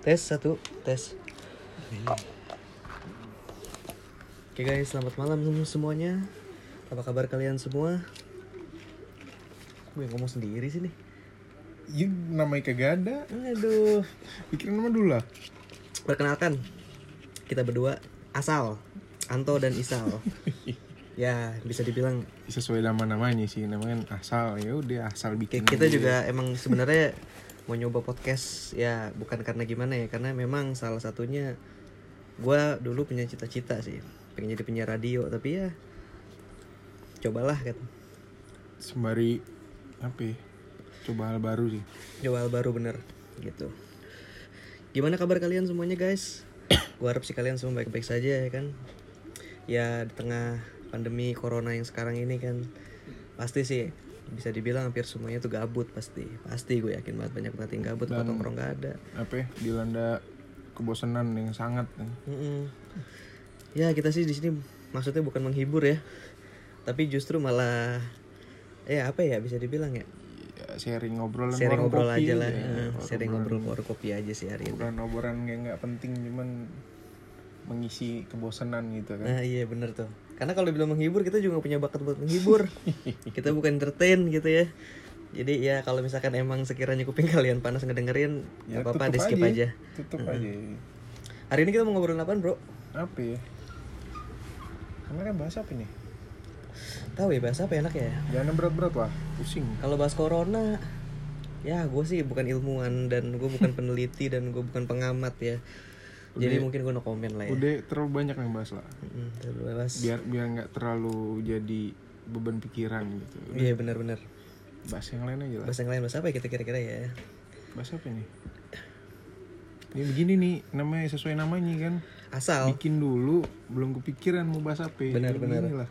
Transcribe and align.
Tes 0.00 0.16
satu, 0.16 0.56
tes. 0.80 1.12
Oke 4.48 4.64
guys, 4.64 4.88
selamat 4.88 5.12
malam 5.20 5.44
semuanya. 5.68 6.24
Apa 6.88 7.04
kabar 7.04 7.28
kalian 7.28 7.60
semua? 7.60 8.00
Gue 9.92 10.08
ngomong 10.08 10.32
sendiri 10.32 10.64
sih 10.72 10.88
nih. 10.88 10.94
Ya 11.92 12.08
namanya 12.08 12.72
kagak 12.72 13.04
ada. 13.04 13.28
Aduh. 13.28 14.00
Pikirin 14.48 14.80
nama 14.80 14.88
dulu 14.88 15.20
lah. 15.20 15.24
Perkenalkan, 16.08 16.56
kita 17.44 17.60
berdua 17.60 18.00
asal 18.32 18.80
Anto 19.28 19.60
dan 19.60 19.76
Isal. 19.76 20.08
ya 21.20 21.52
bisa 21.60 21.84
dibilang 21.84 22.24
Sesuai 22.48 22.80
nama 22.80 23.04
namanya 23.04 23.44
sih, 23.44 23.68
namanya 23.68 24.08
asal 24.16 24.56
ya 24.64 24.72
udah 24.72 25.12
asal 25.12 25.36
bikin. 25.36 25.68
kita 25.68 25.92
juga 25.92 26.24
emang 26.24 26.56
sebenarnya 26.56 27.12
mau 27.68 27.76
nyoba 27.76 28.00
podcast 28.00 28.72
ya 28.72 29.12
bukan 29.16 29.44
karena 29.44 29.64
gimana 29.68 29.94
ya 29.98 30.06
karena 30.08 30.32
memang 30.32 30.72
salah 30.78 31.00
satunya 31.02 31.58
gua 32.40 32.80
dulu 32.80 33.04
punya 33.04 33.26
cita-cita 33.28 33.80
sih 33.84 34.00
pengen 34.32 34.56
jadi 34.56 34.64
penyiar 34.64 34.88
radio 34.88 35.28
tapi 35.28 35.60
ya 35.60 35.68
cobalah 37.20 37.58
kan 37.60 37.76
sembari 38.80 39.44
apa 40.00 40.32
ya? 40.32 40.36
Coba 41.04 41.32
hal 41.32 41.40
baru 41.40 41.68
sih. 41.68 41.84
coba 42.24 42.44
hal 42.44 42.50
baru 42.52 42.70
bener 42.72 42.96
gitu 43.44 43.68
gimana 44.96 45.20
kabar 45.20 45.40
kalian 45.40 45.68
semuanya 45.68 45.96
guys 46.00 46.48
gua 47.00 47.12
harap 47.12 47.24
sih 47.24 47.36
kalian 47.36 47.60
semua 47.60 47.84
baik-baik 47.84 48.04
saja 48.04 48.44
ya 48.44 48.48
kan 48.48 48.72
ya 49.68 50.02
di 50.08 50.12
tengah 50.16 50.58
pandemi 50.90 51.32
corona 51.36 51.76
yang 51.76 51.86
sekarang 51.86 52.18
ini 52.18 52.42
kan 52.42 52.66
pasti 53.38 53.62
sih 53.62 54.09
bisa 54.30 54.48
dibilang 54.48 54.86
hampir 54.86 55.02
semuanya 55.02 55.38
tuh 55.38 55.48
gabut 55.48 55.86
pasti 55.88 56.22
pasti 56.42 56.78
gue 56.78 56.94
yakin 56.94 57.14
banget 57.14 57.32
banyak 57.34 57.52
banget 57.52 57.70
yang 57.74 57.84
gabut 57.86 58.06
tempat 58.06 58.22
Dan- 58.22 58.30
nongkrong 58.30 58.54
gak 58.54 58.70
ada 58.78 58.92
Apa 59.14 59.34
ya? 59.36 59.46
Dilanda 59.56 60.08
kebosanan 60.72 61.34
yang 61.34 61.50
sangat. 61.50 61.84
kan. 61.92 62.08
Mm-mm. 62.24 62.70
Ya 63.72 63.90
kita 63.90 64.08
sih 64.08 64.22
di 64.22 64.32
sini 64.32 64.54
maksudnya 64.90 65.20
bukan 65.20 65.42
menghibur 65.42 65.82
ya, 65.82 66.00
tapi 66.82 67.06
justru 67.06 67.36
malah 67.36 68.00
ya 68.82 69.06
apa 69.06 69.20
ya 69.20 69.38
bisa 69.38 69.54
dibilang 69.54 69.92
ya 69.92 70.02
Ya, 70.52 70.76
sharing 70.76 71.16
ngobrolan 71.16 71.54
sharing 71.54 71.80
ngobrol 71.80 72.04
kopi 72.06 72.20
aja 72.20 72.34
lah, 72.36 72.48
eh, 72.48 72.60
Warung 72.92 73.00
sharing 73.00 73.30
ngobrol 73.30 73.60
warung 73.62 73.86
kopi 73.86 74.08
aja 74.10 74.28
sih 74.30 74.46
hari 74.46 74.68
ini. 74.68 74.76
Bukan 74.76 74.92
obrolan 74.98 75.44
yang 75.44 75.64
nggak 75.64 75.80
penting 75.80 76.12
cuman 76.20 76.68
mengisi 77.64 78.26
kebosanan 78.26 78.92
gitu 78.92 79.16
kan. 79.16 79.24
Nah 79.24 79.40
iya 79.40 79.64
bener 79.64 79.94
tuh, 79.94 80.10
karena 80.40 80.56
kalau 80.56 80.72
dibilang 80.72 80.96
menghibur 80.96 81.20
kita 81.20 81.36
juga 81.36 81.60
punya 81.60 81.76
bakat 81.76 82.00
buat 82.00 82.16
menghibur, 82.16 82.64
kita 83.36 83.52
bukan 83.52 83.76
entertain 83.76 84.24
gitu 84.32 84.48
ya. 84.48 84.64
Jadi 85.36 85.60
ya 85.60 85.84
kalau 85.84 86.00
misalkan 86.00 86.32
emang 86.32 86.64
sekiranya 86.64 87.04
kuping 87.04 87.28
kalian 87.36 87.60
panas 87.60 87.84
ngedengerin, 87.84 88.48
Ya, 88.64 88.80
apa-apa, 88.80 89.12
tutup 89.12 89.12
di 89.12 89.18
skip 89.20 89.40
aja. 89.44 89.68
Tutup 90.00 90.24
aja. 90.24 90.48
Hari 91.52 91.60
ini 91.68 91.70
kita 91.76 91.84
mau 91.84 91.92
ngobrolin 91.92 92.24
apaan 92.24 92.40
bro? 92.40 92.56
Apa 92.96 93.20
ya? 93.20 93.38
Kemarin 95.12 95.36
bahas 95.36 95.60
apa 95.60 95.70
nih? 95.76 95.90
Tahu 97.20 97.28
ya 97.36 97.40
bahasa 97.44 97.68
apa 97.68 97.74
enak 97.76 97.92
ya? 97.92 98.10
Jangan 98.32 98.56
berat-berat 98.56 98.94
lah, 98.96 99.12
pusing. 99.36 99.68
Kalau 99.84 100.00
bahas 100.00 100.16
corona, 100.16 100.80
ya 101.60 101.84
gue 101.84 102.04
sih 102.08 102.24
bukan 102.24 102.48
ilmuwan 102.48 103.12
dan 103.12 103.36
gue 103.36 103.50
bukan 103.60 103.76
peneliti 103.76 104.32
dan 104.32 104.56
gue 104.56 104.64
bukan 104.64 104.88
pengamat 104.88 105.36
ya. 105.36 105.56
Jadi 106.30 106.56
Udah- 106.56 106.62
mungkin 106.62 106.80
gue 106.86 106.92
no 106.94 107.02
komen 107.02 107.32
lah 107.34 107.44
ya. 107.46 107.50
Udah 107.50 107.72
terlalu 107.90 108.10
banyak 108.14 108.36
yang 108.38 108.52
bahas 108.54 108.70
lah. 108.70 108.86
Mm, 109.02 109.28
terlalu 109.42 109.60
bebas. 109.66 109.92
Biar 109.98 110.18
biar 110.22 110.44
nggak 110.46 110.68
terlalu 110.70 111.18
jadi 111.42 111.82
beban 112.30 112.56
pikiran 112.62 113.02
gitu. 113.02 113.36
Iya 113.58 113.74
benar-benar. 113.74 114.18
Bahas 114.86 115.06
yang 115.10 115.26
lain 115.26 115.42
aja 115.42 115.56
lah. 115.58 115.66
Bahas 115.66 115.78
yang 115.82 115.90
lain 115.90 116.00
bahas 116.06 116.14
apa 116.14 116.26
ya 116.30 116.34
kita 116.38 116.46
kira-kira 116.46 116.78
ya? 116.78 117.10
Bahas 117.74 117.90
apa 117.90 118.06
nih? 118.06 118.26
Ini 119.90 120.02
begini 120.06 120.32
nih, 120.38 120.54
namanya 120.70 121.10
sesuai 121.10 121.34
namanya 121.34 121.74
kan. 121.82 121.94
Asal. 122.30 122.70
Bikin 122.70 123.02
dulu, 123.02 123.42
belum 123.66 123.98
kepikiran 123.98 124.46
mau 124.46 124.62
bahas 124.62 124.86
apa. 124.86 125.02
ya. 125.02 125.18
Benar, 125.18 125.34
Jadi 125.34 125.42
benar. 125.42 125.62
beginilah. 125.66 125.90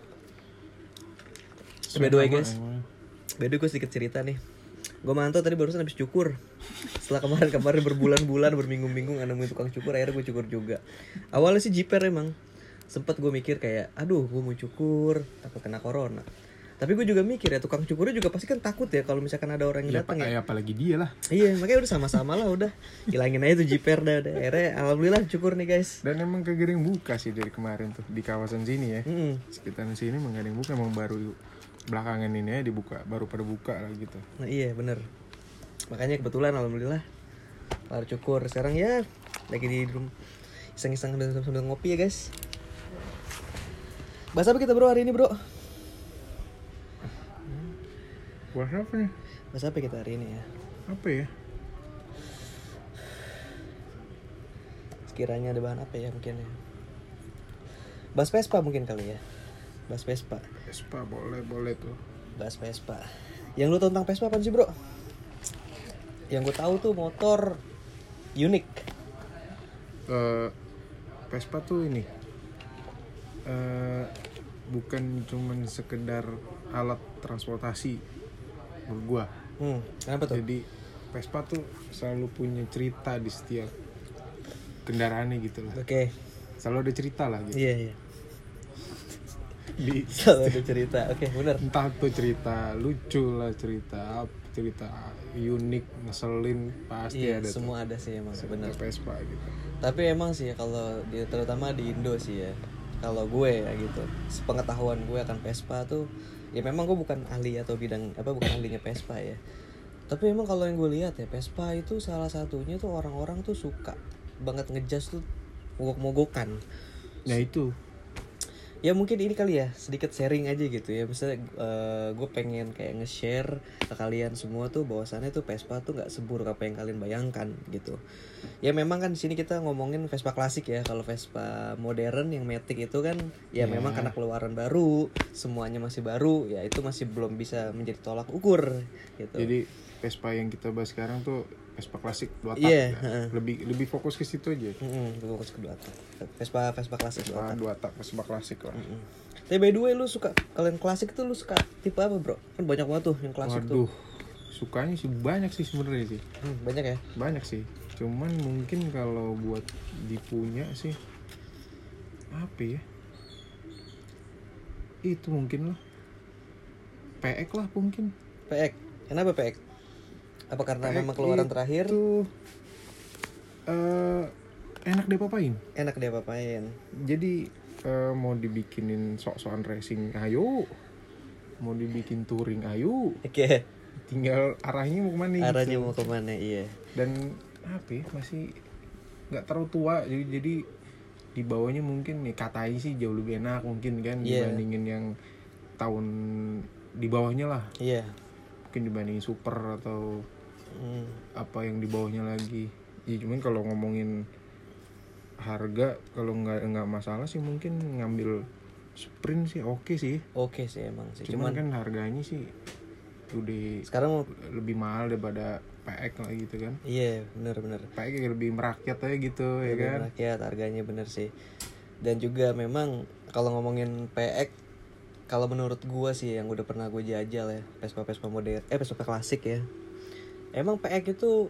By 1.99 2.07
the 2.07 2.15
way, 2.15 2.29
guys. 2.31 2.55
emang. 2.55 2.79
Beda 3.35 3.59
gue 3.59 3.67
sedikit 3.67 3.91
cerita 3.91 4.23
nih. 4.23 4.39
Gue 4.99 5.15
mantau 5.15 5.39
tadi 5.39 5.55
barusan 5.55 5.79
habis 5.79 5.95
cukur. 5.95 6.35
Setelah 6.99 7.23
kemarin-kemarin 7.23 7.81
berbulan-bulan, 7.87 8.51
berminggu-minggu 8.51 9.15
nggak 9.19 9.27
nemuin 9.31 9.49
tukang 9.51 9.71
cukur, 9.71 9.95
akhirnya 9.95 10.13
gue 10.19 10.25
cukur 10.27 10.45
juga. 10.45 10.77
Awalnya 11.31 11.63
sih 11.63 11.71
jiper 11.71 12.03
emang. 12.03 12.35
Sempet 12.89 13.21
gue 13.21 13.31
mikir 13.31 13.61
kayak, 13.63 13.95
aduh 13.95 14.27
gue 14.27 14.41
mau 14.43 14.51
cukur, 14.51 15.23
takut 15.39 15.61
kena 15.63 15.79
corona. 15.79 16.25
Tapi 16.79 16.95
gue 16.95 17.03
juga 17.03 17.27
mikir 17.27 17.51
ya, 17.51 17.59
tukang 17.59 17.83
cukurnya 17.83 18.15
juga 18.15 18.31
pasti 18.31 18.47
kan 18.47 18.63
takut 18.63 18.87
ya 18.87 19.03
kalau 19.03 19.19
misalkan 19.19 19.51
ada 19.51 19.67
orang 19.67 19.83
yang 19.91 19.99
Ya, 19.99 20.01
datang 20.03 20.23
ya. 20.23 20.31
ya, 20.31 20.39
apalagi 20.39 20.71
dia 20.71 20.95
lah. 20.95 21.11
Iya, 21.27 21.59
makanya 21.59 21.83
udah 21.83 21.91
sama-sama 21.91 22.39
lah 22.39 22.47
udah. 22.47 22.71
Hilangin 23.03 23.43
aja 23.43 23.59
tuh 23.59 23.67
jiper 23.67 23.99
dah. 23.99 24.23
dah. 24.23 24.31
Akhirnya 24.39 24.67
alhamdulillah 24.79 25.21
cukur 25.27 25.59
nih 25.59 25.67
guys. 25.75 25.99
Dan 26.07 26.23
emang 26.23 26.39
yang 26.47 26.79
buka 26.79 27.19
sih 27.19 27.35
dari 27.35 27.51
kemarin 27.51 27.91
tuh 27.91 28.07
di 28.07 28.23
kawasan 28.23 28.63
sini 28.63 28.95
ya. 28.95 29.01
Mm-mm. 29.03 29.43
Sekitaran 29.51 29.91
sini 29.99 30.23
emang 30.23 30.31
gak 30.31 30.39
ada 30.39 30.49
yang 30.55 30.59
buka, 30.59 30.71
emang 30.71 30.91
baru 30.95 31.35
belakangan 31.89 32.29
ini 32.29 32.47
ya 32.47 32.61
dibuka, 32.61 33.01
baru 33.09 33.25
pada 33.25 33.41
buka 33.41 33.73
lah 33.73 33.91
gitu. 33.97 34.15
Nah 34.37 34.47
iya 34.47 34.71
bener. 34.77 35.01
Makanya 35.89 36.21
kebetulan 36.21 36.53
alhamdulillah 36.53 37.01
kelar 37.89 38.05
cukur. 38.05 38.45
Sekarang 38.45 38.77
ya 38.77 39.01
lagi 39.49 39.65
di 39.65 39.89
rumah 39.89 40.13
iseng-iseng 40.77 41.17
sambil, 41.17 41.33
sambil 41.41 41.65
ngopi 41.65 41.97
ya 41.97 41.97
guys. 41.97 42.29
Bahas 44.37 44.45
apa 44.47 44.61
kita 44.61 44.77
bro 44.77 44.87
hari 44.87 45.01
ini 45.01 45.09
bro? 45.09 45.33
Bahas 48.53 48.73
apa 48.77 48.93
nih? 48.93 49.11
Bahas 49.49 49.65
apa 49.65 49.77
kita 49.81 49.97
hari 50.05 50.21
ini 50.21 50.37
ya? 50.37 50.41
Apa 50.93 51.07
ya? 51.09 51.25
Sekiranya 55.09 55.57
ada 55.57 55.61
bahan 55.65 55.81
apa 55.81 55.95
ya 55.97 56.13
mungkin 56.13 56.45
ya? 56.45 56.49
Bahas 58.13 58.29
Vespa 58.29 58.61
mungkin 58.61 58.85
kali 58.85 59.17
ya? 59.17 59.19
Bahas 59.89 60.05
Vespa. 60.05 60.37
Vespa 60.69 61.01
boleh 61.01 61.41
boleh 61.41 61.73
tuh. 61.73 61.97
Bahas 62.37 62.53
Vespa. 62.61 63.01
Yang 63.57 63.67
lu 63.73 63.77
tahu 63.81 63.89
tentang 63.89 64.05
Vespa 64.05 64.25
apa 64.29 64.37
sih 64.37 64.53
bro? 64.53 64.69
Yang 66.29 66.41
gue 66.45 66.55
tahu 66.61 66.73
tuh 66.77 66.93
motor 66.93 67.57
unik. 68.37 68.65
Eh, 70.13 70.47
Vespa 71.33 71.57
tuh 71.65 71.89
ini 71.89 72.05
eh 73.49 74.05
bukan 74.69 75.25
cuman 75.25 75.65
sekedar 75.65 76.21
alat 76.69 77.01
transportasi 77.25 77.97
menurut 78.85 79.03
gua. 79.09 79.25
Hmm, 79.57 79.81
kenapa 80.05 80.29
tuh? 80.29 80.37
Jadi 80.37 80.61
Vespa 81.09 81.41
tuh 81.49 81.65
selalu 81.89 82.29
punya 82.29 82.61
cerita 82.69 83.17
di 83.17 83.33
setiap 83.33 83.73
kendaraannya 84.85 85.41
gitu 85.41 85.65
lah. 85.65 85.81
Oke, 85.81 86.13
Selalu 86.61 86.77
ada 86.85 86.93
cerita 86.93 87.23
lah 87.25 87.41
gitu. 87.49 87.57
iya 87.57 87.89
iya. 87.89 87.93
Di, 89.79 90.03
Selalu 90.03 90.43
ada 90.51 90.61
cerita. 90.61 90.99
Oke, 91.07 91.25
bener. 91.31 91.55
entah 91.55 91.87
tuh 91.95 92.11
cerita 92.11 92.75
lucu 92.75 93.23
lah 93.39 93.55
cerita 93.55 94.27
cerita 94.51 94.91
unik 95.31 96.03
ngeselin 96.03 96.59
pasti 96.91 97.23
Iya, 97.31 97.39
ada 97.39 97.47
tuh. 97.47 97.53
semua 97.63 97.75
ada 97.87 97.95
sih 97.95 98.19
emang. 98.19 98.35
Cerita 98.35 98.67
Vespa 98.75 99.15
gitu. 99.23 99.45
Tapi 99.79 100.01
emang 100.11 100.35
sih 100.35 100.51
ya 100.51 100.55
kalau 100.59 100.99
di, 101.07 101.23
terutama 101.31 101.71
di 101.71 101.95
Indo 101.95 102.19
sih 102.19 102.43
ya. 102.43 102.51
Kalau 102.99 103.23
gue 103.31 103.63
ya 103.63 103.71
gitu, 103.79 104.03
sepengetahuan 104.27 104.99
gue 105.07 105.23
akan 105.23 105.39
Vespa 105.39 105.87
tuh, 105.87 106.11
ya 106.51 106.59
memang 106.59 106.83
gue 106.83 106.99
bukan 106.99 107.23
ahli 107.31 107.55
atau 107.55 107.79
bidang 107.79 108.11
apa 108.19 108.35
bukan 108.35 108.59
ahlinya 108.59 108.83
Vespa 108.83 109.15
ya. 109.15 109.39
Tapi 110.11 110.35
emang 110.35 110.43
kalau 110.43 110.67
yang 110.67 110.75
gue 110.75 110.91
lihat 110.99 111.15
ya 111.15 111.23
Vespa 111.31 111.71
itu 111.71 112.03
salah 112.03 112.27
satunya 112.27 112.75
tuh 112.75 112.91
orang-orang 112.91 113.39
tuh 113.47 113.55
suka 113.55 113.95
banget 114.43 114.67
ngejas 114.67 115.15
tuh 115.15 115.23
mogok-mogokan. 115.79 116.59
Nah 117.23 117.39
itu 117.39 117.71
Ya 118.79 118.95
mungkin 118.95 119.19
ini 119.19 119.35
kali 119.35 119.59
ya 119.59 119.75
sedikit 119.75 120.15
sharing 120.15 120.47
aja 120.47 120.63
gitu 120.63 120.87
ya. 120.87 121.03
Misalnya 121.03 121.43
eh, 121.59 122.09
gue 122.15 122.27
pengen 122.31 122.71
kayak 122.71 123.03
nge-share 123.03 123.59
ke 123.59 123.93
kalian 123.93 124.39
semua 124.39 124.71
tuh 124.71 124.87
bahwasannya 124.87 125.35
tuh 125.35 125.43
Vespa 125.43 125.83
tuh 125.83 125.99
nggak 125.99 126.07
seburuk 126.07 126.47
apa 126.47 126.63
yang 126.63 126.79
kalian 126.79 126.95
bayangkan 127.03 127.51
gitu. 127.75 127.99
Ya 128.63 128.71
memang 128.71 129.03
kan 129.03 129.11
di 129.11 129.19
sini 129.19 129.35
kita 129.35 129.59
ngomongin 129.59 130.07
Vespa 130.07 130.31
klasik 130.31 130.71
ya. 130.71 130.87
Kalau 130.87 131.03
Vespa 131.03 131.75
modern 131.75 132.31
yang 132.31 132.47
Matic 132.47 132.79
itu 132.79 132.99
kan 133.03 133.19
ya 133.51 133.67
Ya. 133.67 133.67
memang 133.67 133.91
karena 133.91 134.15
keluaran 134.15 134.55
baru, 134.55 135.11
semuanya 135.35 135.83
masih 135.83 135.99
baru, 135.99 136.47
ya 136.47 136.63
itu 136.63 136.79
masih 136.79 137.11
belum 137.11 137.35
bisa 137.35 137.75
menjadi 137.75 137.99
tolak 137.99 138.31
ukur 138.31 138.79
gitu. 139.19 139.35
jadi 139.35 139.67
Vespa 139.99 140.31
yang 140.31 140.47
kita 140.47 140.71
bahas 140.71 140.95
sekarang 140.95 141.19
tuh 141.27 141.43
Vespa 141.79 141.95
klasik 141.97 142.27
dua 142.37 142.53
tak 142.53 142.61
Iya, 142.61 142.83
ya. 142.85 142.99
heeh. 142.99 143.25
lebih 143.31 143.55
lebih 143.63 143.87
fokus 143.87 144.13
ke 144.13 144.21
situ 144.21 144.49
aja 144.49 144.75
Mm-mm, 144.75 145.15
gue 145.15 145.27
fokus 145.31 145.49
ke 145.49 145.59
dua 145.59 145.71
tak. 145.73 145.95
Vespa 146.35 146.69
Vespa 146.69 146.95
klasik 146.95 147.23
Vespa 147.25 147.39
tak. 147.41 147.55
dua 147.55 147.71
tak 147.73 147.91
Vespa 147.93 148.21
klasik 148.21 148.59
lah 148.61 148.75
Mm. 148.75 148.99
Tapi 149.47 149.57
by 149.57 149.71
the 149.71 149.79
way 149.79 149.93
lu 149.93 150.05
suka 150.05 150.29
kalian 150.51 150.75
klasik 150.75 151.09
tuh 151.11 151.23
lu 151.23 151.33
suka 151.33 151.55
tipe 151.79 151.97
apa 151.97 152.13
bro? 152.13 152.35
Kan 152.53 152.63
banyak 152.65 152.83
banget 152.83 153.03
tuh 153.05 153.17
yang 153.19 153.31
klasik 153.31 153.63
tuh. 153.63 153.87
waduh 153.87 153.91
sukanya 154.51 154.93
sih 154.93 155.07
banyak 155.07 155.49
sih 155.49 155.63
sebenarnya 155.63 156.05
sih 156.09 156.21
Hmm, 156.37 156.57
banyak 156.61 156.83
ya. 156.85 156.97
banyak 157.15 157.41
sih 157.41 157.63
cuman 157.95 158.27
mungkin 158.37 158.89
kalau 158.89 159.31
buat 159.33 159.63
dipunya 160.05 160.67
sih 160.73 160.91
apa 162.29 162.59
ya 162.67 162.81
itu 165.01 165.27
mungkin 165.27 165.71
lah 165.71 165.77
PX 167.19 167.47
lah 167.53 167.67
mungkin 167.73 168.11
PX. 168.47 168.71
Kenapa 169.07 169.31
PX? 169.33 169.53
Apa 170.49 170.63
karena 170.65 170.89
PX 170.89 170.95
memang 171.01 171.15
keluaran 171.15 171.47
terakhir? 171.47 171.85
itu 171.87 172.25
eh 173.69 174.23
enak 174.89 175.05
deh 175.05 175.19
papain. 175.21 175.53
Enak 175.77 175.95
dia 175.97 176.09
papain. 176.09 176.63
Jadi 177.05 177.45
eh, 177.85 178.11
mau 178.17 178.33
dibikinin 178.33 179.15
sok-sokan 179.15 179.61
racing 179.61 180.15
ayo. 180.17 180.65
Mau 181.61 181.75
dibikin 181.75 182.23
touring 182.25 182.65
ayo. 182.65 183.13
Oke. 183.21 183.63
Tinggal 184.09 184.57
arahnya 184.65 185.05
mau 185.05 185.13
ke 185.13 185.19
mana 185.19 185.35
arahnya 185.53 185.77
gitu. 185.77 185.85
mau 185.85 185.93
ke 185.93 186.03
mana 186.07 186.33
iya. 186.33 186.65
Dan 186.97 187.37
apa 187.61 187.89
ya, 187.93 188.03
masih 188.09 188.49
nggak 189.29 189.45
terlalu 189.45 189.67
tua. 189.69 189.95
Jadi 190.07 190.23
jadi 190.33 190.53
di 191.29 191.43
bawahnya 191.45 191.85
mungkin 191.85 192.25
nih 192.25 192.33
katai 192.33 192.81
sih 192.81 192.97
jauh 192.97 193.13
lebih 193.13 193.37
enak 193.37 193.61
mungkin 193.61 194.01
kan 194.01 194.25
Iya. 194.25 194.49
dibandingin 194.49 194.83
yang 194.89 195.05
tahun 195.77 196.05
di 196.97 197.05
bawahnya 197.05 197.45
lah. 197.45 197.63
Iya. 197.77 198.07
Mungkin 198.65 198.81
dibandingin 198.89 199.21
super 199.21 199.77
atau 199.77 200.25
Hmm. 200.77 201.05
apa 201.33 201.65
yang 201.65 201.81
di 201.81 201.87
bawahnya 201.89 202.23
lagi. 202.25 202.69
Ya 203.09 203.15
cuman 203.17 203.39
kalau 203.41 203.65
ngomongin 203.65 204.27
harga 205.39 205.95
kalau 206.11 206.35
nggak 206.35 206.67
nggak 206.67 206.87
masalah 206.87 207.23
sih 207.25 207.39
mungkin 207.39 207.79
ngambil 207.99 208.43
sprint 208.93 209.55
sih 209.55 209.61
oke 209.63 209.95
sih. 209.95 210.19
Oke 210.35 210.67
sih 210.67 210.85
emang 210.85 211.07
sih. 211.15 211.23
Cuman, 211.25 211.51
cuman, 211.51 211.51
kan 211.55 211.67
harganya 211.79 212.21
sih 212.21 212.43
udah 213.29 213.85
sekarang 213.85 214.25
lebih 214.51 214.73
mahal 214.73 215.07
daripada 215.07 215.63
PX 215.87 216.11
lah 216.21 216.31
gitu 216.35 216.55
kan. 216.59 216.73
Iya 216.83 217.23
bener-bener 217.33 217.81
PX 217.95 218.09
kayak 218.19 218.31
lebih 218.35 218.49
merakyat 218.51 218.97
aja 218.99 219.15
gitu 219.15 219.47
ya 219.63 219.75
kan? 219.79 219.99
rakyat 220.11 220.39
harganya 220.43 220.81
bener 220.83 221.07
sih. 221.07 221.31
Dan 221.99 222.19
juga 222.19 222.51
memang 222.51 223.07
kalau 223.31 223.55
ngomongin 223.55 224.11
PX 224.11 224.69
kalau 225.29 225.45
menurut 225.45 225.77
gua 225.85 226.17
sih 226.17 226.33
yang 226.33 226.49
udah 226.49 226.65
pernah 226.65 226.89
gue 226.89 227.05
jajal 227.05 227.53
ya 227.53 227.61
Vespa 227.77 228.01
Vespa 228.01 228.27
modern 228.33 228.65
eh 228.65 228.77
Vespa 228.81 229.05
klasik 229.05 229.45
ya 229.45 229.61
emang 230.51 230.77
PX 230.77 231.13
itu 231.13 231.49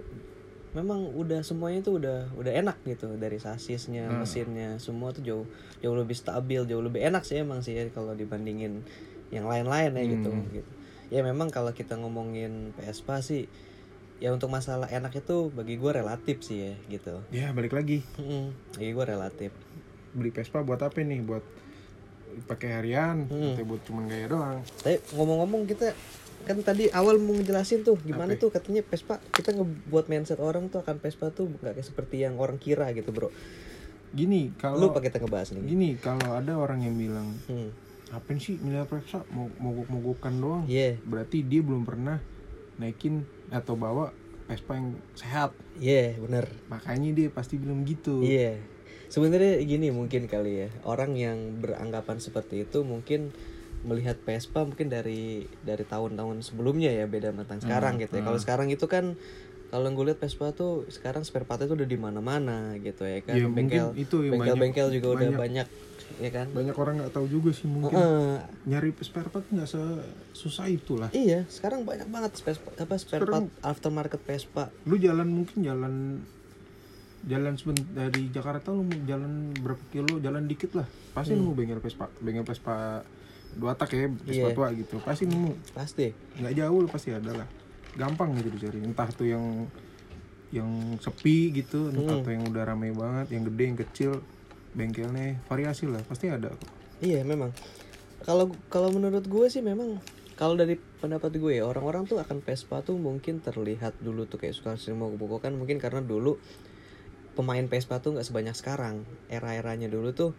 memang 0.70 1.02
udah 1.12 1.42
semuanya 1.42 1.82
itu 1.82 1.98
udah 1.98 2.30
udah 2.36 2.54
enak 2.54 2.78
gitu 2.84 3.10
dari 3.16 3.38
sasisnya 3.38 4.06
Hmm. 4.06 4.22
mesinnya 4.22 4.78
semua 4.78 5.10
tuh 5.10 5.22
jauh 5.22 5.46
jauh 5.80 5.96
lebih 5.96 6.14
stabil 6.14 6.62
jauh 6.64 6.80
lebih 6.80 7.02
enak 7.02 7.24
sih 7.24 7.38
emang 7.38 7.60
sih 7.60 7.74
ya 7.74 7.90
kalau 7.90 8.14
dibandingin 8.14 8.86
yang 9.30 9.44
lain-lain 9.44 9.92
ya 9.92 10.04
gitu 10.08 10.30
Hmm. 10.30 10.46
gitu 10.52 10.70
ya 11.10 11.22
memang 11.22 11.50
kalau 11.50 11.72
kita 11.72 11.96
ngomongin 11.96 12.70
Vespa 12.76 13.18
sih 13.20 13.50
ya 14.18 14.30
untuk 14.30 14.48
masalah 14.48 14.86
enak 14.88 15.16
itu 15.16 15.50
bagi 15.50 15.74
gua 15.76 15.96
relatif 15.96 16.44
sih 16.44 16.60
ya 16.62 16.74
gitu 16.88 17.18
ya 17.32 17.50
balik 17.50 17.72
lagi 17.72 18.06
Mm, 18.16 18.54
bagi 18.76 18.92
gue 18.92 19.06
relatif. 19.08 19.52
beli 20.10 20.30
Vespa 20.30 20.60
buat 20.60 20.78
apa 20.80 21.00
nih 21.00 21.22
buat 21.24 21.42
pakai 22.46 22.70
harian 22.76 23.26
Hmm. 23.26 23.54
atau 23.54 23.66
buat 23.66 23.82
cuman 23.82 24.06
gaya 24.06 24.28
doang 24.28 24.62
Tapi 24.78 25.02
ngomong-ngomong 25.12 25.66
kita 25.66 25.98
kan 26.42 26.58
tadi 26.60 26.90
awal 26.90 27.18
mau 27.18 27.34
ngejelasin 27.34 27.82
tuh 27.82 28.00
gimana 28.00 28.34
Apa? 28.34 28.42
tuh 28.42 28.50
katanya 28.50 28.82
Vespa 28.82 29.22
kita 29.30 29.52
ngebuat 29.52 30.06
mindset 30.08 30.38
orang 30.38 30.68
tuh 30.68 30.80
akan 30.80 30.98
Vespa 30.98 31.30
tuh 31.30 31.48
nggak 31.48 31.76
kayak 31.76 31.86
seperti 31.86 32.22
yang 32.22 32.36
orang 32.36 32.58
kira 32.58 32.90
gitu 32.92 33.10
bro. 33.10 33.30
gini 34.10 34.50
kalau 34.56 34.90
Lupa 34.90 35.00
kita 35.00 35.18
ngebahas 35.18 35.54
nih. 35.54 35.62
gini 35.64 35.90
kalau 35.96 36.34
ada 36.34 36.54
orang 36.54 36.82
yang 36.82 36.96
bilang 36.96 37.30
Hmm. 37.46 37.70
apa 38.10 38.34
sih 38.36 38.58
milih 38.58 38.84
Vespa 38.84 39.22
mau 39.30 39.46
mogok-mogokan 39.56 40.34
doang 40.36 40.64
Iya, 40.66 40.98
berarti 41.00 41.42
dia 41.42 41.62
belum 41.62 41.84
pernah 41.84 42.18
naikin 42.76 43.22
atau 43.50 43.76
bawa 43.76 44.10
Vespa 44.46 44.74
yang 44.74 44.98
sehat 45.14 45.54
iya 45.78 46.16
bener. 46.16 46.50
makanya 46.66 47.14
dia 47.14 47.28
pasti 47.30 47.56
bilang 47.56 47.84
gitu 47.84 48.22
Iya. 48.22 48.58
Sebenarnya 49.06 49.58
gini 49.60 49.90
mungkin 49.90 50.26
kali 50.26 50.54
ya 50.60 50.70
orang 50.84 51.14
yang 51.14 51.38
beranggapan 51.58 52.18
seperti 52.18 52.62
itu 52.64 52.82
mungkin 52.82 53.34
melihat 53.82 54.20
Vespa 54.20 54.62
mungkin 54.62 54.88
dari 54.88 55.22
dari 55.60 55.84
tahun-tahun 55.84 56.44
sebelumnya 56.44 56.92
ya 56.92 57.06
beda 57.06 57.32
sama 57.32 57.44
tentang 57.44 57.62
sekarang 57.62 57.94
Hmm, 57.96 58.04
gitu 58.04 58.14
ya. 58.14 58.24
Kalau 58.24 58.40
sekarang 58.40 58.68
itu 58.68 58.86
kan 58.86 59.16
kalau 59.70 59.86
gue 59.88 60.06
lihat 60.06 60.18
Vespa 60.18 60.50
tuh 60.52 60.84
sekarang 60.88 61.22
spare 61.22 61.44
partnya 61.44 61.66
tuh 61.66 61.78
udah 61.78 61.88
di 61.88 61.96
mana-mana 61.96 62.58
gitu 62.78 63.04
ya 63.04 63.22
kan. 63.22 63.34
Ya, 63.34 63.46
bengkel 63.46 63.94
itu 63.96 64.18
yang 64.22 64.36
bengkel-bengkel 64.36 64.88
juga 64.92 65.08
udah 65.14 65.30
banyak- 65.30 65.40
banyak 65.40 65.68
ya 66.18 66.32
kan. 66.34 66.48
banyak 66.50 66.74
orang 66.74 66.96
nggak 66.98 67.14
tahu 67.14 67.30
juga 67.30 67.50
sih 67.50 67.66
mungkin 67.66 67.94
Heeh. 67.94 68.42
nyari 68.66 68.90
spare 69.00 69.30
part 69.30 69.46
nggak 69.48 69.70
susah 70.34 70.66
itulah 70.68 71.08
Iya, 71.12 71.46
sekarang 71.48 71.86
banyak 71.86 72.08
banget 72.08 72.32
spare 72.36 72.58
apa 72.58 72.98
spare 72.98 73.22
part 73.22 73.46
Sekarang- 73.46 73.50
aftermarket 73.62 74.20
Vespa. 74.20 74.74
lu 74.84 74.98
jalan 74.98 75.30
mungkin 75.30 75.62
jalan 75.62 75.94
jalan 77.22 77.54
seben- 77.54 77.88
dari 77.90 78.28
Jakarta 78.28 78.72
lu 78.72 78.88
jalan 79.06 79.52
berapa 79.54 79.84
kilo 79.90 80.18
jalan 80.18 80.44
dikit 80.46 80.72
lah 80.74 80.88
pasti 81.12 81.32
Hmm. 81.32 81.46
nemu 81.46 81.54
bengkel 81.54 81.80
Vespa 81.80 82.08
bengkel 82.18 82.44
Vespa 82.44 83.04
dua 83.56 83.74
tak 83.74 83.94
ya 83.94 84.06
Vespa 84.06 84.50
Iya. 84.50 84.56
tua 84.56 84.68
gitu 84.72 84.96
pasti 85.00 85.26
nemu 85.26 85.54
Pasti. 85.72 86.14
nggak 86.38 86.54
jauh 86.54 86.86
pasti 86.86 87.10
ada 87.10 87.32
lah 87.34 87.48
gampang 87.96 88.38
gitu 88.38 88.50
dicari 88.50 88.80
entah 88.80 89.10
tuh 89.10 89.26
yang 89.26 89.66
yang 90.50 90.70
sepi 90.98 91.50
gitu 91.52 91.90
entah 91.90 92.18
Hmm. 92.18 92.26
tuh 92.26 92.32
yang 92.34 92.44
udah 92.46 92.64
rame 92.64 92.90
banget 92.92 93.34
yang 93.34 93.44
gede 93.46 93.64
yang 93.66 93.78
kecil 93.80 94.12
bengkelnya 94.70 95.42
variasi 95.46 95.86
lah 95.86 96.02
pasti 96.04 96.30
ada 96.30 96.50
kok. 96.50 96.70
Iya 97.00 97.22
memang. 97.24 97.50
Kalau 98.22 98.50
kalau 98.68 98.90
menurut 98.90 99.26
gue 99.26 99.46
sih 99.48 99.62
memang 99.62 99.98
kalau 100.34 100.54
dari 100.54 100.78
pendapat 100.78 101.34
gue 101.34 101.58
ya 101.58 101.66
orang-orang 101.66 102.06
tuh 102.06 102.18
akan 102.18 102.42
Vespa 102.42 102.82
tuh 102.82 102.96
mungkin 102.96 103.40
terlihat 103.40 103.98
dulu 103.98 104.26
tuh 104.26 104.38
kayak 104.38 104.54
suka 104.54 104.74
sering 104.76 104.98
mau 104.98 105.10
kan 105.38 105.54
mungkin 105.54 105.78
karena 105.78 106.00
dulu 106.00 106.38
pemain 107.34 107.66
Vespa 107.66 107.98
tuh 107.98 108.14
nggak 108.14 108.26
sebanyak 108.26 108.54
sekarang. 108.54 109.06
Era-eranya 109.28 109.88
dulu 109.88 110.12
tuh 110.12 110.32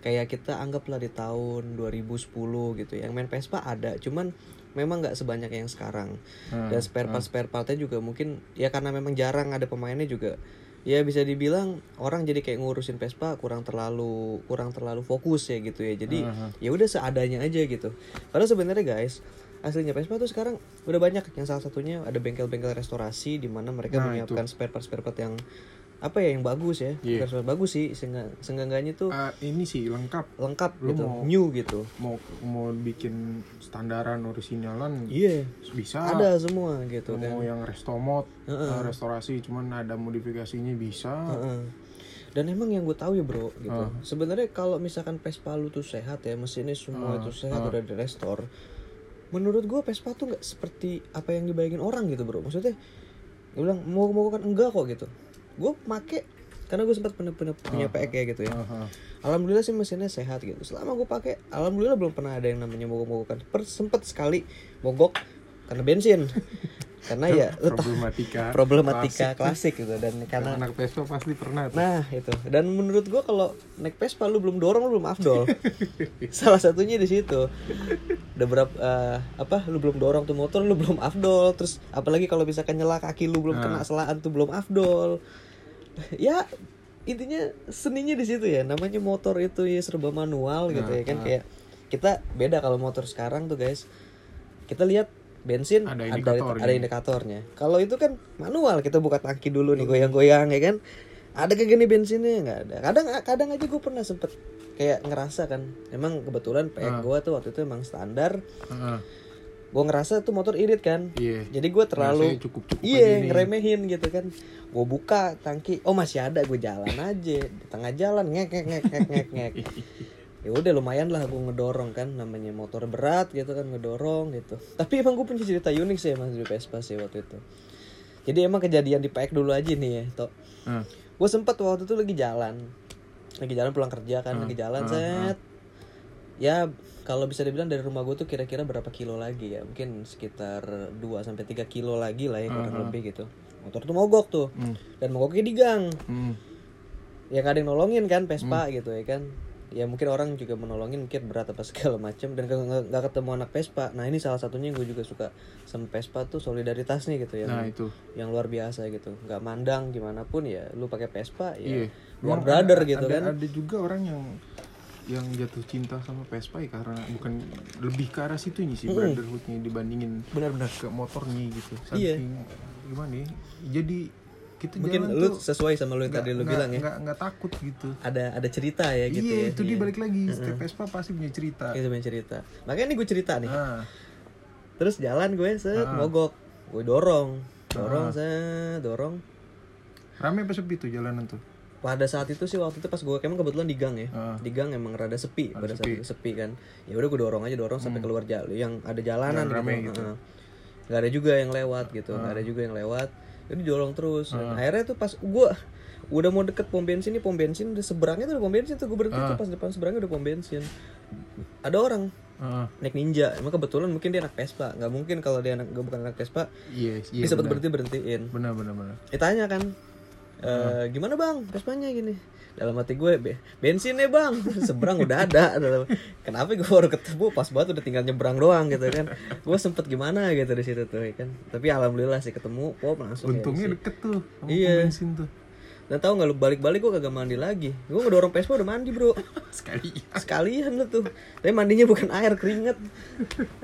kayak 0.00 0.30
kita 0.30 0.62
anggaplah 0.62 1.02
di 1.02 1.10
tahun 1.10 1.74
2010 1.74 2.30
gitu. 2.78 2.94
Yang 2.94 3.12
main 3.12 3.28
Vespa 3.28 3.58
ada, 3.62 3.98
cuman 3.98 4.30
memang 4.78 5.02
nggak 5.02 5.18
sebanyak 5.18 5.50
yang 5.50 5.66
sekarang. 5.66 6.18
Nah, 6.54 6.70
Dan 6.70 6.80
spare 6.82 7.10
part 7.10 7.24
spare 7.24 7.50
partnya 7.50 7.74
juga 7.74 7.98
mungkin 7.98 8.38
ya 8.54 8.70
karena 8.70 8.94
memang 8.94 9.18
jarang 9.18 9.50
ada 9.50 9.66
pemainnya 9.66 10.06
juga. 10.06 10.38
Ya 10.86 11.02
bisa 11.02 11.26
dibilang 11.26 11.82
orang 11.98 12.24
jadi 12.24 12.40
kayak 12.40 12.62
ngurusin 12.62 12.96
Vespa 13.02 13.34
kurang 13.36 13.66
terlalu 13.66 14.40
kurang 14.46 14.70
terlalu 14.70 15.02
fokus 15.02 15.50
ya 15.50 15.58
gitu 15.58 15.82
ya. 15.82 15.98
Jadi 15.98 16.22
Aha. 16.22 16.54
ya 16.62 16.70
udah 16.70 16.86
seadanya 16.86 17.42
aja 17.42 17.60
gitu. 17.66 17.92
Padahal 18.30 18.48
sebenarnya 18.48 18.86
guys, 18.86 19.20
aslinya 19.66 19.92
Vespa 19.92 20.22
tuh 20.22 20.30
sekarang 20.30 20.62
udah 20.86 21.00
banyak 21.02 21.26
yang 21.34 21.46
salah 21.50 21.60
satunya 21.60 22.06
ada 22.06 22.22
bengkel-bengkel 22.22 22.72
restorasi 22.78 23.42
di 23.42 23.50
mana 23.50 23.74
mereka 23.74 23.98
Nah, 23.98 24.14
menyiapkan 24.14 24.46
spare 24.46 24.70
part 24.70 24.86
spare 24.86 25.02
part 25.02 25.18
yang 25.18 25.34
apa 25.98 26.22
ya 26.22 26.30
yang 26.30 26.42
bagus 26.42 26.78
ya. 26.78 26.94
Iya. 27.00 27.26
Bukan 27.26 27.42
bagus 27.44 27.74
sih, 27.74 27.90
sehingga 27.90 28.30
seenggaknya 28.38 28.94
tuh 28.94 29.10
Ah, 29.10 29.34
ini 29.40 29.62
sih 29.62 29.86
lengkap 29.86 30.38
lengkap 30.38 30.72
lu 30.78 30.94
gitu, 30.94 31.02
mau- 31.02 31.22
new 31.22 31.44
gitu. 31.50 31.80
mau 31.98 32.14
mau 32.40 32.70
bikin 32.70 33.14
standaran 33.58 34.22
originalan 34.22 35.10
Iya, 35.10 35.42
bisa 35.72 36.06
ada 36.08 36.38
semua 36.38 36.78
gitu 36.84 37.12
Lu 37.12 37.20
kan. 37.20 37.30
mau 37.30 37.42
yang 37.42 37.60
restomod 37.62 38.30
Heeh. 38.44 38.70
eh, 38.70 38.80
restorasi 38.80 39.42
cuman 39.42 39.74
ada 39.76 39.94
modifikasinya 39.94 40.72
bisa 40.72 41.34
Heeh. 41.34 41.60
Dan 42.28 42.44
emang 42.46 42.70
yang 42.70 42.84
gue 42.84 42.94
tahu 42.94 43.14
ya 43.14 43.24
bro, 43.24 43.50
gitu. 43.58 43.72
Ah. 43.82 43.90
Sebenarnya 44.00 44.46
kalau 44.48 44.78
misalkan 44.78 45.18
Vespa 45.18 45.52
lu 45.52 45.66
tuh 45.68 45.82
sehat 45.82 46.22
ya, 46.22 46.36
mesinnya 46.36 46.76
semua 46.76 47.16
Ah, 47.16 47.18
itu 47.18 47.34
sehat 47.34 47.58
ah. 47.58 47.66
udah 47.66 47.80
di 47.80 47.92
restore. 47.92 48.46
Menurut 49.28 49.64
gue 49.64 49.80
Vespa 49.82 50.12
tuh 50.12 50.30
nggak 50.30 50.40
seperti 50.40 51.02
apa 51.10 51.32
yang 51.32 51.44
dibayangin 51.44 51.80
orang 51.80 52.06
gitu 52.06 52.22
bro. 52.22 52.38
Maksudnya, 52.38 52.76
gue 53.50 53.60
bilang 53.60 53.80
mau 53.84 54.06
mau 54.08 54.28
kan 54.28 54.40
enggak 54.40 54.70
kok 54.70 54.86
gitu. 54.86 55.06
Gue 55.58 55.74
make 55.84 56.22
karena 56.68 56.84
gue 56.84 56.92
sempat 56.92 57.16
punya 57.16 57.32
punya, 57.32 57.54
Ah. 57.82 57.90
PX 57.90 58.10
ya 58.12 58.22
gitu 58.28 58.42
ya. 58.44 58.52
Aha. 58.52 58.86
Alhamdulillah 59.20 59.64
sih 59.64 59.72
mesinnya 59.72 60.06
sehat 60.06 60.40
gitu. 60.40 60.60
Selama 60.62 60.94
gue 60.94 61.04
pakai, 61.04 61.40
alhamdulillah 61.48 61.96
belum 61.96 62.12
pernah 62.12 62.36
ada 62.36 62.44
yang 62.44 62.60
namanya 62.60 62.84
mogok-mogokan. 62.84 63.40
Per 63.42 63.64
sempet 63.64 64.04
sekali 64.04 64.44
mogok 64.80 65.16
karena 65.66 65.82
bensin. 65.82 66.20
karena 66.98 67.30
ya 67.30 67.48
problematika 67.56 68.52
problematika 68.52 69.32
klasik, 69.32 69.38
klasik. 69.38 69.72
gitu 69.80 69.94
dan 69.96 70.12
karena 70.28 70.60
anak 70.60 70.76
Vespa 70.76 71.08
pasti 71.08 71.32
pernah 71.32 71.70
tuh. 71.70 71.78
Nah 71.78 72.04
itu 72.10 72.28
dan 72.50 72.68
menurut 72.68 73.06
gua 73.08 73.22
kalau 73.22 73.54
naik 73.78 73.96
Vespa 73.96 74.28
lu 74.28 74.42
belum 74.42 74.60
dorong 74.60 74.84
lu 74.84 74.98
belum 74.98 75.08
afdol. 75.08 75.48
Salah 76.34 76.60
satunya 76.60 77.00
di 77.00 77.08
situ. 77.08 77.48
Udah 78.36 78.46
berapa 78.46 78.74
eh, 78.76 79.16
apa 79.40 79.64
lu 79.66 79.80
belum 79.80 79.96
dorong 79.96 80.28
tuh 80.28 80.36
motor 80.36 80.60
lu 80.60 80.76
belum 80.76 81.00
afdol 81.00 81.56
terus 81.56 81.80
apalagi 81.90 82.28
kalau 82.28 82.44
misalkan 82.44 82.76
nyela 82.76 83.00
kaki 83.00 83.24
lu 83.24 83.40
belum 83.40 83.56
kena 83.56 83.80
Ah. 83.80 83.86
selaan 83.88 84.20
tuh 84.20 84.28
belum 84.28 84.52
afdol. 84.52 85.22
Ya 86.16 86.44
intinya 87.04 87.40
seninya 87.66 88.12
di 88.12 88.24
situ 88.24 88.44
ya 88.44 88.62
namanya 88.62 88.98
motor 88.98 89.38
itu 89.38 89.64
ya 89.64 89.80
serba 89.80 90.10
manual 90.10 90.70
gitu 90.70 90.86
Nah, 90.86 90.94
ya 90.94 91.04
kan 91.04 91.16
ah. 91.16 91.24
kayak 91.24 91.42
kita 91.88 92.10
beda 92.32 92.58
kalau 92.58 92.76
motor 92.76 93.02
sekarang 93.02 93.46
tuh 93.46 93.56
guys 93.56 93.88
kita 94.64 94.84
lihat 94.84 95.08
bensin 95.40 95.82
Ada 95.82 96.04
ada 96.04 96.04
indikatornya. 96.12 96.60
ada 96.60 96.72
indikatornya 96.74 97.40
kalau 97.54 97.78
itu 97.78 97.94
kan 97.94 98.12
manual 98.36 98.78
kita 98.78 98.98
buka 98.98 99.16
tangki 99.18 99.48
dulu 99.48 99.72
nih 99.72 99.86
goyang-goyang 99.86 100.50
ya 100.50 100.60
kan 100.62 100.76
ada 101.32 101.54
kayak 101.54 101.70
gini 101.70 101.84
bensinnya 101.86 102.42
nggak 102.42 102.58
ada 102.62 102.76
kadang 102.82 103.06
kadang 103.22 103.48
aja 103.50 103.64
gue 103.64 103.80
pernah 103.80 104.02
sempet 104.02 104.34
kayak 104.74 105.00
ngerasa 105.02 105.46
kan 105.46 105.62
emang 105.88 106.20
kebetulan 106.20 106.68
PX 106.68 106.84
Ah. 106.84 107.00
gue 107.00 107.16
tuh 107.20 107.32
waktu 107.32 107.48
itu 107.50 107.60
emang 107.62 107.80
standar 107.80 108.42
Heeh. 108.68 108.98
Gue 109.68 109.82
ngerasa 109.84 110.24
tuh 110.24 110.32
motor 110.32 110.56
irit 110.56 110.80
kan. 110.80 111.12
Iya. 111.16 111.44
jadi 111.52 111.68
gue 111.68 111.84
terlalu 111.84 112.24
Rasanya 112.32 112.42
cukup-cukup 112.44 112.82
iya 112.84 113.20
ngeremehin 113.20 113.80
gitu 113.88 114.08
kan. 114.08 114.24
Gue 114.68 114.84
buka 114.84 115.36
tangki 115.40 115.84
oh 115.84 115.92
masih 115.92 116.24
ada 116.24 116.40
gue 116.44 116.58
jalan 116.60 116.96
aja. 116.96 117.38
Di 117.44 117.64
tengah 117.68 117.92
jalan 117.92 118.26
ngek 118.32 118.48
ngek 118.48 118.66
ngek 118.66 118.84
ngek 118.88 119.06
ngek 119.08 119.28
ngek. 119.32 119.54
Ya 120.38 120.54
udah 120.54 120.70
lumayan 120.70 121.10
lah 121.10 121.26
gue 121.26 121.34
ngedorong 121.34 121.98
kan 121.98 122.14
namanya 122.14 122.54
motor 122.54 122.86
berat 122.86 123.34
gitu 123.34 123.58
kan 123.58 123.66
ngedorong 123.74 124.30
gitu. 124.38 124.54
Tapi 124.78 125.02
emang 125.02 125.18
gue 125.18 125.26
punya 125.26 125.42
cerita 125.42 125.74
unik 125.74 125.98
sih 125.98 126.14
emang 126.14 126.30
di 126.30 126.46
Vespa 126.46 126.78
sih 126.78 126.94
waktu 126.94 127.26
itu. 127.26 127.38
Jadi 128.22 128.46
emang 128.46 128.62
kejadian 128.62 129.02
di 129.02 129.10
PX 129.10 129.34
dulu 129.34 129.50
aja 129.50 129.66
nih 129.74 129.90
ya, 129.98 130.04
Tok. 130.14 130.30
Nah, 130.70 130.86
Gue 131.18 131.26
sempet 131.26 131.58
waktu 131.58 131.82
itu 131.82 131.94
lagi 131.98 132.14
jalan, 132.14 132.54
lagi 133.42 133.54
jalan 133.58 133.74
pulang 133.74 133.90
kerja 133.90 134.22
kan, 134.22 134.38
lagi 134.38 134.54
jalan 134.54 134.82
ah, 134.86 134.88
set. 134.88 135.38
Ya 136.38 136.70
kalau 137.08 137.24
bisa 137.24 137.40
dibilang 137.40 137.66
dari 137.66 137.80
rumah 137.80 138.04
gue 138.04 138.12
tuh 138.14 138.28
kira-kira 138.28 138.62
berapa 138.62 138.92
kilo 138.92 139.16
lagi 139.16 139.56
ya? 139.56 139.64
Mungkin 139.64 140.04
sekitar 140.04 140.60
2 140.92 141.00
sampai 141.24 141.42
3 141.42 141.64
kilo 141.64 141.96
lagi 141.96 142.28
lah 142.28 142.38
ya 142.38 142.52
kurang 142.52 142.84
lebih 142.84 143.08
gitu. 143.08 143.24
Motor 143.64 143.80
tuh 143.82 143.96
mogok 143.96 144.26
tuh. 144.28 144.46
Hmm. 144.52 144.76
Dan 144.98 145.10
mogoknya 145.10 145.40
di 145.40 145.52
gang. 145.52 145.88
hmm. 145.88 146.32
Ya 147.28 147.40
gak 147.40 147.56
ada 147.56 147.60
yang 147.60 147.68
nolongin 147.68 148.04
kan 148.04 148.24
Vespa 148.24 148.68
gitu 148.68 148.88
ya 148.88 149.04
kan. 149.04 149.24
Ya 149.68 149.84
mungkin 149.84 150.08
orang 150.08 150.36
juga 150.36 150.56
menolongin 150.56 151.04
mungkin 151.04 151.28
berat 151.28 151.48
apa 151.48 151.60
segala 151.60 151.96
macam 151.98 152.32
dan 152.32 152.44
nggak- 152.44 153.04
ketemu 153.04 153.30
anak 153.34 153.50
Vespa. 153.52 153.92
Nah 153.92 154.04
ini 154.04 154.16
salah 154.16 154.36
satunya 154.36 154.68
gue 154.70 154.84
juga 154.84 155.00
suka 155.00 155.28
sama 155.64 155.84
Vespa 155.86 156.24
tuh 156.24 156.40
solidaritasnya 156.40 157.16
gitu 157.18 157.36
ya. 157.36 157.48
Nah 157.48 157.64
itu. 157.64 157.88
yang 158.16 158.28
luar 158.28 158.48
biasa 158.48 158.88
gitu 158.88 159.12
nggak 159.22 159.40
mandang 159.40 159.92
gimana 159.92 160.24
pun 160.24 160.44
ya 160.44 160.72
lu 160.72 160.88
pakai 160.88 161.08
Vespa 161.08 161.52
ya 161.54 161.84
biar 162.18 162.24
Emang 162.24 162.40
brother 162.42 162.78
ada- 162.80 162.88
gitu 162.88 163.04
ada, 163.04 163.14
kan 163.14 163.22
Ada 163.30 163.46
juga 163.46 163.76
orang 163.78 164.00
yang 164.02 164.20
yang 165.08 165.24
jatuh 165.32 165.64
cinta 165.64 165.96
sama 166.00 166.20
Vespa 166.22 166.58
ya 166.58 166.68
karena 166.70 166.92
bukan 167.10 167.40
lebih 167.80 168.08
ke 168.08 168.20
arah 168.20 168.36
situnya 168.36 168.74
sih 168.74 168.86
brotherhoodnya 168.86 169.56
dibandingin 169.58 170.20
benar-benar 170.28 170.68
ke 170.70 170.86
motornya 170.86 171.48
gitu. 171.48 171.74
Iya. 171.90 172.14
Saking 172.14 172.32
gimana 172.86 173.14
ya? 173.16 173.26
Jadi 173.72 174.00
kita 174.58 174.74
mungkin 174.76 175.00
lu 175.08 175.26
tuh 175.28 175.38
sesuai 175.40 175.74
sama 175.74 175.94
lu 175.94 176.02
yang 176.02 176.10
nggak- 176.10 176.18
tadi 176.20 176.30
lu 176.30 176.40
nggak- 176.40 176.50
bilang 176.50 176.68
ya 176.68 176.80
nggak 176.80 176.96
nggak 177.00 177.18
takut 177.20 177.52
gitu. 177.56 177.88
ada 178.00 178.24
ada 178.32 178.48
cerita 178.48 178.90
ya 178.90 179.06
gitu 179.06 179.22
iya 179.24 179.36
ya 179.40 179.48
itu 179.48 179.62
dia 179.62 179.76
balik 179.76 179.96
lagi 179.96 180.22
setiap 180.28 180.56
Vespa 180.58 180.84
pasti 180.84 181.10
punya 181.12 181.30
cerita. 181.30 181.70
itu 181.72 181.86
punya 181.86 182.02
cerita 182.02 182.36
makanya 182.64 182.84
ini 182.84 182.94
gue 182.96 183.06
cerita 183.06 183.32
nih 183.36 183.46
Nah, 183.46 183.86
terus 184.74 184.98
jalan 184.98 185.30
gue 185.32 185.50
set 185.56 185.78
Ah. 185.80 185.94
mogok 185.94 186.34
gue 186.68 186.82
dorong 186.82 187.38
dorong 187.70 188.10
set 188.10 188.82
dorong 188.82 189.22
rame 190.18 190.42
apa 190.42 190.50
sepi 190.52 190.74
tuh 190.76 190.90
jalanan 190.90 191.22
tuh? 191.24 191.38
Pada 191.78 192.04
saat 192.04 192.26
itu 192.26 192.42
sih 192.44 192.56
waktu 192.56 192.78
itu 192.78 192.86
pas 192.86 192.98
gue 192.98 193.16
emang 193.20 193.36
kebetulan 193.36 193.64
di 193.64 193.74
gang 193.74 193.94
ya 193.94 194.08
Ah. 194.10 194.34
di 194.36 194.50
gang 194.50 194.70
emang 194.70 194.92
rada 194.92 195.14
sepi 195.14 195.52
pada 195.52 195.70
saat 195.70 195.78
sepi. 195.80 195.94
itu 195.94 196.04
sepi 196.04 196.30
kan 196.32 196.50
ya 196.84 196.94
udah 196.94 197.06
gue 197.06 197.20
dorong 197.20 197.42
aja 197.42 197.54
dorong 197.54 197.78
sampai 197.78 197.98
keluar 197.98 198.22
jalan 198.22 198.50
yang 198.50 198.72
ada 198.82 198.98
jalanan 198.98 199.44
Jalan 199.44 199.54
rame 199.54 199.72
gitu, 199.80 199.88
gitu. 199.88 200.00
Heeh. 200.02 200.16
nggak 200.84 200.98
ada 200.98 201.10
juga 201.10 201.32
yang 201.34 201.50
lewat 201.50 201.86
gitu 201.92 202.12
nggak 202.12 202.32
ada 202.32 202.42
juga 202.42 202.60
yang 202.60 202.74
lewat 202.74 203.08
jadi 203.46 203.62
dorong 203.62 203.92
terus 203.92 204.28
Dan 204.30 204.52
akhirnya 204.52 204.82
tuh 204.84 204.96
pas 204.96 205.12
gue 205.12 205.48
udah 206.08 206.30
mau 206.30 206.42
deket 206.42 206.66
pom 206.66 206.80
bensin 206.80 207.12
nih 207.12 207.20
pom 207.20 207.32
bensin 207.32 207.70
udah 207.70 207.84
seberangnya 207.84 208.26
tuh 208.26 208.34
udah 208.34 208.42
pom 208.42 208.50
bensin 208.50 208.74
tuh 208.74 208.86
gue 208.86 208.98
berhenti 208.98 209.20
tuh 209.20 209.36
pas 209.36 209.46
depan 209.46 209.68
seberangnya 209.68 210.00
udah 210.00 210.10
pom 210.10 210.20
bensin 210.20 210.62
ada 211.60 211.76
orang 211.76 212.08
Heeh. 212.38 212.66
naik 212.80 212.94
ninja 212.94 213.34
emang 213.34 213.50
kebetulan 213.50 213.86
mungkin 213.86 214.08
dia 214.08 214.20
anak 214.20 214.32
Vespa 214.32 214.72
nggak 214.72 214.88
mungkin 214.88 215.16
kalau 215.20 215.38
dia 215.38 215.52
anak 215.52 215.68
gue 215.68 215.80
bukan 215.80 216.00
anak 216.00 216.14
Vespa 216.14 216.46
Iya, 216.70 217.02
iya. 217.08 217.24
sempat 217.24 217.44
benar. 217.44 217.50
berhenti 217.52 217.68
berhentiin 217.68 218.22
Benar 218.30 218.52
benar 218.52 218.74
benar. 218.74 218.96
ditanya 219.06 219.44
kan 219.46 219.62
"Eh, 220.40 220.82
gimana 220.88 221.14
bang? 221.14 221.42
Vespanya 221.44 221.88
gini. 221.88 222.14
Dalam 222.54 222.74
hati 222.74 222.94
gue 222.94 223.14
"Be- 223.16 223.38
bensinnya 223.58 224.06
bang. 224.06 224.34
Seberang 224.66 224.98
udah 224.98 225.24
ada. 225.24 225.58
Kenapa 226.20 226.52
gue 226.52 226.62
baru 226.62 226.86
ketemu? 226.88 227.30
Pas 227.30 227.46
banget 227.46 227.68
udah 227.72 227.82
tinggal 227.82 228.02
nyebrang 228.02 228.34
doang 228.34 228.66
gitu 228.66 228.82
kan. 228.88 229.06
Gue 229.40 229.56
sempet 229.56 229.86
gimana 229.86 230.30
gitu 230.32 230.50
di 230.50 230.62
situ 230.62 230.82
tuh 230.84 230.98
ya 231.00 231.14
kan. 231.14 231.30
Tapi 231.48 231.66
alhamdulillah 231.68 232.18
sih 232.18 232.30
ketemu 232.30 232.74
pop 232.76 232.98
langsung 232.98 233.30
ya, 233.30 233.38
Untungnya 233.38 233.64
sih. 233.64 233.72
deket 233.74 233.94
tuh 233.98 234.18
sama 234.36 234.48
Iya. 234.48 234.74
bensin 234.84 235.10
tuh. 235.14 235.28
dan 235.88 235.96
tahu 235.98 236.20
nggak 236.20 236.28
lu 236.28 236.36
balik-balik 236.36 236.84
gue 236.84 236.92
kagak 236.92 237.08
mandi 237.08 237.32
lagi. 237.32 237.72
Gue 237.88 237.96
ngedorong 237.98 238.28
Vespa 238.28 238.52
udah 238.54 238.68
mandi 238.68 238.92
bro. 238.92 239.16
Sekali. 239.54 239.88
sekalian 240.12 240.76
lu 240.76 240.84
tuh. 240.84 241.08
Tapi 241.40 241.48
mandinya 241.48 241.88
bukan 241.88 242.12
air 242.12 242.36
keringet. 242.36 242.76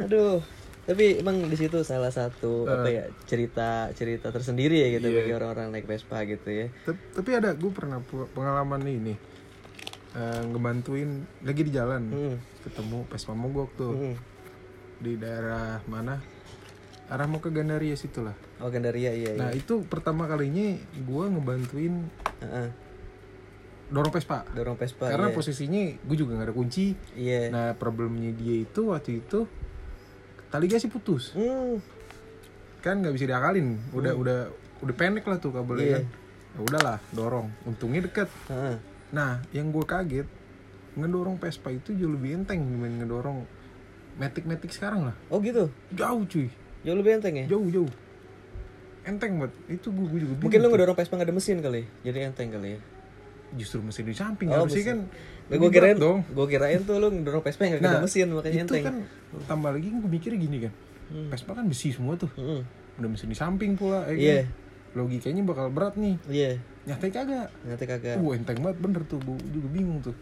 Aduh 0.00 0.40
tapi 0.84 1.16
emang 1.16 1.40
di 1.42 1.54
situ 1.54 1.80
salah 1.80 2.08
satu 2.08 2.64
apa 2.64 2.86
ya 2.86 3.04
cerita 3.24 3.88
cerita 3.90 4.28
tersendiri 4.28 4.76
ya 4.78 4.88
gitu 4.92 5.08
bagi 5.08 5.32
orang-orang 5.32 5.68
naik 5.70 5.84
Vespa 5.84 6.22
gitu 6.22 6.44
ya 6.46 6.66
Tapi 6.86 7.30
ada 7.32 7.52
gue 7.52 7.70
pernah 7.70 7.98
pengalaman 8.30 8.80
nih 8.80 8.98
nih. 9.02 9.18
Eh, 10.14 10.42
ngebantuin 10.46 11.10
lagi 11.40 11.62
di 11.62 11.72
jalan 11.72 12.02
Hmm. 12.06 12.36
ketemu 12.62 13.02
Vespa 13.06 13.32
mogok 13.32 13.68
tuh 13.74 13.92
Hmm. 13.92 14.16
di 14.96 15.16
daerah 15.16 15.82
mana 15.84 16.22
arah 17.04 17.26
mau 17.26 17.36
ke 17.36 17.48
Gandaria 17.48 17.92
situ 17.94 18.20
lah 18.20 18.32
Oh 18.56 18.68
Gandaria 18.68 19.10
iya 19.10 19.34
iya. 19.34 19.40
nah 19.40 19.50
itu 19.50 19.82
pertama 19.82 20.24
kalinya 20.24 20.72
gue 20.94 21.24
ngebantuin 21.26 22.06
Heeh. 22.38 22.68
dorong 23.86 24.08
Vespa 24.10 24.46
Dorong 24.48 24.76
Vespa. 24.76 25.08
karena 25.08 25.28
iya. 25.28 25.34
posisinya 25.34 25.82
gue 25.98 26.16
juga 26.16 26.32
nggak 26.34 26.46
ada 26.46 26.54
kunci 26.54 26.94
Iya. 27.12 27.50
nah 27.50 27.66
problemnya 27.74 28.30
dia 28.32 28.62
itu 28.62 28.80
waktu 28.86 29.18
itu 29.18 29.44
tali 30.54 30.70
gasnya 30.70 30.87
putus 30.88 31.34
Hmm. 31.34 31.82
kan 32.78 32.94
nggak 32.96 33.11
bisa 33.11 33.26
diakalin 33.26 33.75
udah 33.90 34.14
udah 34.14 34.38
udah 34.80 34.94
pendek 34.94 35.25
lah 35.25 35.37
tuh 35.37 35.50
kabelnya 35.50 35.82
Iya. 35.82 35.96
kan 35.96 36.04
ya 36.54 36.61
udahlah 36.62 36.99
dorong 37.11 37.50
untungnya 37.64 38.00
deket 38.00 38.30
Heeh. 38.46 38.78
nah 39.11 39.42
yang 39.50 39.68
gue 39.68 39.82
kaget 39.82 40.28
ngedorong 40.94 41.34
Vespa 41.37 41.68
itu 41.68 41.90
jauh 41.92 42.06
lebih 42.08 42.38
enteng 42.38 42.62
dibanding 42.62 43.02
ngedorong 43.02 43.42
metik 44.14 44.46
metik 44.46 44.70
sekarang 44.70 45.02
lah 45.04 45.16
Oh 45.26 45.42
gitu. 45.42 45.66
jauh 45.90 46.23
cuy 46.23 46.46
Jauh 46.80 46.94
lebih 46.94 47.18
enteng 47.18 47.34
ya. 47.34 47.46
jauh 47.49 47.66
jauh 47.66 47.90
enteng 49.02 49.37
banget 49.37 49.52
itu 49.68 49.88
gue, 49.88 50.06
gue 50.06 50.20
juga 50.23 50.34
Mungkin 50.38 50.58
tuh. 50.61 50.70
ngedorong 50.70 50.94
Vespa 50.94 51.14
nggak 51.14 51.28
ada 51.28 51.34
mesin 51.34 51.58
kali. 51.58 51.82
Jadi 52.00 52.18
enteng 52.23 52.49
kali 52.49 52.68
ya. 52.70 52.80
justru 53.52 53.78
mesin 53.80 54.02
di 54.02 54.12
samping 54.12 54.49
Oh, 54.49 54.62
harusnya 54.62 54.94
mesin. 54.94 54.99
Kan 55.44 55.60
Gue 55.60 55.70
kirain 55.70 55.96
dong. 56.00 56.24
Gue 56.32 56.46
kirain 56.48 56.80
tuh 56.80 56.96
lu 56.96 57.08
ngedorong 57.12 57.42
Vespa 57.44 57.68
yang 57.68 57.76
nggak 57.76 57.92
ada 57.92 58.00
mesin 58.00 58.28
makanya 58.32 58.64
itu 58.64 58.74
enteng. 58.74 58.84
kan 58.84 58.96
tambah 59.44 59.70
lagi 59.76 59.88
gue 59.92 60.08
mikirnya 60.08 60.38
gini 60.40 60.56
kan 60.68 60.72
Vespa 61.28 61.52
kan 61.52 61.64
besi 61.68 61.92
semua 61.92 62.16
tuh. 62.16 62.32
Hmm. 62.36 62.64
udah 62.94 63.10
mesin 63.10 63.26
di 63.26 63.34
samping 63.34 63.74
pula 63.74 64.06
ya 64.06 64.14
kan? 64.14 64.22
Iya. 64.22 64.42
logikanya 64.94 65.42
bakal 65.42 65.66
berat 65.74 65.98
nih. 65.98 66.14
Iya. 66.30 66.50
nyatanya 66.86 67.12
kagak. 67.12 67.48
Nanti 67.66 67.84
kagak. 67.90 68.16
uh 68.22 68.32
enteng 68.38 68.58
banget 68.62 68.78
bener 68.78 69.02
tuh. 69.04 69.18
Gue 69.18 69.36
juga 69.50 69.68
bingung 69.68 69.98
tuh. 69.98 70.14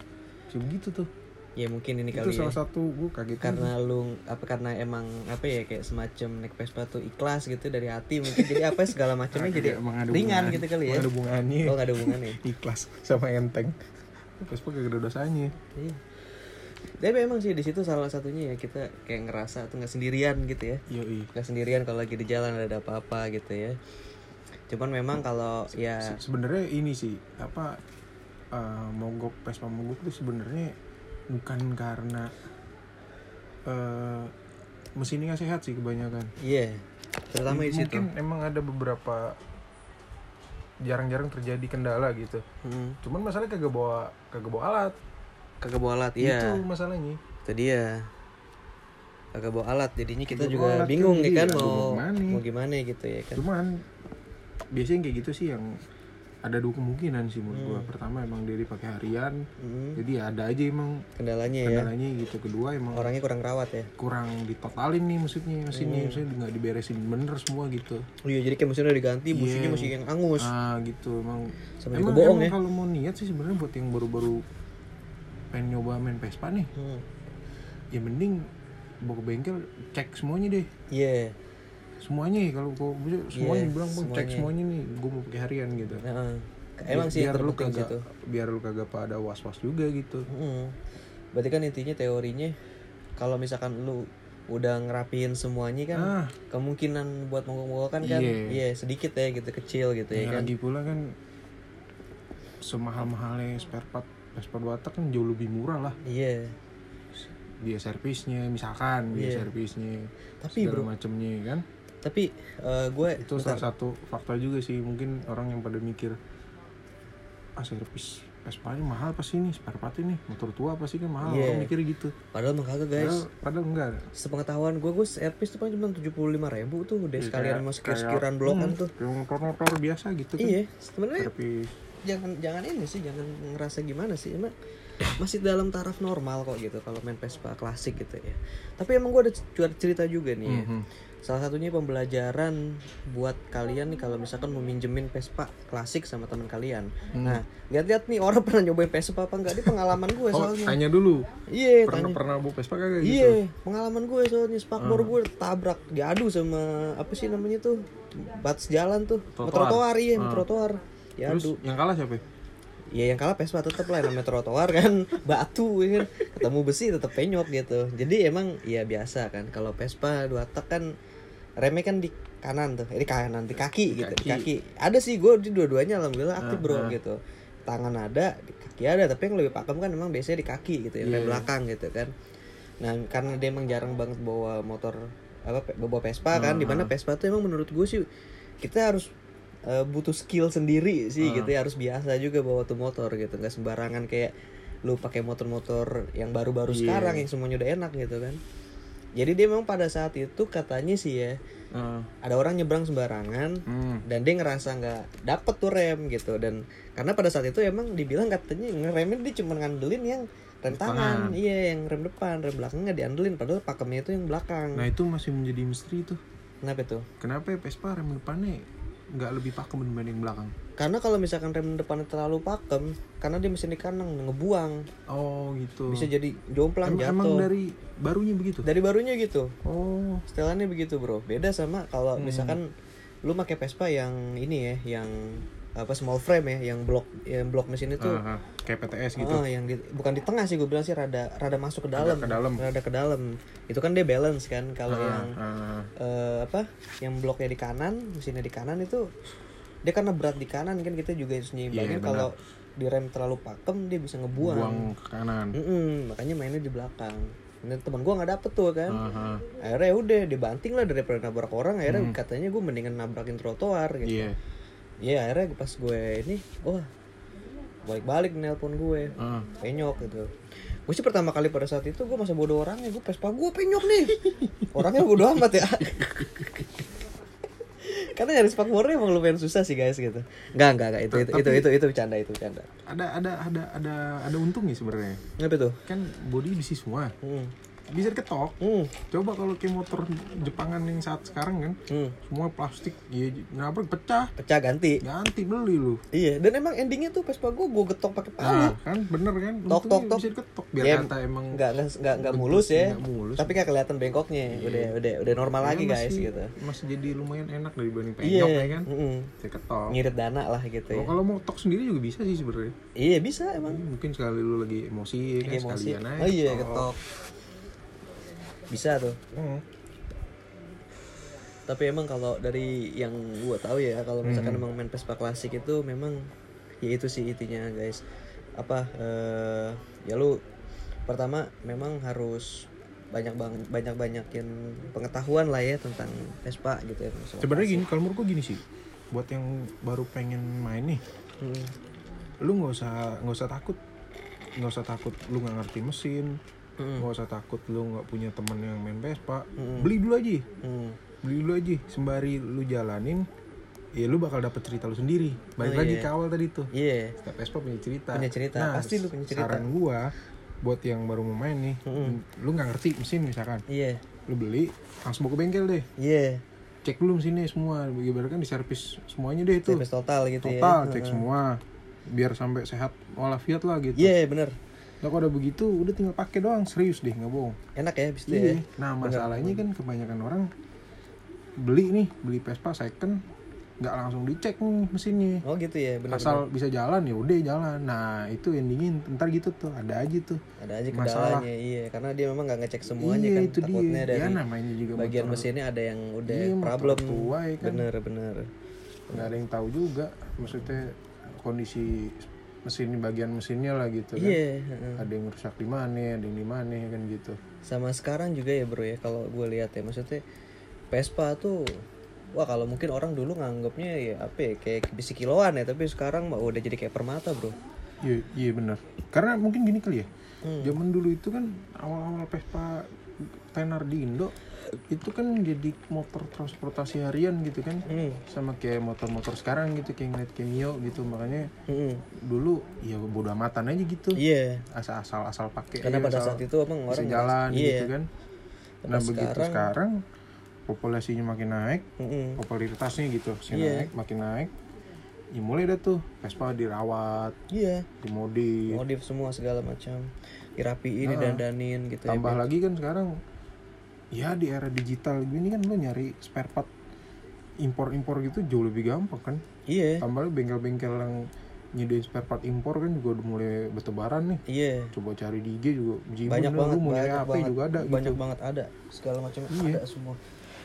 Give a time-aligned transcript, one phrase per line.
[0.48, 1.08] Bisa begitu tuh.
[1.52, 2.48] Ya mungkin ini itu kali ya.
[2.48, 6.88] salah satu gue kaget karena lu apa karena emang apa ya kayak semacam naik Vespa
[6.88, 10.96] tuh ikhlas gitu dari hati mungkin jadi apa segala macamnya jadi Emang ringan gitu kali
[10.96, 11.04] ya.
[11.04, 11.62] Ada hubungannya.
[11.68, 12.32] Oh ada hubungannya.
[12.56, 13.68] Ikhlas sama enteng
[14.46, 15.48] Vespa gak ada dosanya.
[15.78, 15.94] Iya.
[16.98, 20.74] Tapi emang sih di situ salah satunya ya kita kayak ngerasa tuh nggak sendirian gitu
[20.74, 20.78] ya.
[20.90, 21.26] Yoi.
[21.30, 23.72] nggak sendirian kalau lagi di jalan ada apa-apa gitu ya.
[24.70, 27.78] Cuman memang kalau ya Se- sebenarnya ini sih apa
[28.50, 30.74] eh, mogok Vespa mogok itu sebenarnya
[31.30, 32.26] bukan karena
[33.62, 34.24] eh
[34.98, 36.26] mesinnya sehat sih kebanyakan.
[36.42, 36.74] Iya
[37.32, 37.92] terutama di situ.
[37.92, 39.36] mungkin emang ada beberapa
[40.82, 42.38] jarang-jarang terjadi kendala gitu.
[42.66, 44.94] Hmm, cuman masalahnya kagak bawa kagak bawa alat.
[45.62, 46.38] Kagak bawa alat iya.
[46.38, 47.14] itu masalahnya.
[47.16, 48.02] Itu dia.
[49.32, 51.48] Kagak bawa alat jadinya kita Kagak juga alat bingung kan, ya kan?
[51.48, 52.20] iya, mau mau gimana?
[52.20, 53.36] mau gimana gitu ya kan?
[53.40, 53.64] Cuman
[54.72, 55.64] biasanya kayak gitu sih yang
[56.42, 57.80] ada dua kemungkinan sih menurut gua.
[57.86, 59.46] Pertama emang dia dipakai harian.
[59.56, 61.68] Hmm, jadi ya ada aja emang kendalanya ya.
[61.70, 62.36] kendalanya gitu.
[62.36, 63.84] Kedua emang orangnya kurang rawat ya?
[63.94, 66.02] kurang ditotalin nih maksudnya mesinnya.
[66.10, 68.02] Maksudnya nggak diberesin bener semua gitu.
[68.02, 69.70] Oh iya jadi kayak mesinnya udah diganti businya Iya.
[69.70, 70.42] masih yang angus.
[70.42, 71.22] Ah gitu.
[71.22, 71.40] Emang
[71.78, 72.50] Sama emang, bohong emang ya.
[72.50, 74.36] kalau mau niat sih sebenarnya buat yang baru-baru
[75.48, 76.66] pengen nyoba main Vespa nih.
[76.74, 76.98] Hmm.
[77.88, 78.40] ya mending
[78.98, 79.56] bawa ke bengkel
[79.92, 80.66] cek semuanya deh.
[80.88, 81.30] Iya
[82.02, 84.32] semuanya kalau kau bisa semuanya Iya, bilang bang cek semuanya.
[84.34, 85.94] semuanya nih gue mau pakai harian gitu.
[86.02, 86.34] Nah,
[86.82, 90.20] emang sih yang biar lu kagak situ biar lu kagak pada was was juga gitu.
[90.26, 90.66] Hmm.
[91.30, 92.50] berarti kan intinya teorinya
[93.14, 94.04] kalau misalkan lu
[94.50, 96.26] udah ngerapiin semuanya kan ah.
[96.50, 98.50] kemungkinan buat mogok-mogokan kan Iya.
[98.50, 100.42] iya sedikit ya gitu kecil gitu ya ya kan.
[100.42, 101.14] lagi pula kan
[102.58, 104.04] semahal mahalnya spare part
[104.54, 105.94] dua tak kan jauh lebih murah lah.
[106.02, 106.48] Iya.
[107.62, 109.38] Dia servisnya misalkan dia Iya.
[109.40, 110.02] servisnya
[110.42, 111.58] Tapi, segala macemnya kan
[112.02, 116.12] tapi eh, gue itu salah satu fakta juga sih mungkin orang yang pada mikir
[117.52, 119.54] ah servis Vespa ini mahal apa sih ini?
[119.54, 120.18] Spare part ini?
[120.26, 121.30] Motor tua apa sih kan mahal?
[121.30, 121.46] Iya.
[121.46, 122.10] orang mikir gitu.
[122.34, 123.06] Padahal mah kagak guys.
[123.06, 123.90] Padahal, padahal enggak.
[124.10, 127.62] Sepengetahuan gue gue servis tuh paling cuma tujuh puluh lima ribu tuh udah Ya, sekalian
[127.62, 128.88] kayak- masuk kayak- sekiran blokan hmm, tuh.
[128.90, 130.42] kayak motor-motor biasa gitu kan.
[130.42, 131.22] Iya sebenarnya
[132.02, 134.50] jangan jangan ini sih jangan ngerasa gimana sih emang
[135.16, 138.34] masih dalam taraf normal kok gitu kalau main Vespa klasik gitu ya
[138.74, 139.32] tapi emang gue ada
[139.72, 140.64] cerita juga nih ya.
[140.64, 140.82] Mhm.
[141.18, 142.74] salah satunya pembelajaran
[143.08, 147.24] buat kalian nih kalau misalkan mau minjemin Vespa klasik sama teman kalian Hmm.
[147.24, 150.88] nah lihat-lihat nih orang pernah nyobain Vespa apa enggak ini pengalaman gue oh soalnya tanya
[150.88, 153.32] dulu iya pernah tanya pernah bawa Vespa kagak gitu Iya,
[153.62, 156.62] pengalaman gue soalnya spakbor gue tabrak diadu sama
[156.96, 157.78] apa sih namanya tuh
[158.38, 159.94] batas jalan tuh, Trotoar.
[159.96, 160.28] iya, Ah.
[160.28, 160.72] trotoar.
[161.12, 161.50] terus Diadu.
[161.62, 162.22] yang kalah siapa ya?
[162.92, 166.04] Ya yang kalah Vespa tetep lah namanya trotoar kan batu ya kan.
[166.38, 167.88] Ketemu besi tetep penyok gitu.
[167.92, 170.92] Jadi emang ya biasa kan kalau Vespa dua tak kan
[171.56, 172.08] remnya kan di
[172.42, 174.54] kanan tuh, eh, di kanan di kaki gitu, di kaki.
[174.80, 177.20] Ada sih gue di dua-duanya alhamdulillah aktif bro gitu.
[177.62, 180.96] Tangan ada, di kaki ada, tapi yang lebih pakem kan emang biasanya di kaki gitu
[180.98, 181.26] ya, rem Iya.
[181.28, 182.10] belakang gitu kan.
[182.82, 185.06] Nah, karena dia emang jarang banget bawa motor
[185.46, 188.02] apa bawa Vespa kan, di mana Vespa tuh emang menurut gue sih
[188.58, 189.06] kita harus
[189.64, 191.62] eh, butuh skill sendiri sih gitu ya.
[191.62, 193.34] Harus biasa juga bawa tuh motor gitu.
[193.34, 194.32] Nggak sembarangan kayak
[194.82, 196.80] lu pakai motor-motor yang baru-baru Iya.
[196.90, 198.34] sekarang yang semuanya udah enak gitu kan.
[199.12, 201.32] Jadi dia memang pada saat itu katanya sih ya
[201.72, 204.04] Ah, ada orang nyebrang sembarangan hmm.
[204.04, 206.36] dan dia ngerasa nggak dapet tuh rem gitu.
[206.36, 210.22] Dan karena pada saat itu emang dibilang katanya ngeremnya dia cuma ngandelin yang
[210.60, 211.32] rem tangan Tangan.
[211.32, 213.34] iya yang rem depan rem belakang nggak diandelin.
[213.40, 214.76] Padahal pakemnya itu yang belakang.
[214.76, 216.20] Nah itu masih menjadi misteri tuh.
[216.60, 217.02] Kenapa tuh?
[217.24, 218.60] Kenapa ya Vespa rem depannya
[219.12, 220.48] nggak lebih pakem dibanding belakang.
[220.72, 224.72] Karena kalau misalkan rem depannya terlalu pakem karena dia mesin di kanan ngebuang.
[225.06, 225.92] Oh gitu.
[225.92, 227.40] Bisa jadi jomplang Em- emang jatuh.
[227.40, 227.62] dari
[227.96, 228.64] barunya begitu?
[228.64, 229.52] Dari barunya gitu.
[229.62, 230.16] Oh.
[230.24, 231.20] Setelannya begitu bro.
[231.20, 232.24] Beda sama kalau Hmm.
[232.24, 232.72] misalkan
[233.20, 235.08] lu pakai Vespa yang ini ya yang
[235.72, 238.36] apa small frame ya yang blok yang blok mesin itu ah.
[238.62, 241.56] kayak PTS gitu Oh, yang di, bukan di tengah sih gue bilang sih rada rada
[241.56, 242.20] masuk ke dalam.
[242.20, 242.52] ke dalam.
[242.54, 243.40] Rada ke dalam.
[243.64, 245.80] Itu kan dia balance kan kalau Ah, yang ah.
[245.96, 246.68] eh, apa?
[247.00, 249.08] Yang bloknya di kanan, mesinnya di kanan itu
[249.80, 252.30] dia karena berat di kanan kan kita juga harus Iya, nyimbangin kalau
[252.72, 254.56] di rem terlalu pakem dia bisa ngebuang.
[254.56, 257.16] buang ke kanan Mm-mm, makanya mainnya di belakang.
[257.62, 258.92] Ini teman gua nggak dapet tuh kan.
[258.92, 259.36] Ah.
[259.58, 261.80] Akhirnya ya udah dibanting lah daripada nabrak orang.
[261.80, 264.28] Akhirnya katanya gue mendingan nabrakin trotoar gitu.
[265.02, 266.86] Iya Iya akhirnya pas gue ini, wah
[267.82, 269.10] balik-balik nelpon gue.
[269.18, 269.42] Ah.
[269.58, 270.30] penyok gitu.
[270.82, 273.84] Gue sih pertama kali pada saat itu gue masih bodoh orangnya gue Vespa gue penyok
[273.86, 274.04] nih.
[274.78, 275.66] Orangnya bodoh amat ya.
[278.12, 280.22] Karena nyari spakbornya emang lumayan susah sih guys gitu.
[280.54, 281.02] Nggak nggak nggak.
[281.06, 282.62] Itu itu itu itu itu bercanda itu bercanda.
[282.86, 283.94] Ada ada ada ada
[284.26, 285.16] ada untungnya sebenarnya.
[285.42, 287.10] Apa tuh kan body besi semua.
[287.22, 287.46] Hmm.
[287.90, 288.50] Bisa diketok.
[288.56, 288.84] Hmm.
[289.08, 290.00] coba kalau kayak motor
[290.38, 292.08] Jepangan yang saat sekarang kan Hmm.
[292.24, 293.82] semua plastik ya kenapa?
[293.82, 294.26] Pecah.
[294.32, 294.98] Pecah ganti.
[294.98, 295.94] Ganti beli lu.
[296.08, 298.54] Iya dan emang endingnya tuh Vespa gue gue getok pakai palu.
[298.62, 299.54] Nah kan bener kan?
[299.62, 300.18] Tok, tok, tok.
[300.18, 302.92] bisa diketok biar Ya, kata emang nggak nggak nggak nggak mulus ya.
[302.92, 303.36] nggak mulus.
[303.36, 304.46] tapi kayak kelihatan bengkoknya.
[304.62, 306.44] Udah udah udah normal ya lagi guys masih, gitu.
[306.62, 308.82] masih jadi lumayan enak dibanding iya penyok ya kan?
[308.84, 309.14] mm-mm.
[309.32, 312.34] bisa ketok ngirit dana lah gitu Oh, ya kalau mau tok sendiri juga bisa sih
[312.34, 312.72] sebenarnya.
[312.92, 313.72] Iya bisa emang.
[313.74, 315.52] Mungkin sekali lu lagi emosi ya kan?
[315.54, 315.88] Emosi.
[315.88, 316.60] sekalian aja Oh iya ketok.
[316.62, 316.94] ketok.
[318.72, 319.12] Bisa tuh.
[319.36, 319.60] Hmm.
[321.62, 323.12] Tapi emang kalau dari yang
[323.44, 326.18] gua tahu ya kalau misalkan emang main Vespa klasik itu memang
[326.82, 328.02] ya itu sih intinya guys.
[328.58, 329.70] Apa eh
[330.04, 330.42] ya lu
[331.04, 332.66] pertama memang harus
[333.12, 334.46] banyak bang banyak banyakin
[334.90, 336.08] pengetahuan lah ya tentang
[336.40, 337.12] Vespa gitu ya.
[337.36, 338.56] sebenarnya gini kalau menurut gua gini sih
[339.12, 339.44] buat yang
[339.84, 341.00] baru pengen main nih
[341.42, 341.58] Hmm.
[342.38, 343.74] lu nggak usah nggak usah takut
[344.54, 346.38] nggak usah takut lu nggak ngerti mesin
[346.74, 346.98] Hmm.
[346.98, 349.80] nggak usah takut lu nggak punya temen yang main Vespa Mm-mm.
[349.80, 350.88] beli dulu aja Hmm.
[351.20, 353.28] beli dulu aja sembari lu jalanin
[353.92, 356.00] ya lu bakal dapet cerita lu sendiri balik Oh, lagi iya.
[356.00, 357.12] ke awal tadi tuh Iya.
[357.14, 358.56] setiap Vespa punya cerita Punya cerita.
[358.58, 359.44] nah, Pasti lu punya cerita.
[359.46, 360.08] saran gua
[360.58, 362.12] buat yang baru mau main nih Mm-mm.
[362.38, 364.00] lu nggak ngerti mesin misalkan Iya.
[364.24, 366.40] lu beli langsung bawa ke bengkel deh Iya.
[366.82, 370.56] cek dulu mesinnya semua ibaratkan diservis semuanya deh itu total gitu ya.
[370.56, 371.60] total cek semua
[372.04, 374.50] biar sampai sehat walafiat lah gitu Iya, bener.
[375.02, 377.54] Nah kalau udah begitu udah tinggal pakai doang serius deh nggak bohong.
[377.74, 378.38] Enak ya habis itu ya.
[378.38, 378.54] Iya.
[378.78, 380.42] Nah masalahnya kan kebanyakan orang
[381.52, 383.18] beli nih beli Vespa second
[383.82, 385.42] nggak langsung dicek nih mesinnya.
[385.42, 386.14] Oh gitu ya, benar.
[386.14, 387.78] Asal bisa jalan ya udah jalan.
[387.82, 390.38] Nah itu endingin ntar gitu tuh ada aja tuh.
[390.62, 391.42] ada aja Masalah.
[391.42, 394.06] iya karena dia memang nggak ngecek semuanya iya kan itu takutnya dia.
[394.06, 395.34] dari ya namanya juga bagian motor.
[395.34, 397.64] mesinnya ada yang udah Iya, problem tua ya kan.
[397.74, 398.34] bener bener
[399.12, 400.06] nggak ada yang tahu juga
[400.38, 400.80] maksudnya
[401.42, 402.06] kondisi
[402.62, 404.26] mesin bagian mesinnya lah gitu kan.
[404.26, 404.94] iya heeh.
[405.02, 407.32] Ada yang rusak di mana, ada yang di mana kan gitu.
[407.62, 410.22] sama sekarang juga ya bro ya kalau gue lihat ya maksudnya
[410.90, 411.66] Vespa tuh
[412.32, 416.30] wah kalau mungkin orang dulu nganggapnya ya apa ya kayak besi kiloan ya tapi sekarang
[416.30, 417.50] mah udah jadi kayak permata bro
[418.02, 418.78] Iya, iya benar.
[419.14, 420.06] Karena mungkin gini kali ya.
[420.42, 420.66] Hmm.
[420.66, 422.82] Zaman dulu itu kan awal-awal Vespa
[423.54, 424.34] tenar di Indo
[424.88, 427.80] itu kan jadi motor transportasi harian gitu kan.
[427.84, 428.12] Hmm.
[428.26, 431.96] Sama kayak motor-motor sekarang gitu kayak ngeliat Cameo gitu makanya Hmm.
[432.20, 434.12] dulu ya bodo amatan aja gitu.
[434.12, 437.84] iya Asal-asal asal pakai karena aja, pada asal saat itu emang orang jalan iya gitu
[437.88, 438.02] kan.
[438.82, 439.90] Nah, Tapi begitu sekarang- sekarang
[440.62, 442.38] populasinya makin naik, Mm-mm.
[442.38, 443.72] popularitasnya gitu, makin Iya.
[443.76, 444.50] naik, makin naik.
[445.30, 450.04] Ya mulai dah tuh Vespa dirawat, iya dimodif, modif semua segala macam
[450.52, 453.16] dirapiin Nah, didandanin gitu ya tambah lagi kan sekarang
[454.12, 456.68] ya di era digital gini kan lo nyari spare part
[457.56, 459.36] impor-impor gitu jauh lebih gampang kan.
[459.64, 460.00] Iya.
[460.00, 461.14] Tambah bengkel-bengkel yang
[461.72, 464.38] nyediain spare part impor kan juga udah mulai bertebaran nih.
[464.44, 464.72] Iya.
[464.92, 467.80] Coba cari di IG juga Jimin banyak banget lu mau banyak apa banget juga ada
[467.82, 469.72] banyak gitu banget ada segala macam Iya.
[469.72, 470.14] ada semua.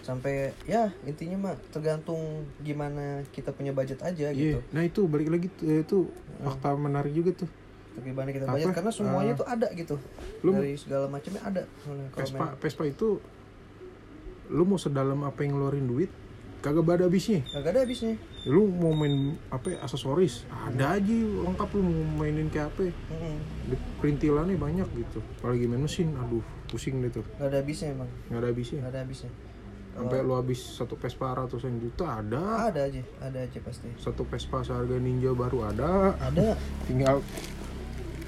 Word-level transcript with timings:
Sampai 0.03 0.33
ya 0.63 0.83
intinya 1.03 1.37
mah 1.37 1.55
tergantung 1.69 2.19
gimana 2.61 3.23
kita 3.31 3.51
punya 3.51 3.71
budget 3.71 3.99
aja 3.99 4.31
iya. 4.31 4.55
gitu. 4.55 4.59
Nah 4.71 4.83
itu 4.83 4.99
balik 5.07 5.27
lagi 5.29 5.47
eh, 5.63 5.83
itu 5.83 6.07
fakta 6.39 6.75
menarik 6.75 7.11
juga 7.11 7.31
tuh. 7.37 7.49
Tapi 7.95 8.13
gimana 8.13 8.29
kita 8.29 8.45
Apa? 8.45 8.55
budget 8.55 8.71
karena 8.71 8.91
semuanya 8.91 9.33
Ah. 9.35 9.39
tuh 9.39 9.47
ada 9.47 9.67
gitu. 9.73 9.95
Lu- 10.43 10.55
dari 10.55 10.75
segala 10.75 11.07
macamnya 11.07 11.41
ada. 11.43 11.63
Kalau 11.77 12.03
Vespa 12.15 12.45
Vespa 12.59 12.83
itu 12.83 13.07
lu 14.47 14.63
mau 14.63 14.79
sedalam 14.79 15.23
apa 15.27 15.43
yang 15.43 15.59
ngeluarin 15.59 15.87
duit 15.87 16.11
kagak 16.61 16.99
ada 16.99 17.05
habisnya. 17.07 17.41
Kagak 17.47 17.71
ada 17.73 17.79
habisnya. 17.85 18.15
Lu 18.47 18.67
mau 18.67 18.91
main 18.95 19.37
apa 19.53 19.77
aksesoris 19.83 20.47
ada 20.49 20.97
aja 20.97 21.17
lengkap 21.47 21.69
lu 21.77 21.81
mau 21.83 22.25
mainin 22.25 22.49
kayak 22.49 22.73
apa. 22.73 22.91
Di 23.69 23.75
perintilannya 24.01 24.57
banyak 24.57 24.87
gitu. 24.97 25.19
Apalagi 25.39 25.65
main 25.69 25.83
mesin 25.83 26.11
aduh 26.17 26.43
pusing 26.67 26.99
deh 27.03 27.11
tuh. 27.11 27.25
Nggak 27.37 27.47
ada 27.47 27.57
habisnya 27.61 27.87
emang. 27.93 28.09
Nggak 28.27 28.39
ada 28.39 28.47
habisnya. 28.51 28.79
Nggak 28.83 28.93
ada 28.93 29.01
habisnya. 29.05 29.31
Sampai 29.97 30.21
lu 30.21 30.33
habis 30.37 30.61
satu 30.61 30.93
Vespa 30.93 31.33
ratusan 31.33 31.81
juta 31.81 32.21
ada. 32.21 32.69
Ada 32.69 32.81
aja 32.85 33.01
ada 33.21 33.39
aja 33.41 33.59
pasti. 33.61 33.89
Satu 33.97 34.27
Vespa 34.29 34.61
seharga 34.61 34.97
Ninja 35.01 35.33
baru 35.33 35.65
ada. 35.65 36.13
Ada. 36.21 36.53
Tinggal 36.87 37.21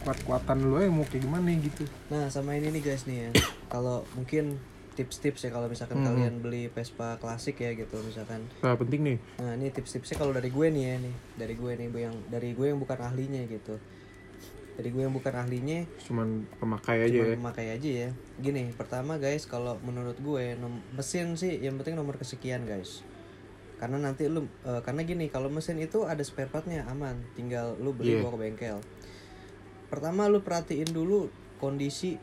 kuat-kuatan 0.02 0.66
lu 0.66 0.80
aja 0.80 0.90
mau 0.90 1.06
kayak 1.06 1.28
gimana 1.28 1.54
gitu. 1.60 1.86
Nah 2.10 2.32
sama 2.32 2.58
ini 2.58 2.74
nih 2.74 2.82
guys 2.82 3.06
nih 3.06 3.30
ya. 3.30 3.30
Kalau 3.70 4.02
mungkin 4.18 4.58
tips-tips 5.00 5.48
ya 5.48 5.50
kalau 5.50 5.66
misalkan 5.66 6.04
Hmm. 6.04 6.12
kalian 6.12 6.44
beli 6.44 6.68
Vespa 6.68 7.16
klasik 7.16 7.56
ya 7.58 7.72
gitu 7.72 7.96
misalkan. 8.04 8.44
Nah 8.60 8.76
penting 8.76 9.00
nih. 9.02 9.18
Nah 9.40 9.56
ini 9.56 9.72
tips-tipsnya 9.72 10.20
kalau 10.20 10.36
dari 10.36 10.52
gue 10.52 10.68
nih 10.68 10.84
ya 10.84 10.96
nih. 11.00 11.16
Dari 11.40 11.54
gue 11.56 11.72
nih 11.74 11.88
yang 11.96 12.16
dari 12.28 12.52
gue 12.52 12.68
yang 12.68 12.78
bukan 12.78 13.00
ahlinya 13.00 13.48
gitu. 13.48 13.80
Dari 14.76 14.90
gue 14.90 15.02
yang 15.02 15.12
bukan 15.12 15.34
ahlinya 15.34 15.84
cuman 16.04 16.48
pemakai 16.56 17.04
aja 17.04 17.16
cuma 17.16 17.28
ya. 17.28 17.36
memakai 17.36 17.68
aja 17.72 17.90
ya. 18.04 18.10
Gini 18.38 18.72
pertama 18.72 19.16
guys 19.16 19.44
kalau 19.44 19.80
menurut 19.80 20.20
gue 20.20 20.44
mesin 20.94 21.34
sih 21.34 21.56
yang 21.58 21.80
penting 21.80 21.96
nomor 21.96 22.16
kesekian 22.16 22.68
guys. 22.68 23.04
Karena 23.80 23.96
nanti 23.98 24.28
lu 24.28 24.44
eh, 24.68 24.84
karena 24.84 25.04
gini 25.04 25.28
kalau 25.28 25.48
mesin 25.48 25.80
itu 25.80 26.04
ada 26.04 26.20
spare 26.22 26.48
partnya 26.48 26.84
aman. 26.86 27.16
Tinggal 27.34 27.80
lu 27.80 27.96
beli 27.96 28.20
Iya. 28.20 28.24
bawa 28.24 28.36
ke 28.36 28.40
bengkel. 28.42 28.78
Pertama 29.88 30.28
lu 30.28 30.40
perhatiin 30.40 30.92
dulu 30.92 31.28
kondisi 31.58 32.16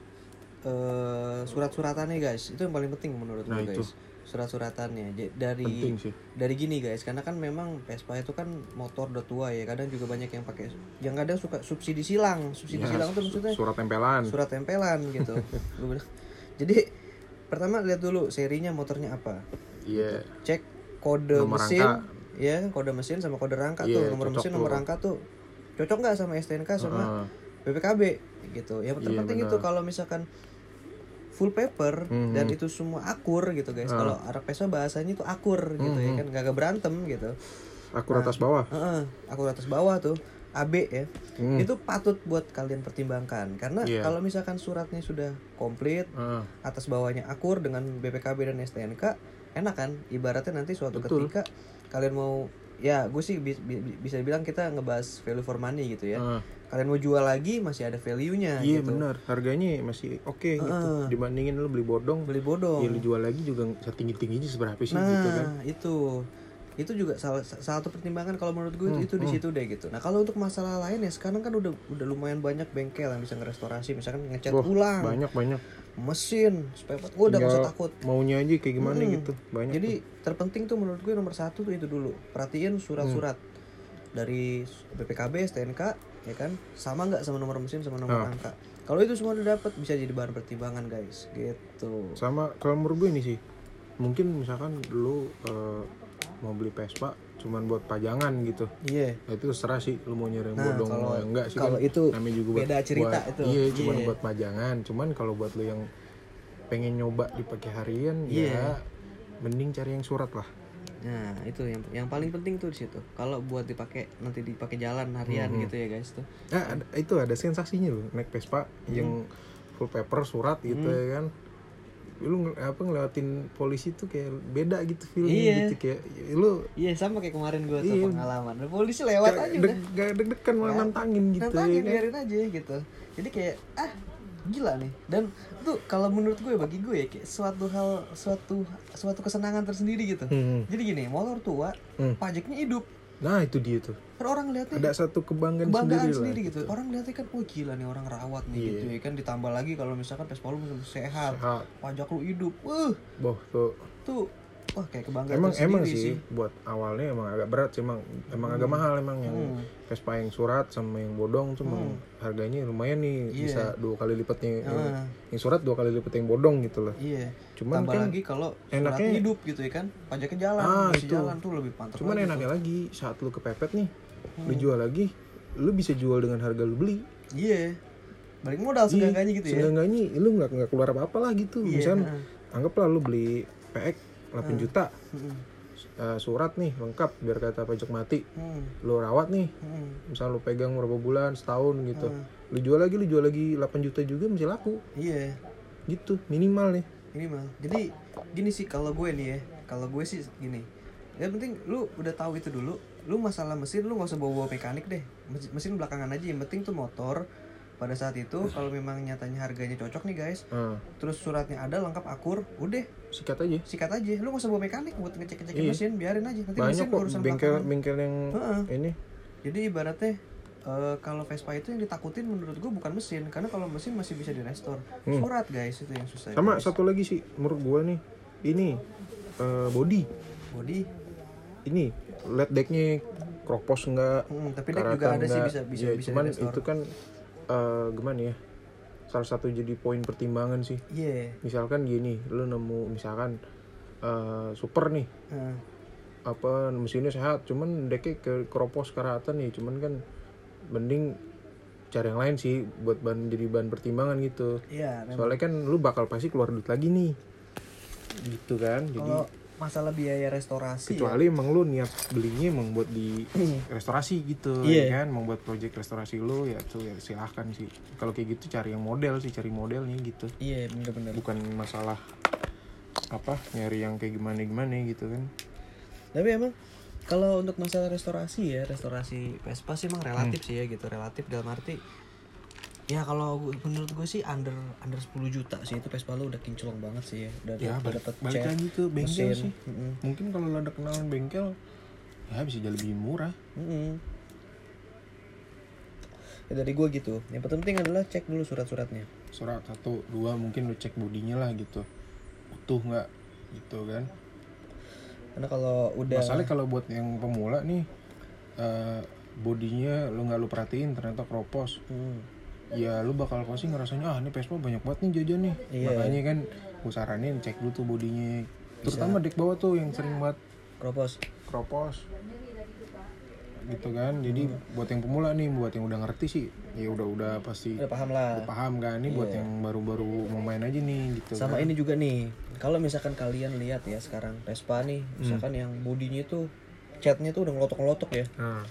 eh, 0.66 1.40
surat-suratannya 1.44 2.18
guys. 2.18 2.50
Itu 2.50 2.66
yang 2.66 2.74
paling 2.74 2.90
penting 2.90 3.14
menurut 3.14 3.46
Nah, 3.46 3.56
gue 3.56 3.70
itu. 3.70 3.80
guys 3.80 3.92
surat-suratannya 4.26 5.14
dari 5.32 5.94
dari 6.34 6.52
gini 6.52 6.82
guys. 6.82 7.00
Karena 7.00 7.22
kan 7.22 7.34
memang 7.36 7.78
Vespa 7.80 8.18
itu 8.18 8.34
kan 8.34 8.44
motor 8.74 9.06
udah 9.08 9.22
tua 9.22 9.48
ya. 9.48 9.62
Kadang 9.64 9.86
juga 9.86 10.04
banyak 10.08 10.26
yang 10.28 10.42
pakai 10.42 10.66
yang 10.98 11.14
kadang 11.14 11.38
suka 11.38 11.62
subsidi 11.62 12.02
silang. 12.02 12.50
Subsidi 12.50 12.82
Ya, 12.82 12.90
silang 12.90 13.14
tuh 13.14 13.22
maksudnya 13.22 13.54
surat 13.54 13.72
tempelan. 13.72 14.26
surat 14.26 14.48
tempelan 14.48 14.98
gitu. 15.08 15.38
Jadi 16.58 16.76
pertama 17.46 17.78
lihat 17.80 18.00
dulu 18.00 18.26
serinya 18.28 18.70
motornya 18.70 19.14
apa. 19.14 19.46
Iya. 19.84 20.26
Cek 20.42 20.60
kode 20.98 21.38
Nomor 21.38 21.56
mesin. 21.56 21.80
rangka. 21.80 22.14
ya 22.36 22.56
kode 22.68 22.92
mesin 22.92 23.16
sama 23.16 23.38
kode 23.38 23.54
rangka 23.54 23.86
Iya, 23.86 23.94
tuh. 23.96 24.04
Nomor 24.10 24.28
mesin 24.28 24.50
nomor 24.50 24.68
tuh. 24.68 24.74
rangka 24.74 24.94
tuh. 24.98 25.16
Cocok 25.76 25.98
nggak 26.02 26.16
sama 26.16 26.34
STNK 26.34 26.70
sama 26.74 26.98
Heeh. 26.98 27.24
BPKB 27.64 28.02
gitu. 28.52 28.82
Yang 28.82 28.96
Iya, 28.98 29.06
terpenting 29.06 29.38
benar. 29.38 29.48
itu 29.48 29.56
kalau 29.60 29.80
misalkan 29.80 30.26
full 31.36 31.52
paper 31.52 32.08
Mhm. 32.08 32.32
dan 32.32 32.48
itu 32.48 32.64
semua 32.66 33.04
akur 33.04 33.52
gitu 33.52 33.70
guys 33.70 33.88
Ah. 33.88 33.98
kalau 33.98 34.14
anak 34.18 34.42
Vespa 34.42 34.66
bahasanya 34.66 35.12
itu 35.12 35.22
akur 35.22 35.76
gitu 35.76 35.98
ya 35.98 36.10
Mhm. 36.10 36.18
kan 36.18 36.26
gak 36.32 36.56
berantem 36.56 36.94
gitu 37.04 37.36
akur 37.92 38.16
atas 38.18 38.36
bawah 38.36 38.64
Heeh, 38.66 39.00
akur 39.28 39.46
atas 39.46 39.66
bawah 39.66 40.00
tuh 40.00 40.16
AB 40.50 40.88
ya 40.88 41.04
Hmm. 41.36 41.60
itu 41.60 41.76
patut 41.78 42.16
buat 42.24 42.48
kalian 42.48 42.80
pertimbangkan 42.80 43.54
karena 43.54 43.84
Iya. 43.84 44.00
kalau 44.00 44.18
misalkan 44.18 44.56
suratnya 44.56 44.98
sudah 44.98 45.30
komplit 45.54 46.08
Heeh. 46.10 46.42
atas 46.62 46.88
bawahnya 46.88 47.28
akur 47.28 47.60
dengan 47.60 47.84
BPKB 48.00 48.48
dan 48.48 48.58
STNK 48.58 49.20
enak 49.52 49.74
kan 49.74 49.90
ibaratnya 50.08 50.56
nanti 50.56 50.72
suatu 50.72 50.98
Betul. 50.98 51.28
ketika 51.28 51.44
kalian 51.90 52.12
mau 52.12 52.48
ya 52.76 53.04
gue 53.06 53.20
sih 53.20 53.36
bi- 53.36 53.56
bi- 53.58 53.96
bisa 53.98 54.20
bilang 54.20 54.40
kita 54.42 54.68
ngebahas 54.68 55.20
value 55.22 55.40
for 55.40 55.56
money 55.56 55.92
gitu 55.92 56.08
ya 56.08 56.18
Heeh. 56.18 56.40
Kalian 56.66 56.86
mau 56.86 56.96
jual 56.96 57.20
lagi 57.20 57.58
masih 57.58 57.86
ada 57.86 57.96
value 57.96 58.34
nya 58.34 58.58
iya 58.60 58.78
gitu. 58.78 58.90
benar. 58.90 59.22
Harganya 59.24 59.78
masih 59.80 60.18
oke 60.22 60.52
gitu. 60.56 60.66
Heeh. 60.66 61.06
dibandingin 61.06 61.54
lu 61.54 61.66
beli 61.66 61.82
bodong 61.82 62.22
beli 62.22 62.40
bodong. 62.40 62.80
ya 62.80 62.88
lu 62.88 62.98
jual 62.98 63.18
lagi 63.18 63.40
juga 63.40 63.64
setinggi 63.80 64.14
tingginya 64.14 64.46
seberapa 64.46 64.80
sih 64.80 64.92
nah 64.92 65.06
gitu 65.06 65.28
kan. 65.30 65.46
itu. 65.62 65.96
Itu 66.76 66.92
juga 66.92 67.16
salah 67.16 67.40
salah 67.40 67.80
satu 67.80 67.88
pertimbangan 67.88 68.36
kalau 68.36 68.52
menurut 68.52 68.76
gue 68.76 68.84
Hmm, 68.86 69.00
itu, 69.00 69.16
itu 69.16 69.16
di 69.16 69.24
hmm. 69.24 69.34
situ 69.34 69.48
deh 69.48 69.64
gitu. 69.66 69.86
Nah 69.88 69.96
kalau 69.96 70.20
untuk 70.20 70.36
masalah 70.36 70.76
lain 70.78 71.00
ya 71.00 71.08
sekarang 71.08 71.40
kan 71.40 71.48
udah 71.50 71.72
udah 71.88 72.04
lumayan 72.04 72.38
banyak 72.38 72.68
bengkel 72.68 73.08
yang 73.08 73.16
bisa 73.18 73.32
ngerestorasi. 73.32 73.96
Misalkan 73.96 74.28
ngecat 74.28 74.52
Wah, 74.52 74.60
ulang. 74.60 75.00
banyak 75.02 75.32
banyak. 75.32 75.60
Mesin 75.96 76.68
spare 76.74 77.00
part 77.00 77.16
udah 77.16 77.38
gak 77.38 77.48
usah 77.48 77.64
takut. 77.64 77.88
maunya 78.04 78.36
aja 78.36 78.52
kayak 78.54 78.76
gimana 78.76 79.00
Hmm. 79.00 79.12
gitu. 79.14 79.32
Banyak 79.48 79.72
Jadi 79.72 79.90
terpenting 80.20 80.62
tuh 80.66 80.76
menurut 80.76 81.00
gue 81.00 81.14
nomor 81.14 81.32
satu 81.32 81.62
tuh 81.62 81.72
itu 81.72 81.88
dulu. 81.88 82.12
Perhatiin 82.36 82.76
surat-surat 82.76 83.40
Hmm. 83.40 84.12
dari 84.12 84.60
BPKB, 84.92 85.48
STNK, 85.48 85.80
ya 86.26 86.34
kan 86.34 86.50
sama 86.74 87.06
nggak 87.06 87.22
sama 87.22 87.38
nomor 87.38 87.56
mesin 87.56 87.80
sama 87.80 87.96
nomor 87.96 88.18
Ah. 88.20 88.28
angka. 88.28 88.50
Kalau 88.82 89.00
itu 89.00 89.14
semua 89.14 89.32
udah 89.32 89.46
dapat 89.52 89.72
bisa 89.74 89.94
jadi 89.94 90.10
bahan 90.10 90.30
pertimbangan 90.30 90.86
guys, 90.86 91.26
gitu. 91.32 92.14
sama 92.14 92.54
kalau 92.56 92.74
menurut 92.76 92.98
gue 92.98 93.10
ini 93.10 93.22
sih 93.24 93.38
mungkin 93.96 94.36
misalkan 94.36 94.78
lu 94.88 95.26
eh, 95.42 95.82
mau 96.38 96.52
beli 96.52 96.68
Vespa 96.68 97.10
cuman 97.36 97.64
buat 97.64 97.82
pajangan 97.84 98.32
gitu 98.44 98.66
Iya. 98.86 99.14
Nah, 99.20 99.32
itu 99.32 99.44
terserah 99.46 99.78
sih 99.78 99.96
lu 100.02 100.14
mau 100.14 100.26
nyari 100.26 100.48
yang 100.48 100.56
Nah, 100.56 100.66
bodong 100.68 100.88
kalau- 100.88 101.02
mau 101.02 101.14
yang 101.14 101.28
enggak 101.30 101.46
sih 101.48 101.58
kalau 101.58 101.76
kan 101.76 101.84
itu 101.84 102.02
namanya 102.10 102.34
juga 102.34 102.48
buat, 102.48 102.60
beda 102.60 102.76
cerita 102.82 103.08
buat- 103.12 103.28
itu. 103.28 103.42
iya 103.44 103.64
cuman 103.72 103.94
Iya. 103.94 104.04
buat 104.04 104.18
pajangan 104.20 104.76
cuman 104.82 105.06
kalau 105.12 105.32
buat 105.32 105.52
lu 105.52 105.64
yang 105.64 105.80
pengen 106.66 106.92
nyoba 106.96 107.24
dipakai 107.32 107.70
harian 107.72 108.16
Iya. 108.26 108.50
ya 108.50 108.66
mending 109.38 109.70
cari 109.70 109.90
yang 109.92 110.02
surat 110.02 110.28
lah 110.30 110.48
Nah 111.06 111.46
itu 111.46 111.62
yang 111.62 111.82
yang 111.94 112.06
paling 112.06 112.28
penting 112.28 112.58
tuh 112.58 112.68
di 112.68 112.82
situ. 112.82 112.98
Kalau 113.14 113.38
buat 113.40 113.62
dipakai 113.62 114.10
nanti 114.18 114.42
dipakai 114.42 114.74
jalan 114.76 115.14
harian 115.14 115.46
Mhm. 115.48 115.60
gitu 115.62 115.74
ya 115.76 115.86
guys 115.88 116.10
tuh. 116.10 116.26
nah, 116.48 116.66
ada- 116.68 116.90
itu 116.92 117.14
ada 117.14 117.32
sensasinya 117.32 117.88
loh 117.88 118.10
naik 118.10 118.28
Vespa 118.28 118.66
yang 118.88 119.22
full 119.72 119.86
paper 119.86 120.20
surat 120.22 120.58
gitu 120.60 120.82
Hmm. 120.82 120.98
ya 120.98 121.06
kan 121.14 121.26
lu 122.16 122.48
apa 122.50 122.80
ngelewatin 122.80 123.28
polisi 123.52 123.92
tuh 123.92 124.08
kayak 124.08 124.32
beda 124.50 124.80
gitu 124.84 125.04
feelnya 125.06 125.36
Iya. 125.36 125.56
gitu 125.62 125.74
kayak 125.78 126.00
lu 126.32 126.64
Iya 126.72 126.96
sama 126.96 127.20
kayak 127.20 127.36
kemarin 127.36 127.62
gue 127.62 127.76
tuh 127.78 127.92
Iya. 127.94 128.08
pengalaman. 128.08 128.54
Polisi 128.66 129.04
lewat 129.04 129.36
aja 129.36 129.52
deg, 129.52 129.60
udah. 129.60 129.76
gak 129.92 130.08
deg-degan 130.16 130.54
malah 130.56 130.72
Ya. 130.72 130.80
nantangin 130.82 131.24
gitu 131.30 131.44
Nantangin 131.44 131.76
ya 131.76 131.82
kan? 131.82 131.92
biarin 131.92 132.14
aja 132.16 132.36
gitu. 132.50 132.76
Jadi 133.14 133.28
kayak 133.30 133.54
ah 133.76 133.90
gila 134.48 134.72
nih. 134.76 134.90
Dan 135.04 135.28
tuh 135.60 135.78
kalau 135.84 136.06
menurut 136.06 136.36
gue 136.36 136.54
bagi 136.54 136.78
gue 136.78 136.96
ya 136.96 137.06
kayak 137.06 137.24
suatu 137.24 137.66
hal 137.66 138.04
suatu 138.12 138.62
suatu 138.90 139.20
kesenangan 139.20 139.62
tersendiri 139.62 140.06
gitu. 140.08 140.24
Hmm. 140.24 140.64
Jadi 140.66 140.82
gini, 140.84 141.04
motor 141.06 141.38
tua, 141.38 141.70
Hmm. 141.96 142.14
pajaknya 142.14 142.58
hidup. 142.58 142.84
nah 143.16 143.40
itu 143.40 143.56
dia 143.56 143.80
tuh 143.80 143.96
Kan 144.20 144.28
orang 144.28 144.52
lihatnya 144.52 144.76
ada 144.76 144.92
satu 144.92 145.24
kebanggaan, 145.24 145.72
kebanggaan 145.72 146.08
sendiri, 146.08 146.16
sendiri, 146.16 146.40
lah 146.42 146.48
gitu. 146.52 146.58
Orang 146.68 146.86
lihatnya 146.92 147.14
kan, 147.14 147.26
oh 147.32 147.42
gila 147.42 147.72
nih 147.72 147.86
orang 147.86 148.04
rawat 148.04 148.44
nih 148.48 148.56
Iya. 148.56 148.68
gitu 148.68 148.84
ya 148.92 148.98
kan. 149.00 149.12
Ditambah 149.16 149.50
lagi 149.50 149.72
kalau 149.72 149.92
misalkan 149.92 150.24
Vespa 150.26 150.52
lu 150.52 150.60
sehat, 150.82 151.32
Sehat. 151.32 151.64
pajak 151.80 152.08
lu 152.12 152.20
hidup. 152.20 152.52
Wah, 152.60 152.92
Boh 153.16 153.40
tuh 153.48 153.72
tuh 154.04 154.28
wah 154.72 154.86
kayak 154.86 155.04
kebanggaan 155.04 155.36
emang 155.36 155.52
emang 155.54 155.80
tersendiri 155.80 156.04
sih, 156.10 156.14
buat 156.28 156.50
awalnya 156.64 157.06
emang 157.08 157.26
agak 157.28 157.46
berat 157.46 157.70
sih 157.70 157.80
emang 157.80 158.00
emang 158.28 158.50
agak 158.50 158.66
mahal 158.66 158.92
emang 158.94 159.18
yang 159.20 159.36
Hmm. 159.36 159.62
Vespa 159.86 160.12
yang 160.14 160.28
surat 160.28 160.66
sama 160.68 160.98
yang 160.98 161.14
bodong 161.14 161.54
tuh 161.54 161.62
emang 161.62 161.94
harganya 162.18 162.60
lumayan 162.62 162.98
nih 162.98 163.18
Iya. 163.28 163.38
bisa 163.38 163.62
dua 163.76 163.94
kali 163.94 164.12
lipatnya 164.14 164.50
yang, 164.58 164.66
Ah. 164.66 165.06
yang 165.28 165.38
surat 165.38 165.60
dua 165.60 165.74
kali 165.74 165.90
lipat 165.92 166.12
yang 166.12 166.26
bodong 166.26 166.56
gitu 166.60 166.80
loh 166.82 166.94
iya 166.96 167.30
Cuman 167.54 167.84
tambah 167.84 167.94
kan 167.94 168.02
lagi 168.04 168.20
kalau 168.20 168.50
surat 168.58 168.76
enaknya- 168.76 169.14
hidup 169.14 169.38
gitu 169.42 169.60
ya 169.60 169.70
kan 169.72 169.86
pajaknya 170.06 170.38
jalan 170.42 170.62
Ah, 170.62 170.90
itu. 170.90 171.06
jalan 171.06 171.36
tuh 171.38 171.50
lebih 171.52 171.70
mantap 171.72 171.96
cuman 171.96 172.14
lagi 172.14 172.26
enaknya 172.26 172.48
lagi 172.50 172.78
saat 172.90 173.16
lu 173.16 173.30
kepepet 173.30 173.70
nih 173.72 173.88
lu 174.38 174.48
Hmm. 174.48 174.58
jual 174.58 174.76
lagi 174.76 175.04
lu 175.54 175.70
bisa 175.70 175.92
jual 175.92 176.18
dengan 176.18 176.40
harga 176.40 176.62
lu 176.62 176.74
beli 176.74 176.98
tuh. 176.98 177.38
iya 177.38 177.72
balik 178.38 178.60
modal 178.60 178.86
seenggaknya 178.86 179.32
gitu 179.34 179.46
ya 179.48 179.58
Seenggaknya 179.64 180.02
lu 180.14 180.28
nggak 180.34 180.50
nggak 180.52 180.68
keluar 180.68 180.88
apa 180.88 181.00
apa 181.04 181.16
lah 181.20 181.30
gitu 181.32 181.62
Iya, 181.62 181.72
misal 181.72 181.94
heeh. 181.96 182.22
anggaplah 182.52 182.86
lu 182.86 182.98
beli 182.98 183.42
PX 183.72 183.96
8 184.36 184.60
juta. 184.60 184.92
Mm-mm. 185.16 185.34
eh, 185.96 186.18
surat 186.20 186.52
nih 186.60 186.76
lengkap 186.76 187.10
biar 187.24 187.38
kata 187.40 187.64
pajak 187.64 187.88
mati. 187.88 188.20
Hmm. 188.36 188.64
lu 188.84 189.00
rawat 189.00 189.32
nih. 189.32 189.48
Hmm. 189.64 190.12
misal 190.12 190.32
lu 190.32 190.40
pegang 190.44 190.76
berapa 190.76 190.96
bulan 191.00 191.32
setahun 191.32 191.80
gitu. 191.88 192.08
Lu 192.52 192.58
jual 192.60 192.78
lagi 192.80 192.94
lu 193.00 193.06
jual 193.08 193.24
lagi 193.24 193.56
8 193.56 193.86
juta 193.86 194.00
juga 194.04 194.28
masih 194.28 194.48
laku. 194.48 194.76
Iya. 194.96 195.36
Gitu 195.88 196.20
minimal 196.28 196.80
nih. 196.80 196.84
Ini 197.16 197.24
mah 197.32 197.44
jadi 197.64 197.88
gini 198.36 198.52
sih 198.52 198.68
kalau 198.68 198.92
gue 198.92 199.08
nih 199.08 199.26
ya 199.32 199.38
kalau 199.64 199.88
gue 199.88 200.04
sih 200.04 200.20
gini. 200.36 200.60
Yang 201.16 201.30
penting 201.40 201.52
lu 201.64 201.88
udah 201.96 202.12
tahu 202.12 202.36
itu 202.36 202.52
dulu 202.52 202.76
lu 203.08 203.16
masalah 203.16 203.56
mesin 203.56 203.88
lu 203.88 203.96
nggak 203.96 204.12
usah 204.12 204.20
bawa 204.20 204.32
bawa 204.44 204.46
mekanik 204.52 204.84
deh. 204.84 205.00
Mesin 205.32 205.80
belakangan 205.80 206.12
aja 206.12 206.28
yang 206.28 206.40
penting 206.44 206.60
tuh 206.60 206.76
motor 206.76 207.24
pada 207.76 207.92
saat 207.92 208.16
itu 208.16 208.48
kalau 208.48 208.68
memang 208.68 208.96
nyatanya 208.98 209.44
harganya 209.44 209.76
cocok 209.76 210.08
nih 210.08 210.16
guys 210.16 210.48
Nah, 210.48 210.80
terus 210.96 211.20
suratnya 211.20 211.60
ada 211.60 211.76
lengkap 211.78 212.04
akur 212.04 212.40
udah. 212.56 212.84
Sikat 213.12 213.36
aja. 213.38 213.58
Sikat 213.62 213.90
aja. 213.92 214.12
Lu 214.18 214.32
nggak 214.32 214.40
usah 214.40 214.48
bawa 214.48 214.64
mekanik 214.64 214.96
buat 214.96 215.12
ngecek 215.12 215.44
ngecekin 215.44 215.62
Iya. 215.62 215.70
mesin 215.70 215.92
biarin 215.94 216.24
aja. 216.24 216.40
Nanti 216.40 216.56
banyak 216.56 216.72
mesin 216.72 216.86
kok 216.86 216.98
urusan 216.98 217.20
bengkel 217.20 217.36
belakangan. 217.52 217.68
bengkel 217.68 217.96
yang 217.96 218.14
Heeh. 218.32 218.60
ini. 218.72 218.90
Jadi 219.44 219.58
ibaratnya 219.64 220.12
eh, 220.66 220.96
kalau 220.98 221.22
Vespa 221.22 221.52
itu 221.52 221.68
yang 221.70 221.80
ditakutin 221.80 222.24
menurut 222.24 222.56
gue 222.56 222.70
bukan 222.70 222.90
mesin 222.90 223.22
karena 223.28 223.46
kalau 223.46 223.68
mesin 223.68 223.92
masih 223.92 224.16
bisa 224.16 224.32
direstore 224.32 224.80
surat 225.04 225.46
guys 225.46 225.76
itu 225.78 225.92
yang 225.92 226.08
susah. 226.08 226.32
Hmm. 226.32 226.38
sama 226.38 226.52
guys. 226.56 226.64
satu 226.64 226.80
lagi 226.82 227.02
sih 227.02 227.20
menurut 227.36 227.60
gua 227.60 227.80
nih. 227.82 227.98
Ini 228.42 228.68
eh, 229.36 229.68
body. 229.70 230.02
Body. 230.52 230.80
Ini 231.66 231.84
led 232.26 232.50
decknya 232.50 232.98
kropos 233.42 233.86
enggak 233.86 234.26
Hmm, 234.26 234.50
tapi 234.50 234.68
deck 234.72 234.86
juga 234.90 235.06
ada 235.14 235.22
sih 235.22 235.40
bisa 235.40 235.60
bisa 235.62 235.86
ya, 235.86 235.94
bisa 235.94 236.10
cuman 236.10 236.24
itu 236.30 236.60
kan 236.60 236.78
eh, 237.46 237.86
gimana 237.90 238.20
ya 238.22 238.34
salah 239.06 239.24
satu 239.24 239.46
jadi 239.46 239.74
poin 239.74 240.00
pertimbangan 240.00 240.60
sih 240.60 240.78
Iya. 240.90 241.30
misalkan 241.40 241.84
gini 241.84 242.18
lu 242.28 242.44
nemu 242.44 242.90
misalkan 242.90 243.38
eh, 243.98 244.50
super 244.52 244.90
nih 244.90 245.06
Heeh. 245.30 245.54
apa 246.24 246.68
mesinnya 246.70 247.08
sehat 247.08 247.44
cuman 247.44 247.86
decknya 247.86 248.16
ke 248.16 248.32
kropos 248.46 248.90
karatan 248.90 249.38
nih 249.38 249.50
cuman 249.52 249.74
kan 249.78 249.92
mending 250.68 251.14
cari 251.86 252.10
yang 252.10 252.18
lain 252.18 252.34
sih 252.34 252.60
buat 252.76 252.98
bahan 252.98 253.30
jadi 253.30 253.46
bahan 253.46 253.68
pertimbangan 253.68 254.18
gitu 254.20 254.58
Iya, 254.66 255.06
memang. 255.06 255.16
soalnya 255.16 255.38
kan 255.38 255.52
lu 255.62 255.78
bakal 255.78 256.04
pasti 256.06 256.26
keluar 256.26 256.50
duit 256.50 256.66
lagi 256.66 256.90
nih 256.90 257.14
gitu 258.26 258.56
kan 258.56 258.82
jadi 258.86 259.12
masalah 259.56 259.90
biaya 259.90 260.28
restorasi 260.28 260.92
ya, 260.92 261.00
kecuali 261.00 261.26
emang 261.26 261.48
lu 261.48 261.64
niat 261.64 261.88
belinya 262.10 262.46
emang 262.50 262.70
buat 262.70 262.86
di 262.86 263.24
restorasi 263.66 264.20
gitu 264.22 264.60
Iya. 264.62 264.84
ya 264.84 265.00
kan 265.00 265.08
mau 265.08 265.22
buat 265.22 265.40
project 265.40 265.72
restorasi 265.74 266.16
lu 266.16 266.44
ya 266.44 266.60
tuh 266.60 266.80
ya 266.80 266.92
silahkan 266.96 267.48
sih 267.50 267.64
kalau 267.94 268.10
kayak 268.10 268.36
gitu 268.36 268.50
cari 268.50 268.70
yang 268.70 268.80
model 268.80 269.16
sih 269.18 269.28
cari 269.28 269.48
modelnya 269.48 269.96
gitu 269.98 270.28
Iya, 270.36 270.68
bener-bener. 270.68 271.12
bukan 271.12 271.36
masalah 271.52 271.96
apa 273.08 273.36
nyari 273.52 273.80
yang 273.80 273.96
kayak 273.96 274.14
gimana 274.14 274.40
gimana 274.40 274.72
gitu 274.82 275.06
kan 275.06 275.22
Tapi 276.12 276.28
emang 276.32 276.52
kalau 277.04 277.38
untuk 277.38 277.54
masalah 277.56 277.86
restorasi 277.86 278.50
ya, 278.50 278.64
restorasi 278.64 279.38
Vespa 279.40 279.72
sih 279.74 279.86
emang 279.86 280.02
relatif 280.02 280.42
Hmm. 280.42 280.48
sih 280.48 280.54
ya 280.58 280.64
gitu, 280.66 280.84
relatif 280.86 281.24
dalam 281.26 281.46
arti 281.46 281.78
ya 282.86 283.02
kalau 283.02 283.34
gue- 283.40 283.58
menurut 283.60 283.90
gue 283.90 284.06
sih 284.06 284.22
under 284.22 284.54
under 284.78 284.94
10 284.96 285.26
juta 285.28 285.58
sih 285.60 285.74
itu 285.74 285.88
Vespa 285.88 286.14
lu 286.14 286.26
udah 286.26 286.38
kinclong 286.38 286.78
banget 286.78 287.02
sih 287.04 287.18
ya. 287.20 287.30
Udah 287.42 287.54
ya 287.56 287.74
balik, 287.76 287.98
dapet 287.98 288.14
balik 288.20 288.40
cat, 288.40 288.48
lagi 288.48 288.66
ke 288.70 288.82
bengkel 288.86 289.26
mesin. 289.26 289.42
sih 289.42 289.52
Mm-mm. 289.64 289.90
mungkin 290.00 290.24
kalau 290.30 290.46
lu 290.46 290.56
ada 290.56 290.70
kenalan 290.70 291.06
bengkel 291.06 291.46
ya 292.28 292.40
bisa 292.40 292.58
jadi 292.58 292.70
lebih 292.72 292.94
murah 292.94 293.34
Mm-mm. 293.54 293.98
Ya, 296.46 296.54
dari 296.56 296.72
gue 296.72 296.86
gitu. 296.92 297.26
Yang 297.26 297.50
penting 297.50 297.74
adalah 297.76 298.06
cek 298.06 298.22
dulu 298.24 298.42
surat-suratnya. 298.42 299.02
surat 299.28 299.58
satu 299.60 300.06
dua 300.08 300.32
mungkin 300.34 300.64
lu 300.64 300.74
cek 300.74 300.94
bodinya 300.94 301.36
lah 301.36 301.50
gitu 301.52 301.82
utuh 302.48 302.78
nggak 302.80 303.06
gitu 303.52 303.82
kan 303.84 304.06
Karena 305.28 305.46
kalau 305.46 305.90
udah 305.92 306.16
Masalahnya 306.16 306.46
kalau 306.46 306.64
buat 306.64 306.86
yang 306.86 307.18
pemula 307.18 307.60
nih 307.60 307.82
eh 308.56 309.02
bodinya 309.36 310.08
lu 310.08 310.24
nggak 310.24 310.38
lu 310.38 310.46
perhatiin 310.46 310.94
ternyata 310.94 311.26
kropos. 311.26 311.82
Hmm. 311.84 312.22
Ya 312.68 312.98
lu 313.00 313.12
bakal 313.12 313.42
pasti 313.42 313.66
ngerasanya 313.66 314.06
ah 314.06 314.16
ini 314.18 314.28
Vespa 314.28 314.56
banyak 314.56 314.82
banget 314.82 314.98
nih 315.02 315.10
jajan 315.16 315.40
nih. 315.46 315.54
Iya. 315.70 315.88
Makanya 315.92 316.20
kan 316.24 316.38
gue 316.82 316.92
saranin 316.92 317.38
cek 317.38 317.56
dulu 317.58 317.70
tuh 317.72 317.84
bodinya. 317.84 318.42
Terutama 318.82 319.18
dek 319.18 319.34
bawah 319.34 319.54
tuh 319.54 319.74
yang 319.74 319.90
sering 319.90 320.18
banget 320.18 320.38
Kropos. 320.76 321.16
kropos. 321.44 322.02
Gitu 323.66 323.88
kan. 323.90 324.18
Jadi 324.20 324.46
buat 324.74 324.86
yang 324.86 325.02
pemula 325.02 325.30
nih, 325.32 325.50
buat 325.50 325.74
yang 325.74 325.84
udah 325.84 325.98
ngerti 326.00 326.26
sih, 326.26 326.44
ya 326.72 326.86
udah 326.86 327.02
udah 327.04 327.32
pasti 327.40 327.74
Udah 327.74 327.90
paham 327.90 328.10
lah. 328.10 328.38
udah 328.38 328.46
paham 328.46 328.72
kan. 328.78 328.98
Ini 328.98 329.10
buat 329.10 329.26
Iya. 329.28 329.42
yang 329.42 329.48
baru-baru 329.60 330.30
mau 330.30 330.38
main 330.40 330.62
aja 330.62 330.78
nih 330.78 331.18
gitu. 331.18 331.34
Sama 331.34 331.58
kan. 331.58 331.66
ini 331.66 331.72
juga 331.74 331.94
nih, 331.94 332.30
kalau 332.56 332.78
misalkan 332.78 333.14
kalian 333.14 333.58
lihat 333.58 333.82
ya 333.84 333.98
sekarang 333.98 334.38
Vespa 334.42 334.82
nih, 334.82 335.02
misalkan 335.18 335.50
yang 335.52 335.70
bodinya 335.82 336.22
tuh 336.22 336.46
catnya 336.96 337.34
tuh 337.34 337.42
udah 337.42 337.52
ngelotok-ngelotok 337.58 338.10
ya. 338.12 338.26
Nah, 338.38 338.62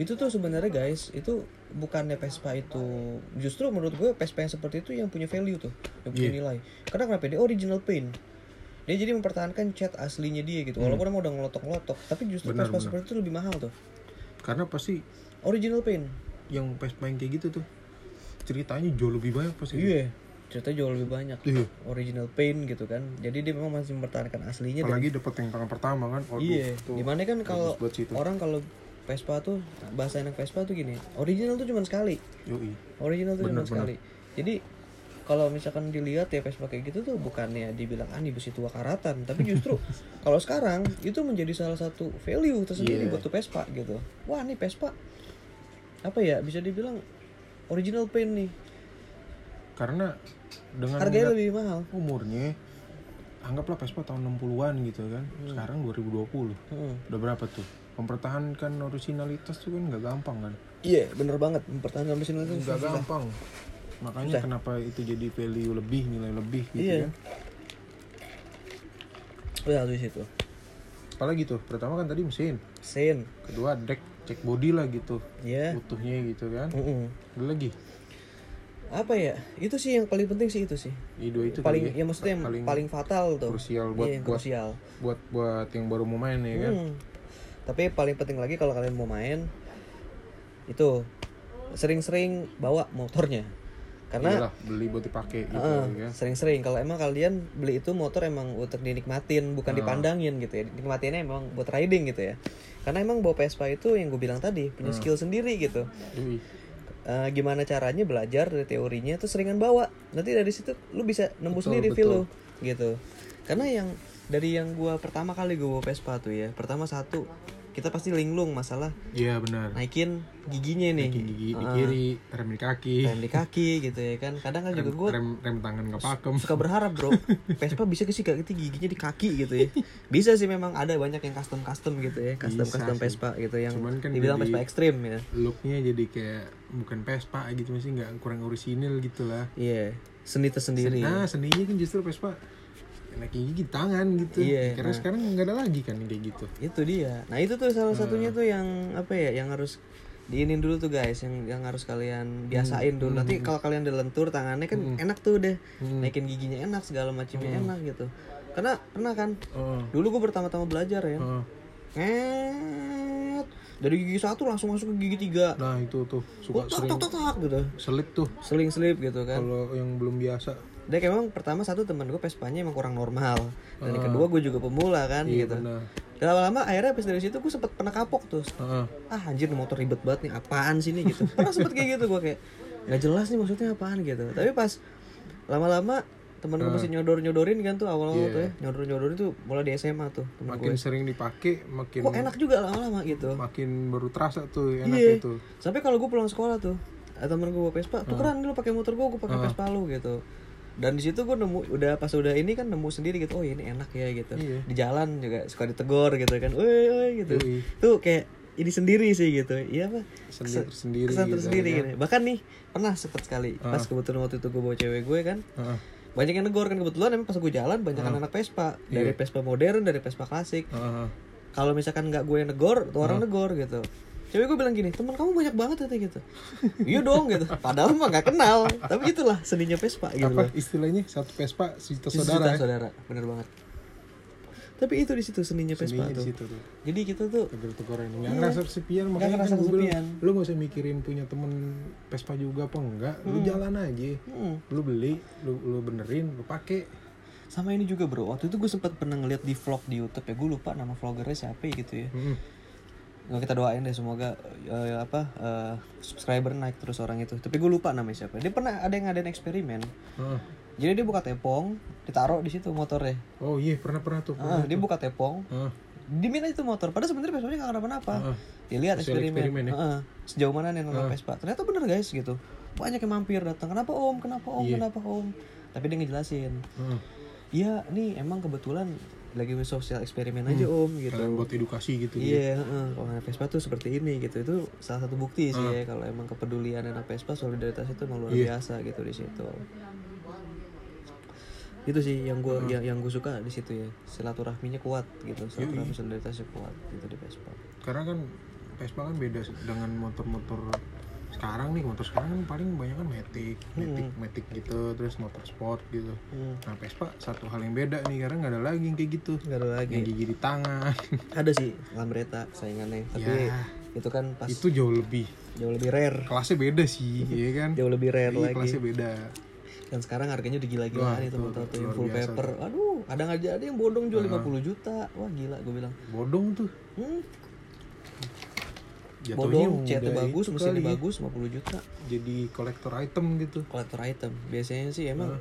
Itu 0.00 0.16
tuh 0.16 0.32
sebenarnya 0.32 0.72
guys, 0.72 1.12
itu 1.12 1.44
bukannya 1.70 2.16
Vespa 2.16 2.56
itu 2.56 2.80
justru 3.36 3.68
menurut 3.68 3.92
gue 3.92 4.16
Vespa 4.16 4.40
yang 4.40 4.48
seperti 4.48 4.80
itu 4.80 4.90
yang 4.96 5.06
punya 5.06 5.28
value 5.28 5.60
tuh, 5.60 5.68
yang 6.02 6.12
punya 6.16 6.30
nilai. 6.32 6.56
Karena 6.88 7.04
kenapa? 7.06 7.28
Dia 7.28 7.36
original 7.38 7.78
paint. 7.78 8.16
Dia 8.88 8.96
jadi 8.96 9.12
mempertahankan 9.12 9.70
cat 9.70 9.92
aslinya 9.94 10.40
dia 10.40 10.64
gitu. 10.64 10.80
Walaupun 10.80 11.04
emang 11.06 11.20
udah 11.20 11.30
ngelotok-ngelotok, 11.30 11.98
tapi 12.08 12.26
justru 12.26 12.50
Benar, 12.50 12.66
Vespa 12.66 12.72
benar. 12.72 12.84
seperti 12.88 13.04
itu 13.04 13.14
lebih 13.14 13.32
mahal 13.32 13.52
tuh. 13.54 13.72
karena 14.40 14.64
pasti 14.64 15.04
Original 15.44 15.84
paint. 15.84 16.08
yang 16.48 16.72
Vespa 16.74 17.04
yang 17.04 17.14
kayak 17.14 17.32
gitu 17.36 17.60
tuh 17.60 17.64
ceritanya 18.42 18.88
jauh 18.96 19.12
lebih 19.12 19.30
banyak 19.30 19.52
pasti. 19.54 19.76
Iya. 19.78 20.08
Ceritanya 20.48 20.76
jauh 20.82 20.92
lebih 20.96 21.06
banyak. 21.06 21.38
Iya. 21.44 21.64
Original 21.86 22.26
paint 22.26 22.66
gitu 22.66 22.88
kan. 22.88 23.04
Jadi 23.20 23.44
dia 23.44 23.52
memang 23.52 23.70
masih 23.70 23.94
mempertahankan 23.94 24.48
aslinya 24.48 24.82
dan 24.82 24.90
apalagi 24.90 25.12
dapat 25.14 25.32
yang 25.38 25.48
tangan 25.52 25.68
pertama 25.68 26.04
kan 26.08 26.22
Iya, 26.40 26.74
tuh. 26.82 26.96
di 26.98 27.04
mana 27.04 27.22
kan 27.22 27.38
kalau 27.44 27.76
orang 28.16 28.40
kalau 28.40 28.58
Vespa 29.02 29.40
tuh 29.40 29.58
bahasa 29.92 30.18
enak 30.18 30.34
Vespa 30.34 30.62
tuh 30.62 30.72
gini, 30.72 30.94
original 31.14 31.54
tuh 31.54 31.64
cuma 31.64 31.80
sekali, 31.80 32.20
Yoi. 32.44 32.72
original 32.98 33.34
tuh 33.34 33.46
cuma 33.46 33.62
sekali. 33.62 33.94
Jadi 34.32 34.62
kalau 35.22 35.46
misalkan 35.46 35.88
dilihat 35.88 36.26
ya 36.28 36.40
Vespa 36.40 36.66
kayak 36.66 36.86
gitu 36.86 37.02
tuh 37.02 37.14
bukannya 37.14 37.70
dibilang 37.72 38.06
ah 38.08 38.18
ini 38.18 38.30
besi 38.30 38.50
tua 38.50 38.66
karatan, 38.66 39.22
tapi 39.24 39.42
justru 39.44 39.78
kalau 40.24 40.36
sekarang 40.36 40.82
itu 41.00 41.18
menjadi 41.20 41.50
salah 41.52 41.76
satu 41.76 42.10
value 42.20 42.58
tersendiri 42.62 43.06
Iya. 43.06 43.10
buat 43.10 43.20
tuh 43.20 43.30
Vespa 43.30 43.62
gitu. 43.68 43.98
Wah 44.24 44.40
nih 44.40 44.54
Vespa 44.54 44.90
apa 46.00 46.18
ya 46.18 46.38
bisa 46.38 46.58
dibilang 46.58 46.98
original 47.66 48.06
paint 48.06 48.32
nih, 48.32 48.50
karena 49.74 50.16
dengan 50.72 50.98
harganya 50.98 51.30
lebih 51.30 51.52
mahal. 51.52 51.82
umurnya 51.90 52.54
anggaplah 53.40 53.76
Vespa 53.76 54.02
tahun 54.02 54.34
60-an 54.34 54.74
gitu 54.84 55.02
kan 55.08 55.24
sekarang 55.44 55.80
2020 55.82 56.52
Hmm. 56.68 56.94
udah 57.06 57.18
berapa 57.18 57.44
tuh 57.46 57.64
mempertahankan 58.00 58.72
originalitas 58.80 59.60
tuh 59.60 59.76
kan 59.76 59.82
nggak 59.92 60.02
gampang 60.02 60.36
kan? 60.48 60.54
Iya 60.80 61.12
bener 61.12 61.36
banget. 61.36 61.62
Mempertahankan 61.68 62.16
itu 62.16 62.32
nggak 62.32 62.78
susah. 62.80 62.92
gampang. 62.96 63.24
Makanya 64.00 64.40
Susah. 64.40 64.42
kenapa 64.48 64.72
itu 64.80 65.00
jadi 65.04 65.26
value 65.28 65.76
lebih 65.76 66.02
nilai 66.08 66.32
lebih 66.32 66.64
gitu 66.72 66.80
Iya. 66.80 66.98
kan? 67.04 67.12
Udah 69.68 69.84
di 69.86 70.00
situ. 70.00 70.22
apalagi 71.20 71.44
tuh 71.44 71.60
pertama 71.60 72.00
kan 72.00 72.08
tadi 72.08 72.24
mesin. 72.24 72.56
Mesin, 72.80 73.28
kedua 73.44 73.76
deck 73.76 74.00
cek 74.24 74.40
body 74.40 74.72
lah 74.72 74.88
gitu. 74.88 75.20
Ya. 75.44 75.76
utuhnya 75.76 76.16
gitu 76.32 76.48
kan. 76.48 76.72
Mm-mm. 76.72 77.12
ada 77.36 77.44
lagi? 77.44 77.68
Apa 78.88 79.20
ya? 79.20 79.36
Itu 79.60 79.76
sih 79.76 80.00
yang 80.00 80.08
paling 80.08 80.24
penting 80.24 80.48
sih 80.48 80.64
itu 80.64 80.80
sih. 80.80 80.88
Dua 81.20 81.44
itu 81.44 81.60
paling 81.60 81.92
kali 81.92 82.00
ya 82.00 82.04
maksudnya 82.08 82.40
yang 82.40 82.44
paling 82.48 82.64
paling, 82.64 82.86
fatal 82.88 83.36
tuh. 83.36 83.52
krusial 83.52 83.92
buat 83.92 84.08
iya, 84.08 84.18
buat 84.24 84.40
krusial. 84.40 84.68
buat 85.04 85.18
buat 85.28 85.68
yang 85.76 85.86
baru 85.92 86.08
mau 86.08 86.16
main 86.16 86.40
ya 86.40 86.56
kan? 86.56 86.72
Hmm. 86.72 86.92
Tapi 87.68 87.92
paling 87.92 88.16
penting 88.16 88.40
lagi 88.40 88.56
kalau 88.56 88.72
kalian 88.72 88.96
mau 88.96 89.08
main 89.08 89.46
itu 90.70 91.02
sering-sering 91.74 92.46
bawa 92.58 92.86
motornya. 92.94 93.46
Karena 94.10 94.42
Iyalah, 94.42 94.52
beli 94.66 94.90
buat 94.90 95.06
dipakai 95.06 95.46
gitu 95.46 95.54
Heeh, 95.54 95.84
ya. 95.94 96.08
sering-sering. 96.10 96.66
Kalau 96.66 96.82
emang 96.82 96.98
kalian 96.98 97.46
beli 97.54 97.78
itu 97.78 97.94
motor 97.94 98.26
emang 98.26 98.58
untuk 98.58 98.82
dinikmatin 98.82 99.54
bukan 99.54 99.70
dipandangin 99.70 100.42
gitu 100.42 100.50
ya. 100.50 100.64
Dinikmatinnya 100.66 101.22
emang 101.22 101.54
buat 101.54 101.70
riding 101.70 102.10
gitu 102.10 102.34
ya. 102.34 102.34
Karena 102.82 103.06
emang 103.06 103.22
bawa 103.22 103.38
Vespa 103.38 103.70
itu 103.70 103.94
yang 103.94 104.10
gue 104.10 104.18
bilang 104.18 104.42
tadi 104.42 104.66
punya 104.74 104.90
skill 104.90 105.14
sendiri 105.14 105.54
gitu. 105.62 105.86
Eh, 107.06 107.28
gimana 107.30 107.62
caranya 107.62 108.02
belajar 108.02 108.50
dari 108.50 108.66
teorinya 108.66 109.14
terus 109.14 109.30
seringan 109.30 109.62
bawa. 109.62 109.94
Nanti 110.10 110.34
dari 110.34 110.50
situ 110.50 110.74
lu 110.90 111.06
bisa 111.06 111.30
nembus 111.38 111.70
Betul, 111.70 111.78
sendiri 111.78 111.88
feel 111.94 112.10
lu 112.10 112.22
gitu. 112.66 112.98
Karena 113.46 113.66
yang 113.70 113.88
dari 114.30 114.54
yang 114.54 114.72
gua 114.72 114.96
pertama 114.96 115.32
kali 115.32 115.54
gue 115.54 115.66
bawa 115.66 115.82
Vespa 115.82 116.16
tuh 116.16 116.30
ya 116.30 116.48
pertama 116.50 116.86
satu 116.86 117.26
kita 117.70 117.86
pasti 117.86 118.10
linglung 118.10 118.50
masalah 118.50 118.90
Iya 119.10 119.38
benar. 119.38 119.70
naikin 119.70 120.26
giginya 120.44 120.90
nih 120.90 121.06
Naikin 121.06 121.22
gigi 121.24 121.48
di 121.52 121.64
kiri, 121.70 122.06
rem 122.28 122.48
di 122.48 122.58
kaki, 122.58 122.96
rem 123.04 123.20
di 123.20 123.30
kaki 123.30 123.68
gitu 123.80 124.00
ya 124.00 124.14
kan 124.16 124.34
kadang 124.36 124.66
kan 124.66 124.74
juga 124.74 124.90
gue 124.90 125.08
rem 125.12 125.28
rem 125.38 125.56
tangan 125.60 125.84
nggak 125.86 126.02
pakem. 126.02 126.34
suka 126.36 126.54
berharap 126.56 126.90
bro 126.90 127.14
Vespa 127.62 127.86
bisa 127.86 128.02
sih 128.04 128.22
gak 128.22 128.42
gitu 128.42 128.58
giginya 128.58 128.86
di 128.86 128.98
kaki 128.98 129.28
gitu 129.36 129.54
ya 129.56 129.66
bisa 130.08 130.34
sih 130.34 130.46
memang 130.46 130.74
ada 130.74 130.94
banyak 130.94 131.18
yang 131.20 131.30
custom 131.32 131.62
custom 131.62 131.94
gitu 132.00 132.18
ya 132.20 132.34
custom 132.36 132.66
Bisa 132.66 132.74
custom 132.76 132.96
sih. 132.96 133.02
Vespa 133.06 133.30
gitu 133.36 133.56
yang 133.56 133.72
Cuman 133.72 133.94
kan 133.98 134.10
dibilang 134.10 134.36
Vespa 134.36 134.58
ekstrim 134.58 134.94
ya 135.00 135.22
Looknya 135.32 135.78
jadi 135.80 136.04
kayak 136.06 136.44
bukan 136.74 136.98
Vespa 137.00 137.46
gitu 137.50 137.70
masih 137.70 137.94
nggak 137.94 138.18
kurang 138.18 138.42
orisinil 138.42 138.98
gitu 138.98 139.26
lah. 139.26 139.46
iya 139.54 139.94
seni 140.20 140.46
tersendiri 140.48 140.98
Nah 140.98 141.22
seninya 141.24 141.62
kan 141.62 141.76
justru 141.76 142.02
Vespa 142.02 142.34
enak 143.16 143.30
gigi 143.30 143.52
di 143.52 143.64
tangan 143.66 144.06
gitu. 144.16 144.38
Iya, 144.42 144.78
Karena 144.78 144.90
nah. 144.90 144.96
sekarang 144.96 145.20
nggak 145.34 145.46
ada 145.46 145.54
lagi 145.58 145.80
kan 145.82 145.94
yang 145.98 146.08
kayak 146.08 146.22
gitu. 146.30 146.44
itu 146.60 146.80
dia. 146.86 147.12
Nah 147.26 147.38
itu 147.38 147.54
tuh 147.54 147.70
salah 147.70 147.94
satunya 147.94 148.30
tuh 148.30 148.46
yang 148.46 148.66
apa 148.94 149.12
ya 149.12 149.30
yang 149.34 149.50
harus 149.50 149.82
diinin 150.30 150.62
dulu 150.62 150.78
tuh 150.78 150.88
guys. 150.88 151.18
Yang 151.20 151.34
yang 151.50 151.62
harus 151.66 151.82
kalian 151.82 152.46
biasain 152.46 152.96
dulu. 152.96 153.18
Nanti 153.18 153.42
kalau 153.42 153.58
kalian 153.58 153.82
udah 153.82 153.96
lentur 153.98 154.30
tangannya 154.30 154.70
kan 154.70 154.80
enak 154.96 155.18
tuh 155.18 155.42
deh 155.42 155.56
Hmm. 155.82 156.00
naikin 156.00 156.24
giginya 156.24 156.62
enak 156.62 156.86
segala 156.86 157.10
macamnya 157.10 157.58
enak 157.58 157.78
gitu. 157.82 158.06
Karena 158.50 158.78
pernah 158.78 159.14
kan? 159.14 159.30
Oh. 159.54 159.78
dulu 159.90 160.18
gue 160.18 160.22
pertama-tama 160.30 160.66
belajar 160.66 161.02
ya. 161.02 161.18
Oh. 161.18 161.42
nget. 161.94 163.46
Dari 163.80 163.96
gigi 164.04 164.20
satu 164.20 164.44
langsung 164.44 164.76
masuk 164.76 164.92
ke 164.92 165.08
gigi 165.08 165.28
tiga. 165.28 165.56
Nah 165.56 165.80
itu 165.80 166.04
tuh. 166.04 166.20
Suka 166.44 166.68
tak 166.68 166.84
sering 166.84 166.90
tak 166.92 166.98
tak 167.00 167.10
tak 167.16 167.34
gitu. 167.40 167.60
Selip 167.80 168.06
tuh. 168.12 168.28
Seling 168.44 168.68
selip 168.68 168.96
gitu 169.00 169.24
kan. 169.24 169.40
Kalau 169.40 169.72
yang 169.72 169.96
belum 169.96 170.20
biasa. 170.20 170.52
Dia 170.90 170.98
emang 171.00 171.30
pertama 171.30 171.62
satu 171.62 171.82
teman 171.82 172.04
gue 172.04 172.18
Vespanya 172.18 172.60
emang 172.60 172.74
kurang 172.74 172.92
normal. 172.92 173.38
Dan 173.78 173.90
yang 173.92 174.04
kedua 174.04 174.26
gue 174.26 174.40
juga 174.42 174.58
pemula 174.58 175.06
kan 175.06 175.24
Iya 175.24 175.46
gitu. 175.46 175.56
benar. 175.56 175.86
dan 176.12 176.26
lama-lama 176.28 176.60
akhirnya 176.62 176.90
habis 176.90 177.06
dari 177.06 177.16
situ 177.18 177.32
gue 177.34 177.48
sempet 177.48 177.70
pernah 177.70 177.88
kapok 177.90 178.28
tuh. 178.28 178.44
Heeh. 178.44 178.84
ah 179.08 179.22
anjir 179.24 179.48
motor 179.48 179.78
ribet 179.78 180.02
banget 180.02 180.28
nih 180.28 180.32
apaan 180.34 180.76
sih 180.78 180.90
nih 180.90 181.08
gitu. 181.08 181.24
Pernah 181.30 181.48
sempet 181.50 181.72
kayak 181.72 181.96
gitu 181.96 182.04
gue 182.06 182.20
kayak 182.20 182.38
nggak 182.82 183.00
jelas 183.00 183.26
nih 183.26 183.38
maksudnya 183.38 183.68
apaan 183.70 183.98
gitu. 184.02 184.24
Tapi 184.28 184.50
pas 184.50 184.68
lama-lama 185.46 186.02
temen 186.40 186.56
gue 186.56 186.72
masih 186.72 186.88
nyodor 186.88 187.20
nyodorin 187.20 187.60
kan 187.60 187.76
tuh 187.76 187.84
awal-awal 187.84 188.26
tuh 188.26 188.40
ya 188.40 188.50
nyodor 188.60 188.82
nyodorin 188.82 189.12
tuh 189.14 189.36
mulai 189.44 189.60
di 189.62 189.76
SMA 189.76 190.08
tuh 190.10 190.24
temen 190.34 190.56
makin 190.56 190.66
gue 190.66 190.80
sering 190.80 191.04
dipakai 191.04 191.68
makin 191.68 192.00
kok 192.00 192.16
enak 192.16 192.34
juga 192.34 192.64
lama-lama 192.64 193.04
gitu. 193.04 193.36
makin 193.36 193.68
baru 193.88 194.08
terasa 194.08 194.48
tuh 194.48 194.72
Iya. 194.74 194.88
enaknya 194.88 195.20
tuh 195.20 195.36
sampai 195.58 195.80
kalau 195.80 196.00
gue 196.00 196.08
pulang 196.08 196.24
sekolah 196.26 196.56
tuh 196.56 196.80
ada 197.14 197.28
temen 197.28 197.44
gue 197.46 197.60
bawa 197.60 197.68
Vespa 197.70 198.00
tukeran 198.02 198.40
dulu 198.40 198.52
pakai 198.54 198.72
motor 198.72 198.92
gue 198.94 199.06
gue 199.06 199.20
pakai 199.20 199.36
Vespa 199.38 199.68
lu 199.68 199.84
gitu 199.86 200.24
dan 200.80 200.96
di 200.96 201.02
situ 201.02 201.20
gue 201.20 201.36
nemu 201.36 201.68
udah 201.68 201.92
pas 201.94 202.08
udah 202.08 202.32
ini 202.32 202.56
kan 202.56 202.64
nemu 202.64 202.88
sendiri 202.88 203.20
gitu 203.20 203.36
oh 203.36 203.44
ini 203.44 203.68
enak 203.68 203.92
ya 203.92 204.08
gitu. 204.10 204.32
Iya. 204.34 204.58
di 204.64 204.74
jalan 204.74 205.20
juga 205.20 205.44
suka 205.46 205.68
ditegor 205.68 206.16
gitu 206.16 206.32
kan 206.34 206.50
woi 206.50 206.66
woi 206.88 207.10
gitu. 207.20 207.34
Yoi. 207.36 207.60
tuh 207.76 208.00
kayak 208.00 208.24
ini 208.56 208.68
sendiri 208.68 209.08
sih 209.10 209.28
gitu. 209.30 209.54
Iya 209.54 209.86
apa? 209.86 210.00
Sendiri- 210.28 210.72
sendiri 210.72 211.08
kesan 211.12 211.28
gitu, 211.28 211.34
tersendiri 211.36 211.68
ya. 211.70 211.76
gitu. 211.78 211.88
Bahkan 211.96 212.20
nih 212.22 212.38
pernah 212.70 212.92
sempet 212.94 213.20
sekali 213.22 213.50
pas 213.56 213.80
kebetulan 213.80 214.18
waktu 214.20 214.36
itu 214.36 214.48
gue 214.48 214.62
bawa 214.62 214.74
cewek 214.74 215.02
gue 215.02 215.20
kan 215.22 215.38
Heeh. 215.54 215.78
banyak 216.10 216.34
yang 216.34 216.46
negor 216.48 216.66
kan. 216.66 216.76
Kebetulan 216.76 217.08
emang 217.12 217.28
pas 217.28 217.36
gue 217.36 217.52
jalan 217.52 217.78
banyak 217.78 218.00
anak 218.00 218.32
Vespa. 218.32 218.80
Dari 218.88 219.12
Vespa 219.12 219.40
modern 219.40 219.84
dari 219.84 220.00
Vespa 220.00 220.24
klasik. 220.24 220.64
Heeh. 220.66 221.06
kalau 221.50 221.74
misalkan 221.74 222.08
nggak 222.08 222.24
gue 222.24 222.36
yang 222.38 222.48
negor 222.48 222.86
tuh 222.88 223.02
orang 223.02 223.18
negor 223.18 223.50
gitu 223.52 223.82
cewek 224.30 224.46
gue 224.46 224.56
bilang 224.56 224.72
gini 224.72 224.88
teman 224.88 225.12
kamu 225.12 225.30
banyak 225.32 225.54
banget 225.54 225.76
tuh 225.80 225.90
gitu. 225.90 226.18
Iya 226.82 227.00
dong 227.00 227.26
gitu. 227.26 227.44
Padahal 227.58 227.90
mah 227.92 228.08
nggak 228.08 228.30
kenal. 228.30 228.70
Tapi 228.70 229.10
itulah 229.10 229.38
seninya 229.42 229.74
Vespa 229.74 230.08
gitu 230.10 230.24
apa 230.24 230.48
istilahnya? 230.52 231.02
Satu 231.04 231.30
Vespa 231.32 231.74
satu 231.76 232.08
saudara 232.08 232.54
ya? 232.54 232.58
saudara 232.58 232.88
bener 233.04 233.26
banget. 233.26 233.46
Tapi 234.80 234.96
itu 234.96 235.12
di 235.12 235.20
situ 235.20 235.44
seninya 235.44 235.76
Vespa 235.76 236.08
Seninya 236.08 236.16
tuh. 236.16 236.24
situ 236.24 236.42
tuh. 236.48 236.60
Jadi 236.88 237.00
kita 237.04 237.28
tuh 237.28 237.44
tegur-teguran 237.46 238.06
nggak 238.16 238.32
ngerasa 238.32 238.60
kesepian 238.64 239.12
makanya 239.12 239.28
Iya. 239.28 239.36
ngerasa 239.36 239.50
kan 239.50 239.60
bilang 239.60 239.76
kesepian. 239.76 240.04
lu 240.18 240.28
gak 240.32 240.44
usah 240.48 240.56
mikirin 240.56 240.96
punya 241.00 241.24
temen 241.26 241.52
Vespa 242.08 242.32
juga 242.32 242.64
apa 242.64 242.76
enggak. 242.78 243.16
Lu 243.22 243.44
jalan 243.44 243.76
aja. 243.76 244.10
Hmm, 244.24 244.56
lu 244.66 244.80
beli 244.80 245.20
lu 245.44 245.52
lu 245.60 245.78
benerin 245.80 246.32
lu 246.32 246.42
pakai 246.42 246.88
sama 247.44 247.74
ini 247.74 247.84
juga 247.84 248.06
bro. 248.06 248.32
Waktu 248.32 248.46
itu 248.46 248.56
gue 248.56 248.70
sempat 248.70 248.94
pernah 248.94 249.18
ngeliat 249.18 249.42
di 249.42 249.52
vlog 249.52 249.84
di 249.84 250.00
YouTube 250.00 250.24
ya. 250.24 250.32
Gue 250.32 250.48
lupa 250.48 250.72
nama 250.72 250.96
vloggernya 250.96 251.36
siapa 251.36 251.60
ya 251.60 251.72
gitu 251.76 251.94
ya. 252.00 252.08
Hmm. 252.08 252.36
Nggak 253.30 253.46
kita 253.46 253.54
doain 253.54 253.86
deh 253.86 253.94
semoga 253.94 254.34
eh, 254.66 254.98
apa 254.98 255.20
eh, 255.38 255.74
subscriber 256.02 256.50
naik 256.50 256.82
terus 256.82 256.98
orang 256.98 257.22
itu. 257.22 257.38
Tapi 257.38 257.56
gue 257.62 257.70
lupa 257.70 257.94
namanya 257.94 258.26
siapa. 258.26 258.42
Dia 258.42 258.50
pernah 258.50 258.82
ada 258.82 258.90
yang 258.90 259.06
ngadain 259.06 259.30
eksperimen. 259.30 259.80
Heeh. 260.18 260.40
jadi 260.80 260.96
dia 260.96 261.04
buka 261.04 261.20
tepung 261.20 261.76
ditaruh 262.08 262.42
di 262.42 262.50
situ 262.50 262.74
motornya. 262.74 263.14
Oh 263.38 263.62
iya 263.62 263.78
pernah 263.78 264.02
pernah 264.02 264.26
tuh. 264.26 264.34
Ah, 264.42 264.66
dia 264.66 264.74
buka 264.74 264.98
tepung 264.98 265.46
Heeh. 265.46 265.70
dimin 266.10 266.42
aja 266.50 266.58
tuh 266.58 266.66
motor. 266.66 266.90
Padahal 266.90 267.14
sebenarnya 267.14 267.38
Vespa 267.38 267.54
nggak 267.62 267.70
kenapa-napa. 267.70 268.14
Heeh. 268.18 268.36
dia 268.70 268.78
lihat 268.82 268.96
eksperimen, 268.98 269.30
eksperimen 269.30 269.64
ya? 269.70 269.72
Heeh. 269.78 269.98
sejauh 270.26 270.50
mana 270.50 270.74
nih 270.74 270.82
nonton 270.82 271.06
Vespa? 271.06 271.38
Ternyata 271.38 271.62
bener 271.62 271.86
guys 271.86 272.10
gitu. 272.10 272.34
Banyak 272.74 272.98
yang 272.98 273.12
mampir 273.14 273.42
datang. 273.46 273.70
Kenapa 273.70 273.94
om? 273.94 274.18
Kenapa 274.18 274.48
om? 274.50 274.66
Iya. 274.66 274.74
kenapa 274.82 274.98
om? 275.06 275.30
Tapi 275.70 275.84
dia 275.86 275.96
ngejelasin. 276.02 276.52
Heeh. 276.58 276.98
iya 277.54 277.86
nih 277.94 278.18
emang 278.18 278.42
kebetulan 278.42 278.90
lagi 279.38 279.54
sosial 279.62 280.02
eksperimen 280.02 280.42
aja 280.42 280.66
om 280.66 280.90
gitu 280.98 281.14
Kalian 281.14 281.38
buat 281.38 281.50
edukasi 281.50 282.02
gitu 282.02 282.18
ya. 282.18 282.26
Iya, 282.26 282.48
heeh. 282.58 282.86
kalau 282.98 283.08
anak 283.08 283.22
Vespa 283.22 283.46
tuh 283.46 283.62
seperti 283.62 283.94
ini 283.96 284.18
gitu. 284.18 284.42
Itu 284.42 284.54
salah 284.82 285.06
satu 285.06 285.14
bukti 285.14 285.54
sih 285.54 285.62
ya 285.62 285.86
kalau 285.86 286.02
emang 286.02 286.26
kepedulian 286.26 286.82
anak 286.82 287.06
Vespa 287.06 287.38
solidaritas 287.38 287.86
itu 287.86 288.02
emang 288.04 288.26
luar 288.26 288.34
Iya. 288.34 288.58
biasa 288.58 288.82
gitu 288.82 289.00
di 289.06 289.14
situ. 289.14 289.46
Itu 291.88 292.00
sih 292.04 292.28
yang 292.28 292.44
gue 292.44 292.60
yang, 292.68 292.84
yang 292.84 292.98
gue 293.00 293.08
suka 293.08 293.40
di 293.40 293.48
situ 293.48 293.72
ya. 293.72 293.88
Silaturahminya 294.04 294.82
kuat 294.82 295.06
gitu. 295.24 295.48
Silaturahmi 295.48 295.94
solidaritasnya 295.94 296.46
kuat 296.52 296.74
gitu 296.92 297.06
di 297.06 297.16
Vespa. 297.16 297.50
karena 297.80 298.04
kan 298.04 298.18
Vespa 298.76 299.08
kan 299.08 299.16
beda 299.16 299.40
dengan 299.64 299.90
motor-motor 299.96 300.60
sekarang 301.40 301.68
nih 301.70 301.82
motor 301.82 302.04
sekarang 302.04 302.28
kan 302.30 302.40
paling 302.46 302.68
banyak 302.74 302.92
kan 302.94 303.08
matic 303.08 303.56
matic 303.72 304.06
matic 304.14 304.44
gitu 304.52 304.92
terus 304.92 305.16
motor 305.16 305.40
sport 305.42 305.80
gitu 305.88 306.12
Hmm. 306.30 306.60
nah 306.62 306.76
Vespa 306.76 307.08
satu 307.16 307.48
hal 307.48 307.60
yang 307.60 307.72
beda 307.72 308.04
nih 308.04 308.20
karena 308.20 308.36
nggak 308.38 308.52
ada 308.52 308.62
lagi 308.62 308.84
yang 308.84 308.94
kayak 308.94 309.10
gitu 309.14 309.40
Gak 309.40 309.58
ada 309.58 309.68
lagi. 309.74 309.90
yang 309.90 310.04
gigi 310.04 310.24
di 310.26 310.36
tangan 310.36 310.92
Ada 311.38 311.50
sih 311.50 311.72
Lambretta 311.90 312.44
saingannya. 312.50 313.08
Tapi 313.08 313.24
Ya. 313.24 313.64
itu 313.90 314.08
kan 314.08 314.24
pas 314.34 314.46
itu 314.46 314.66
jauh 314.68 314.92
lebih 314.92 315.24
jauh 315.56 315.72
lebih 315.72 315.88
rare. 315.88 316.22
kelasnya 316.22 316.56
beda 316.56 316.84
sih 316.84 317.24
ya 317.42 317.50
kan 317.56 317.70
Jauh 317.72 317.88
lebih 317.88 318.10
rare 318.10 318.30
Iya, 318.30 318.42
lagi. 318.42 318.54
kelasnya 318.54 318.82
beda 318.82 319.10
Dan 319.86 319.98
sekarang 319.98 320.28
harganya 320.28 320.56
udah 320.56 320.70
gila-gilaan 320.70 321.20
itu 321.20 321.34
motor 321.36 321.66
tuh 321.66 321.80
yang 321.80 321.90
full 321.90 322.06
biasa 322.06 322.30
paper. 322.30 322.46
Aduh, 322.62 323.02
ada 323.04 323.22
nggak 323.24 323.42
ada 323.50 323.64
yang 323.64 323.74
bodong 323.74 324.06
jual 324.06 324.22
50 324.22 324.62
juta. 324.62 325.10
Wah 325.10 325.26
gila 325.28 325.58
gue 325.58 325.72
bilang. 325.72 325.90
bodong 326.10 326.46
tuh 326.54 326.70
Hmm, 326.94 327.18
jatuhnya 329.20 329.36
bodong, 329.36 329.72
catnya 329.84 330.00
udah 330.00 330.12
bagus, 330.18 330.46
mesinnya 330.48 330.72
kali 330.72 330.80
ya, 330.80 330.88
bagus, 330.90 331.14
50 331.18 331.48
juta. 331.52 331.78
jadi 332.06 332.36
kolektor 332.50 332.92
item 332.96 333.26
gitu 333.36 333.58
Collector 333.68 334.00
item. 334.00 334.32
Biasanya 334.48 334.90
sih 334.90 335.04
emang 335.06 335.36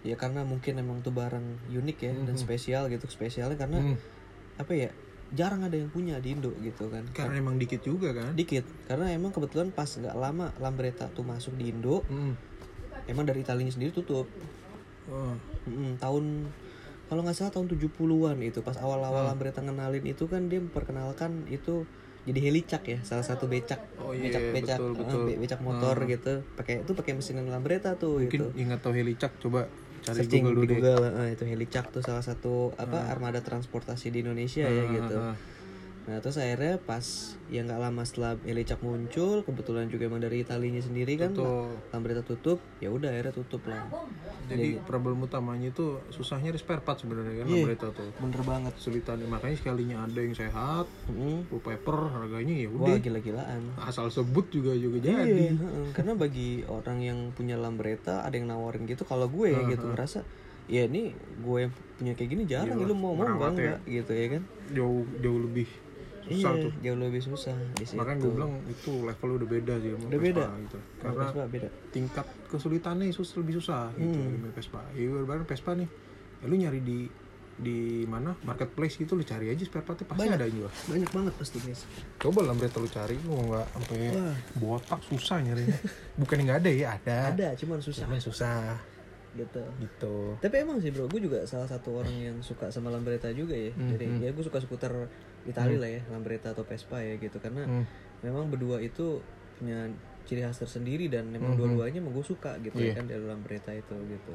ya 0.00 0.14
karena 0.14 0.42
mungkin 0.42 0.78
emang 0.78 1.02
tuh 1.02 1.10
barang 1.10 1.42
unik 1.68 1.98
ya 1.98 2.12
dan 2.24 2.36
spesial 2.36 2.88
gitu. 2.88 3.04
Spesialnya 3.06 3.54
karena 3.54 3.78
Hmm. 3.82 3.96
apa 4.56 4.72
ya? 4.72 4.90
Jarang 5.28 5.60
ada 5.60 5.76
yang 5.76 5.88
punya 5.88 6.16
di 6.18 6.32
Indo 6.32 6.56
gitu 6.58 6.88
kan. 6.88 7.04
karena 7.12 7.36
emang 7.36 7.60
dikit 7.60 7.84
juga 7.84 8.16
kan 8.16 8.32
Dikit. 8.32 8.64
Karena 8.86 9.12
emang 9.12 9.28
kebetulan 9.28 9.68
pas 9.68 9.84
nggak 9.86 10.16
lama 10.16 10.48
Lambretta 10.56 11.12
tuh 11.12 11.20
masuk 11.20 11.52
di 11.54 11.68
Indo, 11.68 12.00
Hmm. 12.08 12.32
emang 13.04 13.24
dari 13.24 13.44
Italinya 13.44 13.68
sendiri 13.68 13.92
tutup. 13.92 14.24
Oh. 15.08 15.36
Mm, 15.64 15.96
tahun 15.96 16.48
kalau 17.06 17.24
nggak 17.24 17.36
salah 17.36 17.48
tahun 17.50 17.68
70-an 17.70 18.36
itu 18.40 18.60
pas 18.60 18.76
awal-awal 18.76 19.24
Lambretta 19.26 19.60
ngenalin 19.60 20.04
itu 20.04 20.24
kan 20.24 20.48
dia 20.48 20.60
memperkenalkan 20.60 21.44
itu 21.48 21.84
jadi 22.28 22.40
helicak 22.46 22.82
ya 22.92 22.96
salah 23.10 23.26
satu 23.30 23.44
becak. 23.52 23.80
Oh 24.00 24.12
iya, 24.20 24.24
becak 24.24 24.42
becak 24.54 24.78
betul, 24.78 24.88
eh, 25.00 25.00
betul. 25.00 25.24
be- 25.24 25.38
becak 25.42 25.60
motor 25.68 25.96
gitu. 26.12 26.28
Pakai 26.56 26.74
itu 26.82 26.92
pakai 26.98 27.12
mesin 27.18 27.36
Lambretta 27.54 27.88
tuh 28.00 28.12
mungkin 28.18 28.40
gitu. 28.40 28.42
ingat 28.60 28.78
tau 28.82 28.94
helicak 28.98 29.32
coba 29.42 29.60
cari 30.04 30.20
searching 30.20 30.32
Google 30.32 30.54
di 30.60 30.64
dulu 30.64 30.72
deh. 30.72 30.82
Google 30.82 31.02
eh, 31.20 31.28
itu 31.36 31.44
helicak 31.52 31.84
tuh 31.94 32.02
salah 32.08 32.24
satu 32.28 32.48
apa 32.82 32.96
armada 33.12 33.40
transportasi 33.46 34.06
di 34.14 34.18
Indonesia 34.24 34.64
ya 34.78 34.82
gitu. 34.94 35.12
ah. 35.16 35.32
Nah 36.08 36.18
terus 36.18 36.34
akhirnya 36.34 36.80
pas 36.80 37.04
ya 37.46 37.60
nggak 37.60 37.76
lama 37.78 38.00
setelah 38.00 38.40
helicak 38.40 38.80
muncul 38.80 39.44
kebetulan 39.44 39.86
juga 39.86 40.08
emang 40.08 40.18
dari 40.18 40.40
Italinya 40.40 40.80
sendiri 40.80 41.14
kan 41.14 41.30
Tuh. 41.30 41.68
Lambretta 41.90 42.24
tutup 42.24 42.64
ya 42.78 42.88
udah 42.88 43.12
akhirnya 43.12 43.34
tutup 43.34 43.60
lah 43.62 43.84
Jadi 44.46 44.80
problem 44.82 45.20
utamanya 45.20 45.68
itu 45.68 46.00
susahnya 46.08 46.48
di 46.48 46.56
spare 46.56 46.80
part 46.80 46.96
sebenarnya 46.96 47.38
kan 47.38 47.46
Iya. 47.46 47.60
Lambretta 47.60 47.88
tuh. 47.92 48.08
bener 48.16 48.40
banget 48.40 48.72
Kesulitan 48.74 49.20
makanya 49.22 49.56
sekalinya 49.58 49.96
ada 50.00 50.16
yang 50.18 50.32
sehat, 50.32 50.86
Mm. 51.06 51.44
full 51.44 51.60
paper 51.60 51.96
harganya 52.10 52.54
ya 52.56 52.68
wah 52.70 52.88
udah 52.88 52.96
gila-gilaan 52.98 53.62
asal 53.78 54.08
sebut 54.08 54.48
juga 54.48 54.72
juga 54.72 54.96
Iya, 54.98 55.12
jadi. 55.22 55.44
heeh. 55.52 55.86
karena 55.92 56.12
bagi 56.14 56.64
orang 56.64 56.98
yang 56.98 57.18
punya 57.30 57.54
Lambretta 57.54 58.24
ada 58.24 58.32
yang 58.32 58.48
nawarin 58.48 58.84
gitu 58.84 59.04
kalau 59.04 59.28
gue 59.28 59.50
ya 59.50 59.60
gitu 59.66 59.84
ngerasa 59.86 60.24
ya 60.64 60.84
ini 60.84 61.12
gue 61.38 61.58
yang 61.58 61.72
punya 61.94 62.12
kayak 62.14 62.30
gini 62.30 62.42
jarang 62.44 62.76
Iya, 62.76 62.86
lu 62.86 62.94
mau 62.94 63.12
mau 63.12 63.24
enggak 63.26 63.50
enggak 63.50 63.78
gitu 63.84 64.10
ya 64.10 64.26
kan 64.30 64.42
Jauh 64.70 65.04
jauh 65.18 65.40
lebih 65.42 65.68
susah 66.30 66.50
iya 66.50 66.62
tuh. 66.62 66.72
jauh 66.78 66.98
lebih 66.98 67.22
susah 67.22 67.56
di 67.72 67.84
situ 67.84 67.96
Makanya 67.96 68.18
gue 68.18 68.32
bilang 68.32 68.52
itu 68.64 68.92
level 69.00 69.30
udah 69.34 69.48
beda 69.48 69.74
sih 69.76 69.90
sama 69.90 70.04
Udah 70.06 70.20
beda. 70.20 70.44
Vespa 70.44 70.60
gitu. 70.60 70.78
Kalau 70.78 70.98
Karena 71.10 71.24
Vespa 71.24 71.44
beda 71.46 71.68
tingkat 71.88 72.26
kesulitannya 72.46 73.06
sus 73.10 73.30
lebih 73.34 73.54
susah 73.54 73.82
gitu 73.94 74.18
Hmm. 74.18 74.50
Vespa. 74.50 74.80
Ya 74.92 75.06
baru 75.22 75.42
Vespa 75.42 75.70
nih. 75.72 75.88
Ya, 76.38 76.44
lu 76.44 76.54
nyari 76.54 76.80
di 76.80 76.98
di 77.58 77.78
mana 78.06 78.38
marketplace 78.40 78.94
gitu 78.96 79.12
lu 79.12 79.26
cari 79.26 79.50
aja 79.50 79.58
spare 79.58 79.82
partnya 79.82 80.06
pasti 80.06 80.22
Banyak. 80.22 80.38
ada 80.38 80.46
jual 80.46 80.70
banyak 80.86 81.10
banget 81.10 81.32
pasti 81.34 81.58
guys 81.58 81.82
coba 82.16 82.46
Lambretta 82.46 82.78
lu 82.78 82.86
cari 82.86 83.18
lu 83.18 83.34
nggak 83.34 83.66
sampai 83.74 83.98
botak 84.54 85.00
susah 85.02 85.42
nyari 85.42 85.66
bukan 86.22 86.38
nggak 86.38 86.58
ada 86.62 86.70
ya 86.70 86.86
ada 86.94 87.18
ada 87.34 87.48
cuman 87.58 87.82
susah 87.82 88.06
Cuman 88.06 88.22
susah 88.22 88.78
gitu 89.34 89.58
gitu 89.78 90.38
tapi 90.38 90.54
emang 90.56 90.78
sih 90.78 90.88
bro 90.88 91.04
gue 91.04 91.18
juga 91.18 91.42
salah 91.44 91.66
satu 91.66 91.98
orang 91.98 92.14
yang 92.14 92.36
suka 92.40 92.70
sama 92.70 92.88
Lambretta 92.88 93.26
juga 93.30 93.52
ya 93.52 93.70
Hmm, 93.70 93.90
jadi 93.90 94.06
hmm. 94.06 94.22
ya 94.22 94.30
gue 94.30 94.44
suka 94.46 94.62
skuter 94.62 94.94
Itali 95.48 95.74
lah 95.74 95.88
ya 95.88 96.00
Lambretta 96.06 96.52
atau 96.52 96.62
Vespa 96.62 97.00
ya 97.00 97.16
gitu 97.16 97.38
karena 97.38 97.64
Hmm. 97.64 97.84
memang 98.20 98.46
berdua 98.46 98.78
itu 98.78 99.24
punya 99.56 99.88
ciri 100.22 100.40
khas 100.40 100.60
tersendiri 100.60 101.08
dan 101.08 101.26
memang 101.26 101.52
Mhm. 101.52 101.58
dua-duanya 101.58 101.98
emang 101.98 102.12
gue 102.12 102.22
suka 102.22 102.60
gitu 102.60 102.78
ya 102.78 102.92
Iya. 102.92 102.94
kan 102.94 103.04
dari 103.06 103.24
Lambretta 103.24 103.72
itu 103.72 103.96
gitu 104.04 104.34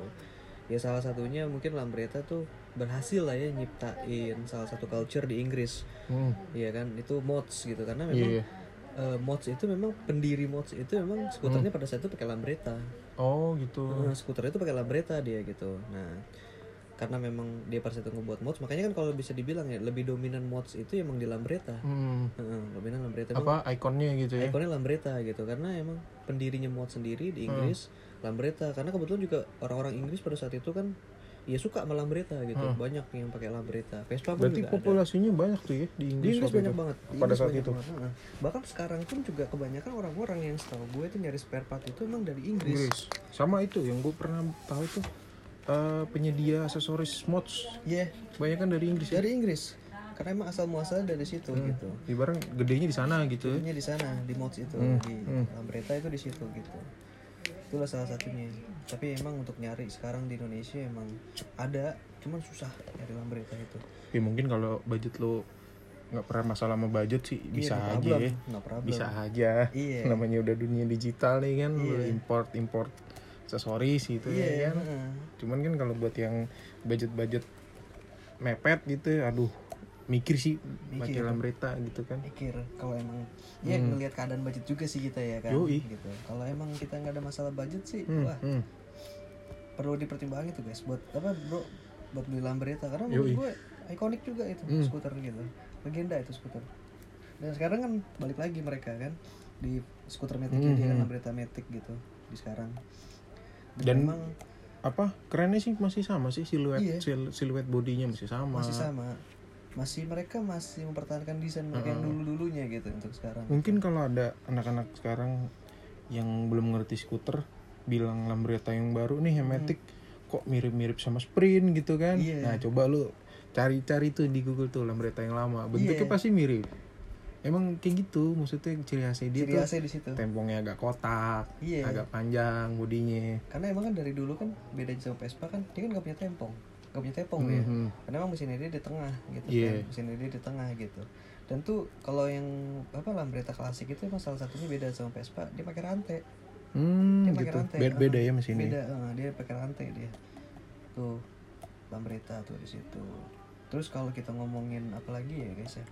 ya 0.66 0.78
salah 0.78 0.99
satunya 0.99 1.45
mungkin 1.45 1.72
Lambretta 1.72 2.24
tuh 2.24 2.43
berhasil 2.74 3.22
lah 3.22 3.36
ya 3.36 3.51
nyiptain 3.51 4.41
salah 4.43 4.66
satu 4.66 4.86
culture 4.86 5.24
di 5.24 5.38
Inggris 5.38 5.86
Hmm. 6.03 6.34
Iya 6.51 6.74
kan 6.74 6.91
itu 6.95 7.20
mods 7.20 7.64
gitu 7.64 7.84
karena 7.84 8.03
memang 8.03 8.32
Iya. 8.32 8.43
eh, 8.93 9.18
mods 9.20 9.45
itu 9.47 9.64
memang 9.66 9.93
pendiri 10.03 10.45
mods 10.45 10.72
itu 10.72 10.93
memang 10.95 11.30
skuternya 11.30 11.70
pada 11.70 11.84
saat 11.84 11.99
itu 11.99 12.09
pakai 12.09 12.26
Lambretta 12.26 12.78
oh 13.16 13.53
gitu 13.55 13.86
Nah, 13.86 14.14
skuter 14.14 14.47
itu 14.47 14.57
pakai 14.57 14.72
Lambretta 14.72 15.18
dia 15.20 15.41
gitu. 15.41 15.78
Nah, 15.88 16.09
karena 16.94 17.18
memang 17.18 17.68
dia 17.68 17.82
saat 17.82 18.06
itu 18.06 18.14
ngebuat 18.14 18.46
mods, 18.46 18.62
makanya 18.62 18.88
kan 18.91 18.94
kalau 19.02 19.12
bisa 19.18 19.34
dibilang 19.34 19.66
ya 19.66 19.82
lebih 19.82 20.06
dominan 20.06 20.46
mods 20.46 20.78
itu 20.78 21.02
emang 21.02 21.18
di 21.18 21.26
Lambretta. 21.26 21.82
Hmm. 21.82 22.30
Dominan 22.78 23.10
Lambretta. 23.10 23.34
Emang 23.34 23.66
apa 23.66 23.74
ikonnya 23.74 24.14
gitu 24.22 24.38
ya? 24.38 24.48
Ikonnya 24.48 24.70
Lambretta 24.78 25.18
gitu 25.26 25.41
karena 25.44 25.74
emang 25.74 25.98
pendirinya 26.30 26.70
mod 26.70 26.94
sendiri 26.94 27.34
di 27.34 27.50
Inggris 27.50 27.91
Lambretta 28.24 28.72
karena 28.72 28.94
kebetulan 28.96 29.22
juga 29.26 29.39
orang-orang 29.60 30.00
Inggris 30.00 30.24
pada 30.24 30.39
saat 30.39 30.56
itu 30.56 30.72
kan 30.72 30.96
ya 31.44 31.60
suka 31.60 31.84
sama 31.84 31.91
Lambretta 31.91 32.39
gitu. 32.48 32.64
Banyak 32.80 33.06
yang 33.12 33.28
pakai 33.34 33.52
Lambretta 33.52 34.08
Vespa 34.08 34.32
pun 34.32 34.48
berarti 34.48 34.64
juga 34.64 34.70
ada. 34.70 34.76
populasinya 34.80 35.32
banyak 35.36 35.60
tuh 35.68 35.76
ya 35.76 35.88
di 35.91 35.91
di 36.00 36.06
Inggris, 36.08 36.34
Inggris 36.39 36.39
waktu 36.48 36.56
banyak 36.56 36.72
itu. 36.72 36.80
banget. 36.80 36.96
Di 36.96 37.04
pada 37.04 37.18
Inggris 37.20 37.39
saat 37.41 37.52
itu? 37.52 37.72
banget, 37.74 38.14
bahkan 38.39 38.62
sekarang 38.64 39.02
pun 39.04 39.18
juga 39.28 39.44
kebanyakan 39.52 39.91
orang-orang 39.91 40.39
yang 40.39 40.56
setahu 40.56 40.86
gue 40.96 41.06
itu 41.12 41.18
nyari 41.20 41.39
spare 41.41 41.66
part 41.68 41.84
itu 41.84 42.00
emang 42.08 42.24
dari 42.24 42.41
Inggris, 42.48 42.88
Inggris. 42.88 43.00
Sama 43.36 43.60
itu 43.60 43.84
yang 43.84 44.00
gue 44.00 44.14
pernah 44.16 44.39
tahu 44.72 44.86
tuh 44.88 45.04
eh, 45.66 46.03
penyedia 46.09 46.66
aksesoris 46.66 47.24
mods. 47.26 47.68
Iya, 47.84 48.11
banyak 48.36 48.57
kan 48.59 48.70
dari 48.70 48.86
Inggris 48.89 49.07
ya? 49.11 49.20
Dari 49.22 49.30
Inggris. 49.32 49.76
Karena 50.14 50.30
emang 50.38 50.47
asal 50.53 50.70
muasalnya 50.70 51.18
dari 51.18 51.26
situ 51.26 51.51
gitu. 51.51 51.89
Ibarat 52.05 52.38
gedenya 52.53 52.86
di 52.86 52.93
sana 52.93 53.26
gitu 53.26 53.49
ya? 53.49 53.57
Jadinya 53.57 53.74
di 53.74 53.84
sana 53.84 54.07
di 54.22 54.34
mods 54.38 54.57
itu. 54.61 54.78
Hmm, 54.78 55.01
di 55.01 55.16
Lambretta 55.57 55.97
itu 55.97 56.07
di 56.11 56.20
situ 56.22 56.43
gitu. 56.53 56.78
Itulah 57.70 57.89
salah 57.89 58.05
satunya. 58.05 58.45
Tapi 58.86 59.18
emang 59.18 59.41
untuk 59.41 59.57
nyari 59.57 59.89
sekarang 59.89 60.30
di 60.30 60.38
Indonesia 60.38 60.78
emang 60.78 61.09
ada 61.57 61.97
cuman 62.22 62.39
susah 62.45 62.70
nyari 62.93 63.14
Lambretta 63.18 63.57
itu. 63.57 63.78
Ya 64.14 64.22
mungkin 64.22 64.45
kalau 64.45 64.86
budget 64.86 65.18
lo 65.18 65.41
nggak 66.14 66.30
pernah 66.30 66.53
masalah 66.53 66.78
sama 66.78 66.88
budget 66.93 67.22
sih 67.26 67.41
bisa 67.41 67.74
no 67.74 67.97
aja 67.97 68.14
ya. 68.22 68.32
problem. 68.61 68.86
bisa 68.86 69.05
aja. 69.18 69.51
Iya. 69.74 70.05
namanya 70.14 70.45
udah 70.45 70.53
dunia 70.53 70.86
digital 70.86 71.41
nih 71.41 71.66
kan 71.66 71.74
Iya. 71.74 72.05
import 72.05 72.53
import 72.53 72.91
aksesoris 73.44 74.08
gitu 74.08 74.28
iya 74.28 74.48
ya 74.48 74.70
kan 74.72 74.84
cuman 75.38 75.58
kan 75.62 75.74
kalau 75.76 75.94
buat 75.94 76.16
yang 76.16 76.48
budget 76.82 77.12
budget 77.12 77.44
mepet 78.38 78.80
gitu 78.86 79.22
aduh 79.22 79.52
mikir 80.04 80.36
sih 80.36 80.60
Mikir. 80.91 81.24
Lambretta 81.24 81.80
gitu 81.80 82.04
kan 82.04 82.20
mikir 82.20 82.52
kalau 82.76 82.91
emang 82.94 83.24
ya 83.62 83.80
ngelihat 83.80 84.12
keadaan 84.12 84.44
budget 84.44 84.64
juga 84.66 84.84
sih 84.84 85.00
kita 85.02 85.20
ya 85.20 85.39
kan 85.39 85.52
Hmm. 85.54 85.64
Yoi. 85.64 85.80
gitu 85.82 86.10
kalau 86.24 86.44
emang 86.44 86.68
kita 86.74 86.98
nggak 86.98 87.14
ada 87.14 87.24
masalah 87.24 87.52
budget 87.52 87.84
sih 87.84 88.04
Hmm, 88.04 88.28
wah 88.28 88.36
hmm. 88.38 88.62
perlu 89.74 89.96
dipertimbangin 89.96 90.52
tuh 90.52 90.62
guys 90.62 90.84
buat 90.84 91.00
apa 91.12 91.32
bro 91.48 91.64
buat 92.12 92.26
beli 92.26 92.41
Lambretta 92.41 92.88
karena 92.88 93.08
Yoi. 93.08 93.16
menurut 93.16 93.32
gue 93.34 93.50
ikonik 93.89 94.22
juga 94.22 94.44
itu 94.46 94.62
Hmm. 94.62 94.84
skuter 94.84 95.14
gitu 95.16 95.39
legenda 95.82 96.16
itu 96.16 96.32
skuter 96.32 96.64
dan 97.39 97.52
sekarang 97.52 97.80
kan 97.80 97.91
balik 98.18 98.38
lagi 98.38 98.60
mereka 98.60 98.91
kan 98.94 99.16
di 99.58 99.80
skuter 100.06 100.36
Matic 100.36 100.56
Hmm, 100.58 100.76
dia 100.76 100.86
kan 100.86 100.91
hmm. 100.91 101.02
Lambretta 101.02 101.32
Matic 101.32 101.64
gitu 101.66 101.96
di 102.28 102.36
sekarang 102.36 102.76
Dan- 103.76 104.05
memang 104.05 104.21
apa 104.84 105.15
kerennya 105.28 105.57
sih 105.57 105.74
masih 105.74 106.03
sama 106.03 106.28
sih 106.30 106.43
siluet 106.43 106.80
Iya. 106.80 106.99
sil- 106.99 107.32
siluet 107.32 107.63
bodinya 107.63 108.05
masih 108.05 108.28
sama 108.28 108.59
masih 108.59 108.76
sama 108.76 109.15
masih 109.74 110.05
mereka 110.05 110.38
masih 110.38 110.86
mempertahankan 110.86 111.39
desain 111.39 111.65
mereka 111.65 111.89
yang 111.89 112.03
dulu 112.03 112.19
dulunya 112.28 112.67
gitu 112.67 112.91
untuk 112.91 113.09
sekarang 113.09 113.47
mungkin 113.47 113.80
kalau 113.80 114.05
ada 114.05 114.36
anak-anak 114.45 114.91
sekarang 114.93 115.49
yang 116.07 116.28
belum 116.45 116.74
ngerti 116.74 116.99
skuter 116.99 117.41
bilang 117.84 118.28
Lambretta 118.28 118.69
yang 118.69 118.91
baru 118.91 119.17
nih 119.17 119.39
yang 119.39 119.47
Matic 119.47 119.80
kok 120.28 120.43
mirip-mirip 120.43 120.97
sama 120.97 121.17
Sprint 121.17 121.74
gitu 121.74 121.95
kan 121.95 122.15
Hmm. 122.15 122.28
Iya. 122.28 122.38
nah 122.43 122.55
coba 122.59 122.86
lu 122.86 123.09
cari-cari 123.49 124.09
tuh 124.09 124.26
di 124.26 124.41
Google 124.41 124.67
tuh 124.67 124.84
Lambretta 124.84 125.21
yang 125.21 125.34
lama 125.34 125.65
bentuknya 125.65 125.95
Iya. 125.97 126.11
pasti 126.11 126.28
mirip 126.28 126.67
emang 127.44 127.76
kayak 127.78 127.96
gitu 128.02 128.32
maksudnya 128.34 128.72
ciri 128.82 129.04
khasnya 129.04 129.30
dia 129.30 129.44
ciri 129.44 129.52
tuh 129.52 129.60
khasnya 129.62 129.82
di 129.82 129.91
situ 129.91 130.10
tempongnya 130.14 130.58
agak 130.60 130.78
kotak 130.78 131.46
Iya. 131.60 131.84
agak 131.86 132.08
panjang 132.10 132.72
bodinya 132.74 133.36
karena 133.48 133.66
emang 133.70 133.84
kan 133.86 133.94
dari 133.94 134.12
dulu 134.12 134.34
kan 134.34 134.48
beda 134.72 134.96
sama 134.96 135.16
Vespa 135.18 135.46
kan 135.48 135.62
dia 135.70 135.82
kan 135.82 135.89
gak 135.91 136.04
punya 136.04 136.18
tempong 136.18 136.54
gak 136.89 137.02
punya 137.02 137.16
tempong 137.16 137.41
dia 137.46 137.62
Mhm. 137.62 137.88
karena 138.02 138.16
emang 138.18 138.32
mesinnya 138.32 138.58
dia 138.58 138.70
di 138.70 138.80
tengah 138.80 139.12
gitu 139.30 139.48
Iya. 139.50 139.70
kan 139.70 139.84
mesinnya 139.86 140.16
dia 140.16 140.30
di 140.30 140.39
tengah 140.39 140.68
gitu 140.74 141.02
dan 141.44 141.58
tuh 141.60 141.80
kalau 142.00 142.26
yang 142.26 142.48
apa 142.89 143.10
Lambretta 143.10 143.52
klasik 143.52 143.88
itu 143.89 144.02
emang 144.04 144.18
salah 144.18 144.39
satunya 144.39 144.64
beda 144.66 144.88
sama 144.89 145.12
Vespa 145.12 145.44
dia 145.52 145.62
pakai 145.62 145.84
rantai 145.84 146.20
Hmm, 146.72 147.22
dia 147.22 147.34
pakai 147.34 147.46
gitu. 147.46 147.58
rantai 147.60 147.78
Beda, 147.78 147.96
beda 148.00 148.18
eh, 148.18 148.24
ya 148.24 148.32
mesinnya. 148.32 148.66
beda 148.66 148.80
eh, 148.82 149.12
dia 149.14 149.30
pakai 149.30 149.54
rantai 149.54 149.88
dia 149.91 150.10
tuh 150.94 151.20
Lambretta 151.89 152.41
tuh 152.41 152.56
di 152.56 152.66
situ 152.66 153.04
terus 153.68 153.89
kalau 153.89 154.10
kita 154.10 154.32
ngomongin 154.32 154.89
apa 154.89 155.12
lagi 155.12 155.36
ya 155.36 155.52
guys 155.52 155.76
ya 155.76 155.86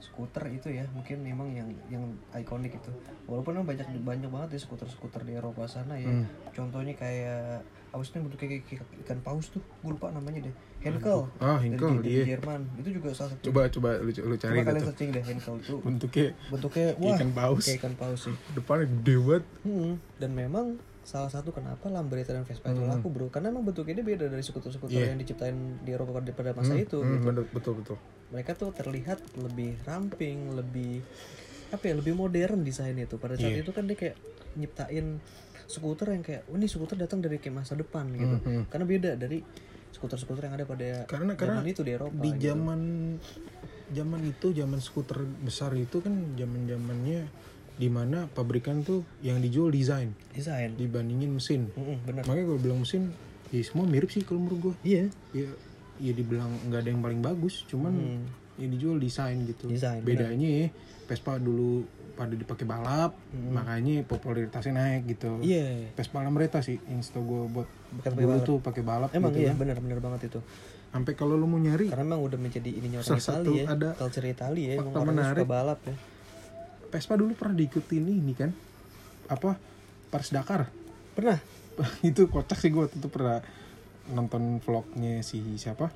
skuter 0.00 0.44
itu 0.52 0.68
ya 0.70 0.84
mungkin 0.92 1.24
memang 1.24 1.48
yang 1.52 1.68
yang 1.88 2.04
ikonik 2.36 2.76
itu. 2.76 2.90
Walaupun 3.26 3.58
memang 3.58 3.68
banyak 3.74 3.86
banyak 4.04 4.30
banget 4.30 4.48
ya 4.56 4.60
skuter-skuter 4.68 5.22
di 5.24 5.36
Eropa 5.36 5.64
sana 5.66 5.96
ya. 5.96 6.08
Hmm. 6.08 6.26
contohnya 6.52 6.94
kayak 6.96 7.64
apa 7.92 8.02
sih 8.04 8.20
bentuknya 8.20 8.48
kayak, 8.52 8.64
kayak 8.68 8.84
ikan 9.08 9.20
paus 9.24 9.48
tuh 9.48 9.62
gue 9.62 9.90
lupa 9.92 10.12
namanya 10.12 10.44
deh. 10.44 10.54
Henkel. 10.84 11.26
Ah, 11.40 11.58
dari, 11.58 11.72
Henkel, 11.72 11.90
dari 11.98 12.10
iya. 12.12 12.24
Jerman. 12.36 12.60
Itu 12.78 12.88
juga 13.00 13.08
salah 13.16 13.34
satu. 13.34 13.42
Coba 13.50 13.60
coba 13.72 13.90
lu, 13.98 14.10
lu 14.12 14.36
cari 14.38 14.60
coba 14.60 14.68
kalian 14.70 14.84
searching 14.86 15.10
deh 15.10 15.24
Henkel 15.24 15.56
tuh 15.64 15.78
Bentuknya 15.82 16.26
bentuknya 16.52 16.88
wah 17.00 17.16
ikan 17.16 17.30
paus. 17.32 17.64
kayak 17.64 17.78
ikan 17.82 17.94
paus 17.96 18.20
sih. 18.28 18.34
Depannya 18.54 18.86
gede 19.00 19.16
banget. 19.18 19.44
Hmm, 19.66 19.92
dan 20.20 20.30
memang 20.36 20.66
salah 21.06 21.30
satu 21.30 21.54
kenapa 21.54 21.86
Lambretta 21.86 22.34
dan 22.34 22.42
Vespa 22.42 22.66
itu 22.66 22.82
laku 22.82 23.06
bro 23.06 23.26
karena 23.28 23.48
emang 23.48 23.62
bentuknya 23.62 23.94
beda 23.96 24.26
dari 24.26 24.42
skuter-skuter 24.42 24.90
Hmm. 24.90 24.98
Iya. 24.98 25.08
yang 25.08 25.18
diciptain 25.18 25.54
di 25.80 25.90
Eropa 25.90 26.18
pada, 26.18 26.30
pada 26.32 26.50
masa 26.52 26.74
itu 26.74 26.98
Hmm, 26.98 27.22
gitu. 27.22 27.46
betul 27.48 27.74
betul. 27.76 27.96
mereka 28.28 28.52
tuh 28.52 28.70
terlihat 28.72 29.22
lebih 29.36 29.78
ramping 29.80 30.50
lebih 30.52 31.06
apa 31.68 31.82
ya 31.84 31.94
lebih 31.94 32.10
modern 32.12 32.60
desainnya 32.60 33.06
tuh 33.06 33.16
pada 33.16 33.34
saat 33.34 33.54
Iya. 33.54 33.62
itu 33.62 33.70
kan 33.70 33.86
dia 33.86 33.94
kayak 33.94 34.18
nyiptain 34.56 35.22
skuter 35.64 36.10
yang 36.10 36.22
kayak 36.22 36.42
oh, 36.44 36.54
ini 36.54 36.66
skuter 36.66 36.94
datang 36.96 37.18
dari 37.18 37.38
kayak 37.38 37.54
masa 37.56 37.74
depan 37.74 38.10
gitu 38.10 38.36
Hmm, 38.40 38.66
karena 38.66 38.84
beda 38.84 39.10
dari 39.14 39.46
skuter-skuter 39.88 40.42
yang 40.42 40.54
ada 40.54 40.64
pada 40.64 41.06
Karena- 41.06 41.32
zaman 41.32 41.56
karena 41.56 41.60
itu 41.64 41.80
di 41.80 41.92
Eropa 41.92 42.14
di 42.16 42.30
gitu. 42.32 42.42
zaman 42.48 42.80
zaman 43.88 44.20
itu 44.24 44.46
zaman 44.52 44.80
skuter 44.80 45.18
besar 45.40 45.70
itu 45.72 45.98
kan 45.98 46.12
zaman 46.34 46.66
zamannya 46.66 47.20
di 47.76 47.86
mana 47.86 48.24
pabrikan 48.26 48.80
tuh 48.80 49.04
yang 49.20 49.36
dijual 49.36 49.68
desain. 49.68 50.16
Desain. 50.30 50.72
Dibandingin 50.72 51.28
mesin. 51.30 51.68
Mm-mm, 51.70 52.00
bener. 52.02 52.22
Makanya 52.24 52.44
gue 52.46 52.58
bilang 52.58 52.80
mesin 52.80 53.12
ya 53.46 53.60
semua 53.60 53.84
mirip 53.84 54.08
sih 54.08 54.20
kalau 54.20 54.40
menurut 54.40 54.58
gue 54.60 54.74
iya. 54.82 55.06
Ya 55.30 55.48
ya 55.96 56.12
dibilang 56.12 56.50
nggak 56.66 56.80
ada 56.82 56.88
yang 56.90 57.00
paling 57.00 57.20
bagus 57.20 57.64
cuman 57.64 57.92
Hmm. 57.92 58.24
ya 58.56 58.66
dijual 58.66 58.96
desain 58.96 59.36
gitu. 59.42 59.64
Desain, 59.66 60.00
bedanya 60.00 60.44
ya 60.44 60.66
Vespa 61.04 61.36
dulu 61.36 61.84
pada 62.12 62.32
dipakai 62.32 62.64
balap 62.64 63.12
makanya 63.46 64.00
popularitasnya 64.02 64.72
naik 64.72 65.02
gitu. 65.06 65.36
Iya. 65.40 65.92
Vespa 65.92 66.20
Lambretta 66.20 66.60
sih 66.60 66.80
yang 66.82 67.00
gue 67.00 67.42
buat 67.46 67.68
Bukan 67.92 68.10
dulu 68.14 68.24
balap. 68.26 68.44
tuh 68.44 68.56
pakai 68.58 68.82
balap 68.82 69.10
emang 69.12 69.30
gitu 69.30 69.40
iya 69.42 69.52
kan. 69.52 69.60
bener 69.60 69.76
bener 69.78 70.00
banget 70.00 70.32
itu. 70.32 70.40
Sampai 70.88 71.12
kalau 71.12 71.36
lu 71.36 71.44
mau 71.44 71.56
nyari 71.56 71.86
karena 71.86 72.08
emang 72.08 72.24
udah 72.24 72.36
menjadi 72.36 72.70
ininya 72.72 72.98
orang 72.98 73.20
Itali 73.20 73.52
ya 73.54 73.64
ada 73.70 73.88
culture 73.94 74.24
Itali 74.24 74.62
ya 74.64 74.72
emang 74.80 74.96
orang 74.96 75.08
menarik. 75.12 75.44
suka 75.44 75.52
balap 75.52 75.78
ya 75.84 75.94
Vespa 76.96 77.12
dulu 77.12 77.36
pernah 77.36 77.52
diikutin 77.52 78.08
ini 78.08 78.32
kan? 78.32 78.48
Apa? 79.28 79.60
Paris 80.08 80.32
Dakar? 80.32 80.72
Pernah. 81.12 81.36
Itu 82.08 82.32
kocak 82.32 82.56
sih 82.56 82.72
gue 82.72 82.88
itu 82.88 83.12
pernah 83.12 83.44
nonton 84.08 84.64
vlognya 84.64 85.20
si 85.20 85.60
siapa? 85.60 85.92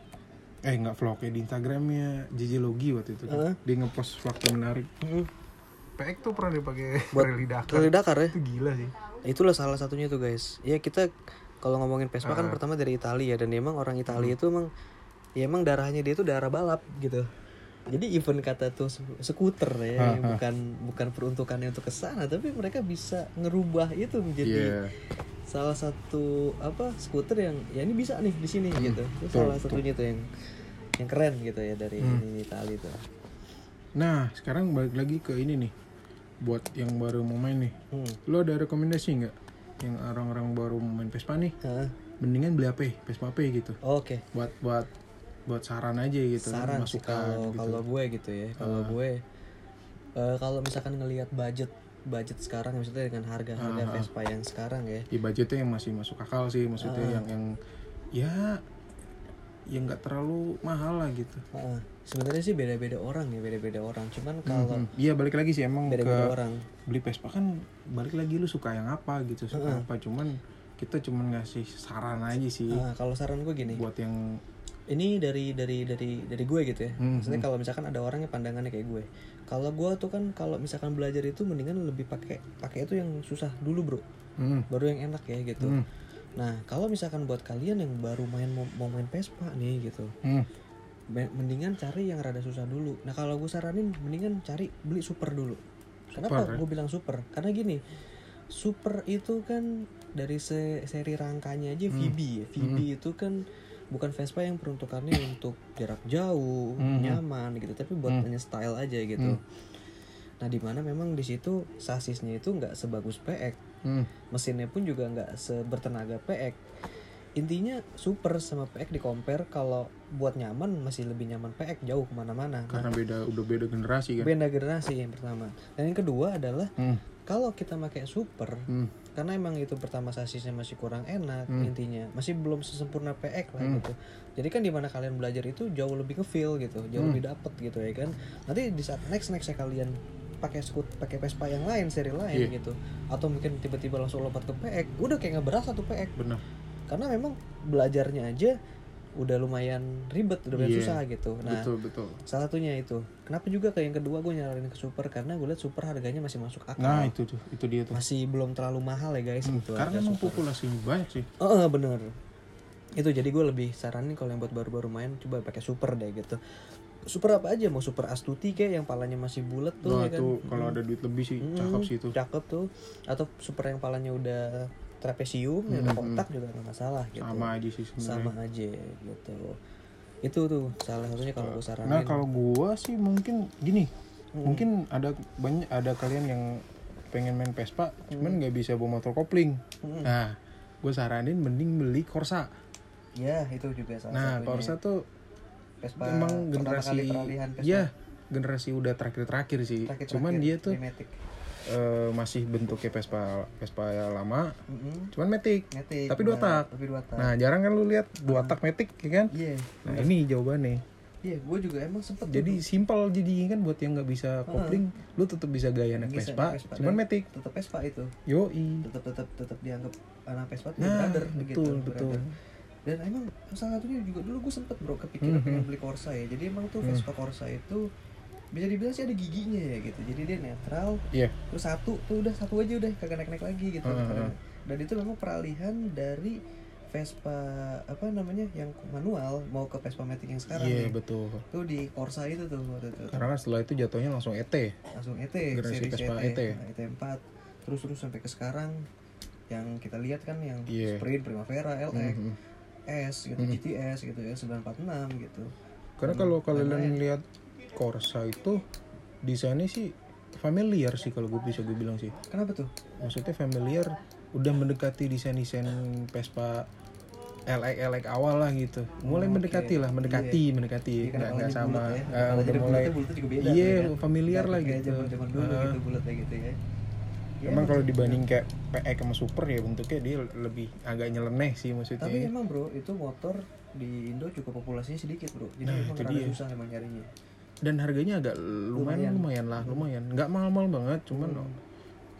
Eh 0.60 0.76
nggak 0.76 0.92
vlognya 0.92 1.32
di 1.32 1.40
Instagramnya 1.40 2.28
JJ 2.28 2.60
Logi 2.60 2.92
waktu 2.92 3.16
itu 3.16 3.24
kan. 3.24 3.48
Heeh. 3.48 3.54
dia 3.64 3.74
ngepost 3.80 4.20
fakta 4.20 4.52
menarik. 4.52 4.84
Mm. 5.00 5.24
PX 5.96 6.16
tuh 6.20 6.36
pernah 6.36 6.52
dipakai 6.52 7.00
Buat 7.16 7.32
rally 7.32 7.48
Dakar. 7.48 7.72
Rally 7.80 7.88
Dakar 7.88 8.16
ya? 8.20 8.28
Itu 8.28 8.40
gila 8.44 8.72
sih. 8.76 8.88
Itulah 9.24 9.56
salah 9.56 9.80
satunya 9.80 10.12
tuh 10.12 10.20
guys. 10.20 10.60
Ya 10.60 10.76
kita 10.76 11.08
kalau 11.64 11.80
ngomongin 11.80 12.12
Vespa 12.12 12.36
kan 12.36 12.44
Ah. 12.44 12.52
pertama 12.52 12.76
dari 12.76 13.00
Italia 13.00 13.40
dan 13.40 13.48
emang 13.56 13.80
orang 13.80 13.96
Italia 13.96 14.36
itu 14.36 14.52
emang 14.52 14.68
ya 15.32 15.48
emang 15.48 15.64
darahnya 15.64 16.04
dia 16.04 16.12
itu 16.12 16.24
darah 16.28 16.52
balap 16.52 16.84
gitu 17.00 17.24
jadi 17.88 18.06
even 18.12 18.38
kata 18.38 18.68
tuh 18.70 18.92
skuter 19.18 19.72
ya 19.80 20.14
yang 20.14 20.36
bukan 20.36 20.54
bukan 20.84 21.06
peruntukannya 21.10 21.72
untuk 21.72 21.88
ke 21.88 21.92
sana 21.92 22.28
tapi 22.28 22.52
mereka 22.52 22.84
bisa 22.84 23.30
ngerubah 23.34 23.96
itu 23.96 24.20
menjadi 24.20 24.52
Iya. 24.52 24.82
salah 25.48 25.74
satu 25.74 26.52
apa 26.60 26.92
skuter 26.94 27.48
yang 27.48 27.56
ya 27.72 27.82
ini 27.82 27.96
bisa 27.96 28.20
nih 28.20 28.36
di 28.36 28.46
sini 28.46 28.68
gitu 28.74 29.00
itu 29.00 29.26
betul, 29.26 29.48
salah 29.48 29.56
satunya 29.58 29.96
tuh 29.96 30.04
yang 30.06 30.18
yang 31.00 31.08
keren 31.08 31.34
gitu 31.40 31.60
ya 31.60 31.74
dari 31.74 31.98
Hmm. 31.98 32.20
ini 32.20 32.44
Itali 32.44 32.76
tuh 32.76 32.92
Nah, 33.90 34.30
sekarang 34.38 34.70
balik 34.70 34.94
lagi 34.94 35.18
ke 35.18 35.34
ini 35.34 35.66
nih. 35.66 35.72
Buat 36.38 36.78
yang 36.78 36.94
baru 36.94 37.26
mau 37.26 37.34
main 37.34 37.58
nih. 37.58 37.74
hmm. 37.90 38.30
Lo 38.30 38.46
ada 38.46 38.54
rekomendasi 38.54 39.18
nggak? 39.18 39.34
Yang 39.82 39.94
orang-orang 40.14 40.46
baru 40.54 40.76
mau 40.78 40.94
main 40.94 41.10
Vespa 41.10 41.34
nih, 41.34 41.50
mendingan 42.22 42.54
beli 42.54 42.70
apa? 42.70 42.86
Vespa 43.02 43.34
apa 43.34 43.42
gitu. 43.42 43.74
oke 43.82 44.22
Buat 44.30 44.54
buat 44.62 44.86
buat 45.42 45.62
saran 45.62 45.96
aja 45.96 46.20
gitu, 46.20 46.48
saran 46.48 46.82
sih 46.82 46.98
masukan 46.98 47.06
kalau 47.06 47.42
gitu. 47.46 47.58
kalau 47.58 47.80
gue 47.82 48.02
gitu 48.12 48.30
ya 48.30 48.48
kalau 48.54 48.78
Ah. 48.78 48.86
gue 48.86 49.10
eh, 50.12 50.36
kalau 50.36 50.58
misalkan 50.60 50.94
ngelihat 50.96 51.28
budget 51.30 51.70
budget 52.02 52.38
sekarang 52.38 52.74
maksudnya 52.74 53.06
dengan 53.06 53.24
harga 53.26 53.54
harga 53.54 53.82
ah. 53.82 53.90
Vespa 53.90 54.20
yang 54.22 54.40
sekarang 54.40 54.82
ya 54.84 55.00
Ya 55.06 55.18
budgetnya 55.18 55.58
yang 55.58 55.70
masih 55.70 55.90
masuk 55.90 56.16
akal 56.16 56.46
sih, 56.46 56.64
maksudnya 56.64 57.00
Ah. 57.00 57.12
yang 57.14 57.24
yang 57.26 57.44
ya 58.10 58.32
yang 59.66 59.86
nggak 59.86 60.02
terlalu 60.02 60.58
mahal 60.60 60.98
lah 60.98 61.10
gitu. 61.10 61.38
Heeh. 61.52 61.78
sebenarnya 62.02 62.42
sih 62.42 62.54
beda-beda 62.54 62.98
orang 62.98 63.30
ya 63.30 63.38
beda-beda 63.38 63.78
orang 63.78 64.02
cuman 64.10 64.42
kalau 64.42 64.66
Mhm. 64.74 64.98
Iya 64.98 65.14
balik 65.14 65.30
lagi 65.32 65.54
sih 65.54 65.62
emang 65.62 65.86
beda-beda 65.86 66.26
ke 66.26 66.32
orang 66.32 66.52
beli 66.82 66.98
Vespa 66.98 67.30
kan 67.30 67.54
balik 67.86 68.12
lagi 68.12 68.34
lu 68.34 68.44
suka 68.44 68.74
yang 68.74 68.88
apa 68.88 69.22
gitu 69.24 69.46
suka 69.46 69.70
Heeh. 69.70 69.78
apa 69.78 69.94
cuman 69.96 70.26
kita 70.74 70.98
cuman 70.98 71.30
ngasih 71.30 71.62
saran 71.62 72.18
aja 72.20 72.50
sih 72.50 72.66
Nah, 72.66 72.90
kalau 72.94 73.14
saran 73.14 73.38
gue 73.40 73.54
gini 73.54 73.78
buat 73.78 73.94
yang 73.94 74.42
ini 74.90 75.16
dari 75.16 75.54
dari 75.54 75.86
dari 75.86 76.26
dari 76.26 76.44
gue 76.44 76.60
gitu 76.66 76.80
ya. 76.82 76.92
Hmm, 76.98 77.18
maksudnya 77.18 77.38
kalau 77.38 77.56
misalkan 77.56 77.86
ada 77.86 78.02
orang 78.02 78.20
yang 78.20 78.32
pandangannya 78.32 78.68
kayak 78.68 78.86
gue. 78.86 79.02
Kalau 79.46 79.70
gue 79.70 79.90
tuh 79.96 80.10
kan 80.10 80.34
kalau 80.34 80.58
misalkan 80.58 80.92
belajar 80.92 81.22
itu 81.22 81.46
mendingan 81.46 81.78
lebih 81.80 82.04
pakai 82.04 82.42
pakai 82.58 82.84
itu 82.84 82.98
yang 82.98 83.22
susah 83.22 83.54
dulu 83.62 83.80
bro. 83.86 84.00
Hmm, 84.34 84.66
baru 84.66 84.90
yang 84.90 85.10
enak 85.10 85.22
ya 85.24 85.38
gitu. 85.46 85.70
Hmm, 85.70 85.86
nah 86.34 86.58
kalau 86.66 86.90
misalkan 86.90 87.24
buat 87.24 87.40
kalian 87.40 87.78
yang 87.78 87.92
baru 87.98 88.26
main 88.26 88.50
mau, 88.50 88.66
mau 88.76 88.90
main 88.90 89.06
Vespa 89.06 89.46
nih 89.54 89.86
gitu. 89.86 90.10
Hmm. 90.20 90.42
me- 91.10 91.26
mendingan 91.34 91.74
cari 91.74 92.06
yang 92.06 92.18
rada 92.18 92.38
susah 92.38 92.66
dulu. 92.66 92.94
Nah 93.02 93.10
kalau 93.10 93.34
gue 93.34 93.46
saranin 93.46 93.90
mendingan 93.98 94.42
cari 94.42 94.70
beli 94.82 95.02
super 95.02 95.30
dulu. 95.30 95.58
Kenapa 96.10 96.42
Super, 96.42 96.46
ya? 96.46 96.56
gue 96.58 96.66
bilang 96.66 96.86
super? 96.86 97.22
Karena 97.30 97.50
gini 97.50 97.78
super 98.46 99.06
itu 99.06 99.42
kan 99.42 99.86
dari 100.10 100.42
se- 100.42 100.82
seri 100.84 101.14
rangkanya 101.14 101.70
aja 101.70 101.86
VB 101.86 102.18
ya. 102.18 102.46
VB 102.46 102.78
itu 102.94 103.10
kan 103.14 103.46
bukan 103.90 104.10
Vespa 104.10 104.40
yang 104.40 104.56
peruntukannya 104.56 105.12
untuk 105.20 105.58
jarak 105.74 105.98
jauh 106.04 106.74
Hmm. 106.74 107.02
nyaman 107.02 107.58
gitu 107.58 107.74
tapi 107.74 107.92
buat 107.92 108.10
Hmm. 108.12 108.24
hanya 108.24 108.38
style 108.38 108.74
aja 108.74 108.98
gitu. 108.98 109.36
Nah 110.40 110.48
di 110.48 110.56
mana 110.56 110.80
memang 110.80 111.12
di 111.12 111.20
situ 111.20 111.68
sasisnya 111.76 112.32
itu 112.32 112.48
nggak 112.48 112.72
sebagus 112.72 113.18
PX 113.18 113.54
Hmm. 113.80 114.04
mesinnya 114.30 114.66
pun 114.66 114.84
juga 114.84 115.04
nggak 115.06 115.34
sebertenaga 115.34 116.16
PX 116.20 116.54
intinya 117.32 117.78
super 117.94 118.42
sama 118.42 118.66
PX 118.66 118.90
di 118.90 118.98
compare 118.98 119.46
kalau 119.46 119.86
buat 120.10 120.34
nyaman 120.34 120.82
masih 120.82 121.06
lebih 121.06 121.30
nyaman 121.30 121.54
PX 121.54 121.78
jauh 121.84 122.02
ke 122.02 122.10
mana-mana. 122.10 122.62
Nah, 122.62 122.66
karena 122.66 122.90
beda 122.90 123.16
udah 123.22 123.44
beda 123.46 123.70
generasi 123.70 124.18
kan? 124.18 124.26
Beda 124.26 124.50
generasi 124.50 124.98
yang 124.98 125.14
pertama. 125.14 125.46
Dan 125.78 125.94
yang 125.94 125.96
kedua 125.96 126.34
adalah 126.34 126.74
hmm, 126.74 126.98
kalau 127.22 127.50
kita 127.50 127.76
pakai 127.76 128.04
super 128.04 128.58
hmm, 128.60 129.12
karena 129.12 129.34
emang 129.34 129.54
itu 129.54 129.74
pertama 129.74 130.10
sasisnya 130.10 130.50
masih 130.50 130.74
kurang 130.74 131.02
enak 131.04 131.44
Hmm. 131.44 131.64
intinya 131.64 132.06
masih 132.12 132.34
belum 132.34 132.60
sesempurna 132.60 133.12
PX 133.14 133.46
lah 133.52 133.62
Hmm. 133.62 133.76
gitu 133.78 133.92
jadi 134.34 134.48
kan 134.48 134.60
di 134.60 134.70
mana 134.70 134.86
kalian 134.86 135.14
belajar 135.14 135.42
itu 135.42 135.68
jauh 135.70 135.92
lebih 135.92 136.18
ke 136.18 136.24
feel 136.24 136.56
gitu 136.56 136.80
jauh 136.86 137.00
Hmm. 137.00 137.10
lebih 137.10 137.26
dapet 137.26 137.52
gitu 137.60 137.78
ya 137.78 137.92
kan 137.92 138.10
nanti 138.44 138.70
di 138.70 138.82
saat 138.82 138.98
next 139.06 139.28
nextnya 139.28 139.54
kalian 139.54 139.90
pakai 140.38 140.60
skut 140.60 140.88
pakai 140.96 141.18
Vespa 141.18 141.44
yang 141.46 141.64
lain 141.64 141.88
seri 141.88 142.08
lain 142.10 142.48
Iya. 142.48 142.56
gitu 142.56 142.72
atau 143.06 143.28
mungkin 143.28 143.60
tiba-tiba 143.60 143.96
langsung 143.96 144.20
lompat 144.20 144.42
ke 144.42 144.54
PX 144.56 144.86
udah 144.96 145.16
kayak 145.16 145.32
nggak 145.36 145.46
berasa 145.46 145.70
tuh 145.70 145.84
PX 145.84 146.16
benar 146.16 146.40
karena 146.86 147.06
memang 147.06 147.36
belajarnya 147.62 148.24
aja 148.26 148.56
udah 149.12 149.36
lumayan 149.36 149.82
ribet 150.08 150.38
udah 150.42 150.54
lumayan 150.54 150.70
Iya, 150.70 150.78
susah 150.80 150.98
gitu. 151.04 151.32
Nah 151.40 151.58
betul 151.58 151.76
betul. 151.78 152.06
salah 152.22 152.46
satunya 152.46 152.74
itu. 152.74 153.02
Kenapa 153.22 153.46
juga 153.46 153.70
ke 153.70 153.80
yang 153.80 153.90
kedua 153.92 154.18
gue 154.18 154.32
nyaranin 154.32 154.66
ke 154.66 154.76
super? 154.76 155.02
Karena 155.06 155.34
gue 155.34 155.46
lihat 155.46 155.58
super 155.58 155.82
harganya 155.82 156.18
masih 156.18 156.38
masuk 156.38 156.62
akal. 156.62 156.78
Nah 156.78 157.02
itu 157.02 157.22
tuh 157.24 157.40
itu 157.48 157.64
dia 157.66 157.82
tuh. 157.82 157.92
Masih 157.92 158.24
belum 158.24 158.52
terlalu 158.52 158.78
mahal 158.80 159.10
ya 159.14 159.26
guys 159.28 159.44
Hmm, 159.44 159.58
gitu. 159.58 159.74
karena 159.74 159.98
emang 159.98 160.14
super. 160.14 160.30
populasinya 160.30 160.78
banyak 160.80 161.08
sih. 161.10 161.24
Oh, 161.36 161.66
bener. 161.66 161.98
Itu 162.92 163.08
jadi 163.08 163.26
gue 163.26 163.44
lebih 163.44 163.70
saranin 163.70 164.14
kalau 164.14 164.30
yang 164.30 164.38
buat 164.38 164.50
baru-baru 164.52 164.86
main 164.86 165.14
coba 165.16 165.38
pakai 165.40 165.58
super 165.58 165.94
deh 165.94 166.10
gitu. 166.12 166.38
Super 167.00 167.34
apa 167.36 167.50
aja? 167.50 167.66
Mau 167.66 167.78
super 167.78 168.06
astuti 168.06 168.52
kayak 168.52 168.72
yang 168.72 168.84
palanya 168.84 169.16
masih 169.16 169.40
bulat 169.40 169.72
tuh 169.76 169.94
Nah 169.96 170.04
ya 170.04 170.12
kan. 170.12 170.18
itu 170.18 170.26
kalau 170.44 170.64
ada 170.68 170.80
duit 170.80 171.00
lebih 171.00 171.24
sih 171.24 171.38
cakep 171.50 171.80
sih 171.82 171.96
itu. 171.96 172.08
Cakep 172.10 172.42
tuh. 172.44 172.66
Atau 173.04 173.26
super 173.38 173.66
yang 173.66 173.78
palanya 173.78 174.12
udah 174.12 174.44
trapesium 175.00 175.64
yang 175.66 175.82
udah 175.82 175.92
Mm, 175.92 176.00
kotak 176.12 176.28
juga 176.28 176.46
nggak 176.46 176.66
masalah 176.66 177.04
gitu. 177.08 177.24
sama 177.24 177.46
aja 177.50 177.68
sih 177.68 177.84
sebenarnya 177.84 178.12
Sama 178.14 178.32
aja 178.38 178.68
gitu. 179.00 179.36
Itu 180.20 180.40
tuh 180.46 180.64
salah 180.78 181.06
satunya 181.06 181.32
kalau 181.32 181.50
gue 181.50 181.64
saranin. 181.64 181.88
Nah 181.88 182.00
kalau 182.04 182.24
gua 182.24 182.76
sih 182.76 182.94
mungkin 182.94 183.48
gini, 183.58 183.88
Hmm. 184.30 184.44
mungkin 184.46 184.68
ada 184.88 185.10
banyak 185.36 185.66
ada 185.66 185.90
kalian 185.92 186.24
yang 186.24 186.42
pengen 187.10 187.34
main 187.34 187.50
Vespa, 187.50 187.90
cuman 188.06 188.38
nggak 188.38 188.52
bisa 188.52 188.76
bawa 188.76 188.96
motor 188.96 189.10
kopling. 189.10 189.58
Hmm. 189.80 190.00
Nah, 190.00 190.38
gue 190.78 190.92
saranin 190.92 191.34
mending 191.34 191.74
beli 191.76 192.04
Corsa. 192.04 192.46
Ya, 193.12 193.42
itu 193.48 193.66
juga 193.74 193.98
salah 193.98 194.12
Nah, 194.12 194.22
satunya. 194.36 194.46
Corsa 194.46 194.72
tuh 194.76 195.02
Vespa 195.80 196.04
emang 196.06 196.52
generasi, 196.52 196.94
kali 196.94 197.04
peralihan 197.08 197.48
Vespa. 197.50 197.66
ya 197.66 197.82
generasi 198.28 198.70
udah 198.70 198.94
terakhir-terakhir 198.94 199.60
sih. 199.64 199.82
Terakhir-terakhir, 199.88 200.14
Cuman 200.14 200.32
dia 200.38 200.54
tuh. 200.56 200.76
Eh, 201.66 202.08
masih 202.10 202.42
bentuknya 202.42 202.88
Vespa 202.88 203.20
Vespa 203.54 203.84
lama, 204.08 204.50
Mm-mm. 204.64 205.10
cuman 205.10 205.28
metik. 205.30 205.68
Tapi 205.68 206.20
dua 206.22 206.36
tak. 206.36 206.70
Tapi 206.70 206.84
dua 206.86 207.00
tak. 207.00 207.16
Nah, 207.16 207.32
jarang 207.34 207.60
kan 207.60 207.70
lu 207.70 207.84
lihat 207.84 208.08
dua 208.18 208.42
tak 208.42 208.60
metik, 208.60 208.88
ya 208.98 209.10
kan? 209.14 209.26
Iya. 209.30 209.54
Nah, 209.84 210.00
ini 210.00 210.24
jawabannya. 210.24 210.80
Iya, 211.20 211.36
gue 211.36 211.58
juga 211.60 211.84
emang 211.84 212.00
sempet 212.00 212.32
Jadi 212.32 212.64
simpel 212.64 213.12
jadi 213.12 213.52
kan 213.52 213.60
buat 213.60 213.76
yang 213.76 213.92
nggak 213.92 214.08
bisa 214.08 214.40
kopling, 214.42 214.88
lu 215.14 215.24
tetap 215.24 215.46
bisa 215.46 215.68
gaya 215.68 216.00
naik 216.00 216.16
Vespa, 216.16 216.56
Vespa. 216.56 216.72
cuman 216.74 216.96
metik. 216.96 217.28
tetap 217.28 217.52
Vespa 217.52 217.78
itu 217.82 218.08
Yoi. 218.24 218.88
tetap 218.88 219.04
tetap 219.04 219.28
tetap 219.30 219.58
dianggap 219.60 219.92
anak 220.24 220.48
Vespa 220.48 220.72
tuh 220.72 220.80
Nah, 220.80 220.96
brother 221.04 221.24
betul, 221.28 221.36
begitu 221.36 221.60
betul. 221.84 222.12
brother. 222.16 222.20
dan 222.80 222.96
emang 223.04 223.24
salah 223.52 223.76
satunya 223.76 224.00
juga 224.00 224.24
dulu 224.24 224.48
gue 224.48 224.54
sempet 224.54 224.76
bro 224.80 224.96
kepikiran 224.96 225.36
Mhm. 225.36 225.44
pengen 225.44 225.62
beli 225.68 225.76
Corsa 225.76 226.10
ya 226.10 226.24
jadi 226.24 226.48
emang 226.48 226.64
tuh 226.66 226.80
Hmm. 226.80 226.88
Vespa 226.88 227.12
Corsa 227.12 227.44
itu 227.46 227.92
bisa 228.50 228.66
dibilang 228.66 228.90
sih 228.90 229.04
ada 229.04 229.14
giginya 229.14 229.62
ya 229.62 229.78
gitu 229.80 230.00
jadi 230.04 230.20
dia 230.24 230.38
netral 230.40 230.98
Iya. 231.10 231.28
terus 231.48 231.62
satu 231.62 232.02
tuh 232.04 232.18
udah 232.18 232.34
satu 232.34 232.58
aja 232.58 232.74
udah 232.76 232.90
kagak 232.96 233.16
naik 233.16 233.30
naik 233.30 233.44
lagi 233.44 233.66
gitu 233.72 233.86
Heeh, 233.86 234.06
heeh. 234.08 234.30
dan 234.66 234.76
itu 234.76 234.92
memang 234.92 235.14
peralihan 235.14 235.74
dari 235.88 236.42
Vespa 236.90 237.38
apa 237.86 238.10
namanya 238.10 238.50
yang 238.50 238.74
manual 238.90 239.46
mau 239.46 239.62
ke 239.64 239.78
Vespa 239.78 240.02
Matic 240.02 240.26
yang 240.26 240.42
sekarang 240.42 240.66
Iya 240.66 240.82
nih. 240.84 240.92
betul. 240.92 241.30
tuh 241.46 241.62
di 241.62 241.86
Corsa 241.88 242.26
itu 242.26 242.44
tuh 242.44 242.58
waktu 242.66 242.90
itu 242.90 243.06
Karena 243.08 243.38
setelah 243.38 243.62
itu 243.62 243.72
jatuhnya 243.76 244.10
langsung 244.10 244.34
ET. 244.34 244.50
langsung 244.90 245.14
ET 245.14 245.30
Generasi 245.30 245.86
Vespa 245.86 246.14
ET, 246.18 246.34
ET. 246.34 246.40
Nah, 246.50 246.66
ET4 246.68 247.02
terus 247.62 247.78
terus 247.80 247.94
sampai 247.96 248.18
ke 248.18 248.26
sekarang 248.26 248.74
yang 249.46 249.78
kita 249.78 249.94
lihat 249.96 250.26
kan 250.26 250.38
yang 250.40 250.66
Iya. 250.66 250.98
Sprint 250.98 251.22
Primavera 251.22 251.78
LX 251.80 252.14
Mhm. 252.18 252.32
S 253.06 253.16
gitu 253.24 253.38
Mhm. 253.38 253.50
GTS 253.52 253.98
gitu 254.02 254.20
ya 254.20 254.34
946 254.34 255.06
gitu 255.20 255.46
Karena 255.94 256.12
Hmm, 256.12 256.22
kalau 256.24 256.38
kalian 256.40 256.96
lihat 256.96 257.22
Corsa 257.72 258.24
itu 258.24 258.60
desainnya 259.20 259.66
sih 259.66 259.92
familiar 260.36 260.94
sih 260.94 261.10
kalau 261.10 261.26
gue 261.26 261.40
bisa 261.42 261.60
gue 261.60 261.74
bilang 261.74 261.96
sih. 261.96 262.08
kenapa 262.26 262.54
tuh 262.54 262.68
Maksudnya 262.98 263.32
familiar 263.32 263.86
udah 264.30 264.52
mendekati 264.52 265.06
desain-desain 265.06 265.66
Vespa 266.06 266.64
LX 267.42 268.04
awal 268.06 268.38
lah 268.38 268.52
gitu. 268.52 268.84
Mulai 269.02 269.26
Oke. 269.26 269.34
mendekati 269.34 269.74
lah, 269.74 269.90
mendekati, 269.90 270.52
mendekati. 270.52 271.08
Iya, 271.08 271.16
Nggak 271.18 271.30
nggak 271.34 271.50
sama. 271.50 271.72
bulat 271.82 271.90
ya. 271.90 272.04
Ah, 272.04 272.04
Kalau 272.04 272.12
udah 272.36 272.44
jadi 272.44 272.58
mulai. 272.60 272.70
bulatnya 272.70 272.92
bulatnya 272.92 273.14
juga 273.16 273.28
beda 273.28 273.48
Iya, 273.50 273.64
ya 273.66 273.80
kan. 273.80 273.96
familiar 273.98 274.44
Nggak 274.44 274.52
lah 274.52 274.60
gitu. 274.70 274.86
zaman-zaman 274.86 275.28
dulu 275.28 275.42
Ah. 275.42 275.62
gitu 275.64 275.78
bulatnya 275.80 276.14
gitu 276.16 276.34
ya 276.36 276.52
Ya, 277.40 277.48
Emang 277.48 277.64
kalau 277.64 277.80
emang- 277.80 277.88
dibanding 277.88 278.22
kayak 278.22 278.44
PX 278.70 278.96
sama 279.00 279.14
Super 279.16 279.44
ya 279.48 279.58
bentuknya 279.58 279.98
dia 279.98 280.16
lebih 280.36 280.68
agak 280.84 281.08
nyeleneh 281.08 281.52
sih 281.54 281.72
maksudnya. 281.72 282.04
tapi 282.04 282.20
emang 282.22 282.44
bro 282.44 282.68
itu 282.70 282.92
motor 282.92 283.32
di 283.72 284.12
Indo 284.12 284.28
cukup 284.28 284.60
populasinya 284.60 285.00
sedikit 285.00 285.32
bro 285.32 285.48
jadi 285.56 285.64
Nah, 285.64 285.80
emang 285.80 285.96
itu 285.96 286.04
dia. 286.06 286.28
susah 286.28 286.52
emang 286.52 286.68
nyarinya 286.68 287.00
dan 287.60 287.76
harganya 287.76 288.18
agak 288.18 288.36
lumayan 288.40 289.12
lumayan, 289.14 289.46
lah 289.46 289.62
lumayan. 289.64 290.02
Nggak 290.06 290.28
mahal-mahal 290.28 290.68
banget 290.70 291.00
cuman 291.04 291.30
Hmm. 291.34 291.52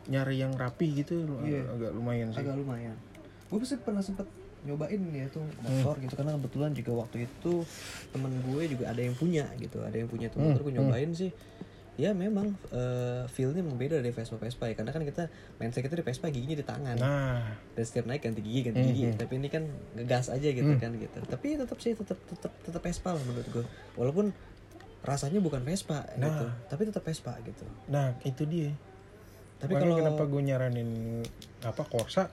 nyari 0.06 0.36
yang 0.36 0.52
rapi 0.52 0.92
gitu 0.96 1.24
Iya. 1.40 1.64
agak 1.70 1.92
lumayan 1.92 2.28
sih. 2.30 2.40
Agak 2.40 2.56
lumayan. 2.56 2.96
Gue 3.46 3.58
pasti 3.58 3.76
pernah 3.76 4.00
sempet 4.00 4.26
nyobain 4.60 5.00
ya 5.10 5.24
tuh 5.26 5.40
motor 5.58 5.96
Hmm. 5.96 6.02
gitu. 6.04 6.14
Karena 6.14 6.32
kebetulan 6.36 6.70
juga 6.72 6.92
waktu 6.98 7.24
itu 7.24 7.52
temen 8.10 8.32
gue 8.44 8.62
juga 8.68 8.84
ada 8.86 9.00
yang 9.00 9.14
punya 9.14 9.48
gitu 9.56 9.80
ada 9.80 9.94
yang 9.94 10.06
punya 10.06 10.28
tuh 10.28 10.38
Hmm, 10.38 10.52
motor 10.52 10.62
gue 10.62 10.74
nyobain 10.76 11.10
sih. 11.10 11.32
Ya 11.96 12.12
memang 12.12 12.56
eh, 12.70 13.24
feelnya 13.26 13.60
memang 13.60 13.76
beda 13.76 14.00
dari 14.00 14.08
Vespa 14.10 14.36
Vespa 14.36 14.64
ya. 14.66 14.74
Karena 14.74 14.88
kan 14.90 15.02
kita 15.02 15.28
mindset 15.56 15.80
kita 15.82 15.94
di 15.94 16.02
Vespa 16.02 16.28
giginya 16.28 16.56
di 16.56 16.64
tangan. 16.64 16.96
Nah. 16.96 17.44
Dan 17.70 17.84
setiap 17.84 18.04
naik 18.04 18.20
ganti 18.22 18.40
gigi 18.40 18.60
ganti 18.62 18.78
Hmm, 18.78 18.88
gigi. 18.90 19.04
Hmm. 19.06 19.16
tapi 19.16 19.32
ini 19.36 19.48
kan 19.48 19.62
ngegas 19.94 20.28
aja 20.28 20.48
gitu 20.48 20.64
Hmm. 20.66 20.80
kan 20.80 20.92
gitu. 20.92 21.18
Tapi 21.22 21.46
tetap 21.54 21.78
sih 21.78 21.92
tetap 21.92 22.16
tetap 22.26 22.52
tetap 22.58 22.80
Vespa 22.80 23.10
lah 23.12 23.22
menurut 23.22 23.48
gue 23.48 23.64
walaupun 23.94 24.32
rasanya 25.00 25.40
bukan 25.40 25.64
Vespa 25.64 26.04
gitu. 26.12 26.20
Nah. 26.20 26.52
tapi 26.68 26.84
tetap 26.84 27.02
Vespa 27.04 27.32
gitu. 27.40 27.64
Nah 27.88 28.12
itu 28.22 28.44
dia. 28.44 28.70
Tapi 29.60 29.76
kalau 29.76 29.96
kenapa 29.96 30.22
gue 30.24 30.40
nyaranin 30.40 30.90
apa 31.64 31.84
Corsa 31.84 32.28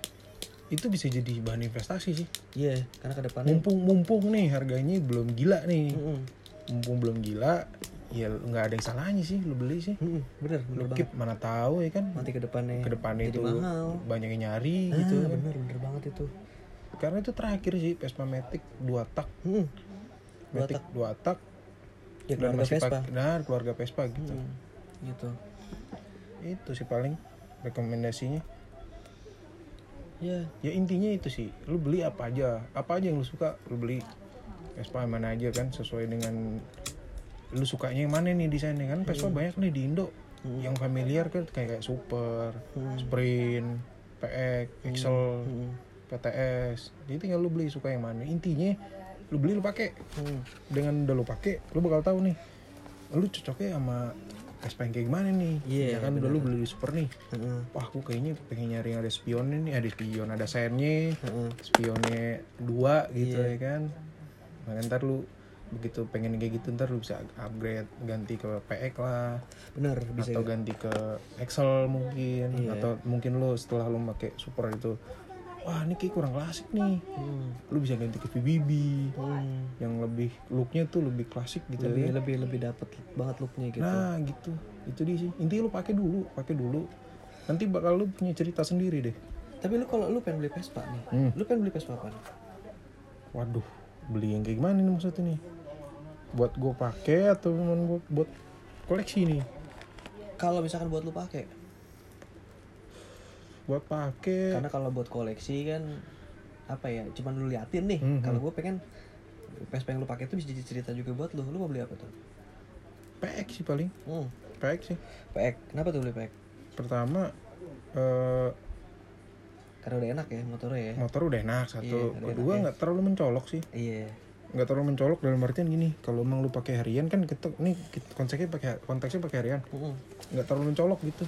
itu 0.67 0.91
bisa 0.91 1.07
jadi 1.07 1.39
bahan 1.39 1.63
investasi 1.63 2.09
sih. 2.11 2.27
Iya 2.55 2.83
karena 2.99 3.13
ke 3.15 3.23
depannya 3.23 3.55
mumpung 3.55 3.77
mumpung 3.83 4.23
nih 4.31 4.51
harganya 4.51 4.99
belum 4.99 5.31
gila 5.31 5.63
nih. 5.63 5.95
Mm-mm. 5.95 6.19
mumpung 6.67 6.99
belum 6.99 7.17
gila 7.23 7.63
ya 8.11 8.27
nggak 8.31 8.63
ada 8.71 8.73
yang 8.75 8.83
salahnya 8.83 9.23
sih 9.23 9.39
lu 9.43 9.55
beli 9.55 9.79
sih. 9.79 9.95
Hmm, 9.99 10.23
bener 10.43 10.63
lu 10.71 10.87
bener 10.87 10.95
keep 10.95 11.07
banget 11.11 11.19
mana 11.19 11.35
tahu 11.39 11.83
ya 11.83 11.89
kan? 11.91 12.11
Nanti 12.11 12.31
ke 12.35 12.39
depannya 12.43 12.83
ke 12.83 12.91
depannya 12.91 13.25
itu 13.31 13.39
mahal. 13.43 13.95
banyak 14.03 14.29
yang 14.35 14.41
nyari 14.47 14.91
Ah, 14.91 14.99
gitu. 14.99 15.15
bener 15.23 15.55
bener 15.55 15.77
banget 15.79 16.03
itu. 16.11 16.25
Karena 16.99 17.23
itu 17.23 17.31
terakhir 17.31 17.73
sih 17.79 17.93
Vespa 17.95 18.23
Matic 18.27 18.63
dua 18.83 19.07
tak. 19.07 19.27
Hmm. 19.47 19.67
Dua 20.51 20.63
Matic 20.63 20.75
tak. 20.79 20.85
dua 20.91 21.09
tak 21.15 21.37
ya 22.27 22.35
keluarga 22.35 22.59
masih 22.61 22.75
Vespa. 22.79 22.99
nah 23.09 23.39
keluarga 23.43 23.71
Vespa 23.73 24.03
gitu. 24.07 24.33
Hmm, 24.35 24.51
gitu. 25.03 25.29
Itu 26.43 26.71
sih 26.75 26.85
paling 26.85 27.15
rekomendasinya. 27.63 28.43
Ya. 30.17 30.49
Ya 30.65 30.71
intinya 30.73 31.09
itu 31.13 31.29
sih. 31.29 31.49
Lu 31.69 31.77
beli 31.77 32.01
apa 32.01 32.27
aja. 32.29 32.65
Apa 32.73 32.97
aja 32.97 33.09
yang 33.13 33.21
lu 33.21 33.27
suka 33.27 33.55
lu 33.69 33.77
beli. 33.77 34.01
Vespa 34.73 35.01
yang 35.05 35.13
mana 35.13 35.33
aja 35.33 35.49
kan 35.49 35.73
sesuai 35.73 36.05
dengan 36.05 36.61
lu 37.47 37.65
sukanya 37.65 38.05
yang 38.05 38.13
mana 38.13 38.33
nih 38.33 38.49
desainnya 38.49 38.89
kan. 38.89 39.05
Vespa 39.05 39.29
banyak 39.29 39.55
nih 39.57 39.71
di 39.73 39.81
Indo. 39.85 40.07
Hmm. 40.37 40.61
yang 40.61 40.77
familiar 40.77 41.33
kan 41.33 41.49
kayak 41.49 41.67
kayak 41.75 41.83
Super, 41.83 42.53
Hmm. 42.77 42.93
Sprint, 43.01 43.69
PX, 44.21 44.67
Excel, 44.85 45.17
Hmm. 45.43 45.73
PTS. 46.07 46.93
Jadi 47.09 47.17
tinggal 47.17 47.41
lu 47.41 47.49
beli 47.49 47.73
suka 47.73 47.89
yang 47.89 48.05
mana. 48.05 48.21
Intinya 48.21 48.77
lu 49.27 49.37
beli 49.37 49.53
lu 49.55 49.63
pakai. 49.63 49.91
Hmm. 50.15 50.39
Dengan 50.67 51.03
udah 51.03 51.15
lu 51.15 51.25
pakai, 51.27 51.59
lu 51.75 51.79
bakal 51.83 52.01
tahu 52.03 52.17
nih. 52.27 52.35
Lu 53.15 53.25
cocoknya 53.27 53.75
sama 53.75 54.11
Vespa 54.57 54.83
yang 54.83 54.93
kayak 54.95 55.05
gimana 55.05 55.29
nih. 55.29 55.55
Iya, 55.69 55.85
ya 55.95 55.97
kan 56.01 56.11
udah 56.17 56.29
lu 56.29 56.39
beli 56.41 56.57
di 56.63 56.67
Super 56.67 56.91
nih. 56.97 57.07
Heeh. 57.31 57.59
Wah, 57.71 57.85
aku 57.85 58.01
kayaknya 58.01 58.33
pengen 58.49 58.73
nyari 58.73 58.97
yang 58.97 59.01
ada 59.05 59.11
spionnya 59.13 59.57
nih, 59.61 59.73
ada 59.77 59.87
spion, 59.87 60.27
ada 60.33 60.45
sennya, 60.49 61.13
Heeh. 61.13 61.49
spionnya 61.61 62.41
dua 62.57 63.05
gitu 63.13 63.37
Iya. 63.37 63.53
ya 63.53 63.57
kan. 63.61 63.81
Nah, 64.67 64.81
ntar 64.83 65.05
lu 65.05 65.23
begitu 65.67 66.07
pengen 66.07 66.39
kayak 66.39 66.63
gitu 66.63 66.71
ntar 66.71 66.87
lu 66.87 67.03
bisa 67.03 67.19
upgrade 67.35 67.91
ganti 68.07 68.39
ke 68.39 68.47
PX 68.71 69.03
lah 69.03 69.35
bener 69.75 69.99
bisa 70.15 70.31
atau 70.31 70.47
ganti 70.47 70.71
ke 70.71 70.93
Excel 71.43 71.91
mungkin 71.91 72.55
Iya. 72.55 72.79
atau 72.79 72.95
mungkin 73.03 73.35
lu 73.35 73.51
setelah 73.59 73.91
lu 73.91 73.99
pakai 74.15 74.31
super 74.39 74.71
itu 74.71 74.95
wah 75.67 75.83
ini 75.83 75.93
kayak 75.93 76.13
kurang 76.13 76.31
klasik 76.31 76.63
nih 76.71 77.03
Hmm. 77.11 77.51
lu 77.67 77.77
bisa 77.77 77.93
ganti 77.93 78.15
ke 78.15 78.27
VBB 78.29 78.69
Hmm. 79.13 79.67
yang 79.77 79.99
lebih 79.99 80.31
looknya 80.47 80.87
tuh 80.87 81.03
lebih 81.03 81.27
klasik 81.27 81.67
gitu 81.67 81.83
lebih 81.83 82.07
ya. 82.07 82.13
lebih 82.15 82.35
lebih 82.39 82.59
dapet 82.63 82.87
banget 83.13 83.35
looknya 83.37 83.67
gitu 83.69 83.83
nah 83.83 84.15
gitu 84.17 84.51
itu 84.85 85.01
dia 85.03 85.17
sih 85.19 85.31
intinya 85.35 85.61
lu 85.61 85.71
pakai 85.73 85.91
dulu 85.91 86.23
pakai 86.31 86.55
dulu 86.55 86.87
nanti 87.45 87.63
bakal 87.63 87.95
lu 87.95 88.07
punya 88.07 88.31
cerita 88.31 88.63
sendiri 88.63 89.03
deh 89.03 89.15
tapi 89.57 89.75
lu 89.75 89.83
kalau 89.83 90.07
lu 90.07 90.19
pengen 90.19 90.39
beli 90.39 90.49
Vespa 90.49 90.79
nih 90.81 91.03
Hmm. 91.09 91.31
lu 91.33 91.43
pengen 91.43 91.61
beli 91.61 91.71
Vespa 91.71 91.93
apa 91.93 92.07
nih? 92.07 92.23
waduh 93.33 93.67
beli 94.07 94.31
yang 94.31 94.41
kayak 94.41 94.55
gimana 94.55 94.79
nih 94.79 94.87
maksudnya 94.89 95.23
nih 95.27 95.39
buat 96.29 96.51
gue 96.53 96.73
pakai 96.73 97.27
atau 97.29 97.51
gua 97.51 97.99
buat 98.07 98.29
koleksi 98.85 99.27
nih 99.27 99.43
kalau 100.35 100.61
misalkan 100.61 100.87
buat 100.87 101.01
lu 101.01 101.11
pakai 101.11 101.43
buat 103.67 103.83
pakai 103.83 104.55
karena 104.55 104.71
kalau 104.71 104.89
buat 104.95 105.11
koleksi 105.11 105.67
kan 105.67 105.83
apa 106.71 106.87
ya 106.87 107.03
cuman 107.15 107.33
lu 107.35 107.47
liatin 107.51 107.87
nih. 107.87 107.99
Mhm. 107.99 108.23
kalau 108.23 108.39
gue 108.43 108.51
pengen 108.55 108.79
Vespa 109.67 109.89
yang 109.89 110.05
lu 110.05 110.07
pakai 110.07 110.29
itu 110.29 110.37
bisa 110.37 110.47
jadi 110.53 110.63
cerita 110.63 110.89
juga 110.93 111.11
buat 111.17 111.31
lu. 111.33 111.41
Lu 111.49 111.57
mau 111.57 111.67
beli 111.67 111.81
apa 111.81 111.97
tuh? 111.97 112.07
PX 113.17 113.47
sih 113.49 113.65
paling. 113.65 113.89
Hmm. 114.05 114.29
PX 114.61 114.93
sih. 114.93 114.97
PX 115.33 115.55
kenapa 115.73 115.89
tuh 115.89 115.99
beli 116.05 116.13
PX 116.13 116.31
pertama 116.77 117.33
eh, 117.97 118.49
karena 119.81 119.95
udah 119.97 120.09
enak 120.19 120.27
ya 120.29 120.41
motornya 120.45 120.81
ya. 120.83 120.93
motor 120.99 121.21
udah 121.25 121.39
enak 121.41 121.65
satu. 121.71 122.13
Iya, 122.13 122.31
kedua 122.35 122.53
ya. 122.53 122.59
nggak 122.67 122.75
terlalu 122.77 123.01
mencolok 123.11 123.45
sih. 123.49 123.61
Iya. 123.73 124.11
Nggak 124.53 124.67
terlalu 124.69 124.85
mencolok 124.93 125.19
dalam 125.25 125.41
artian 125.43 125.67
gini 125.67 125.91
kalau 126.05 126.21
emang 126.21 126.39
lu 126.45 126.53
pakai 126.53 126.79
harian 126.79 127.09
kan 127.09 127.25
kita 127.25 127.49
nih 127.57 127.75
konteksnya 128.13 128.47
pakai 128.47 128.69
konteksnya 128.85 129.19
pakai 129.23 129.37
harian. 129.41 129.61
Mhm. 129.73 129.93
nggak 130.37 130.45
terlalu 130.45 130.75
mencolok 130.75 130.99
gitu 131.07 131.25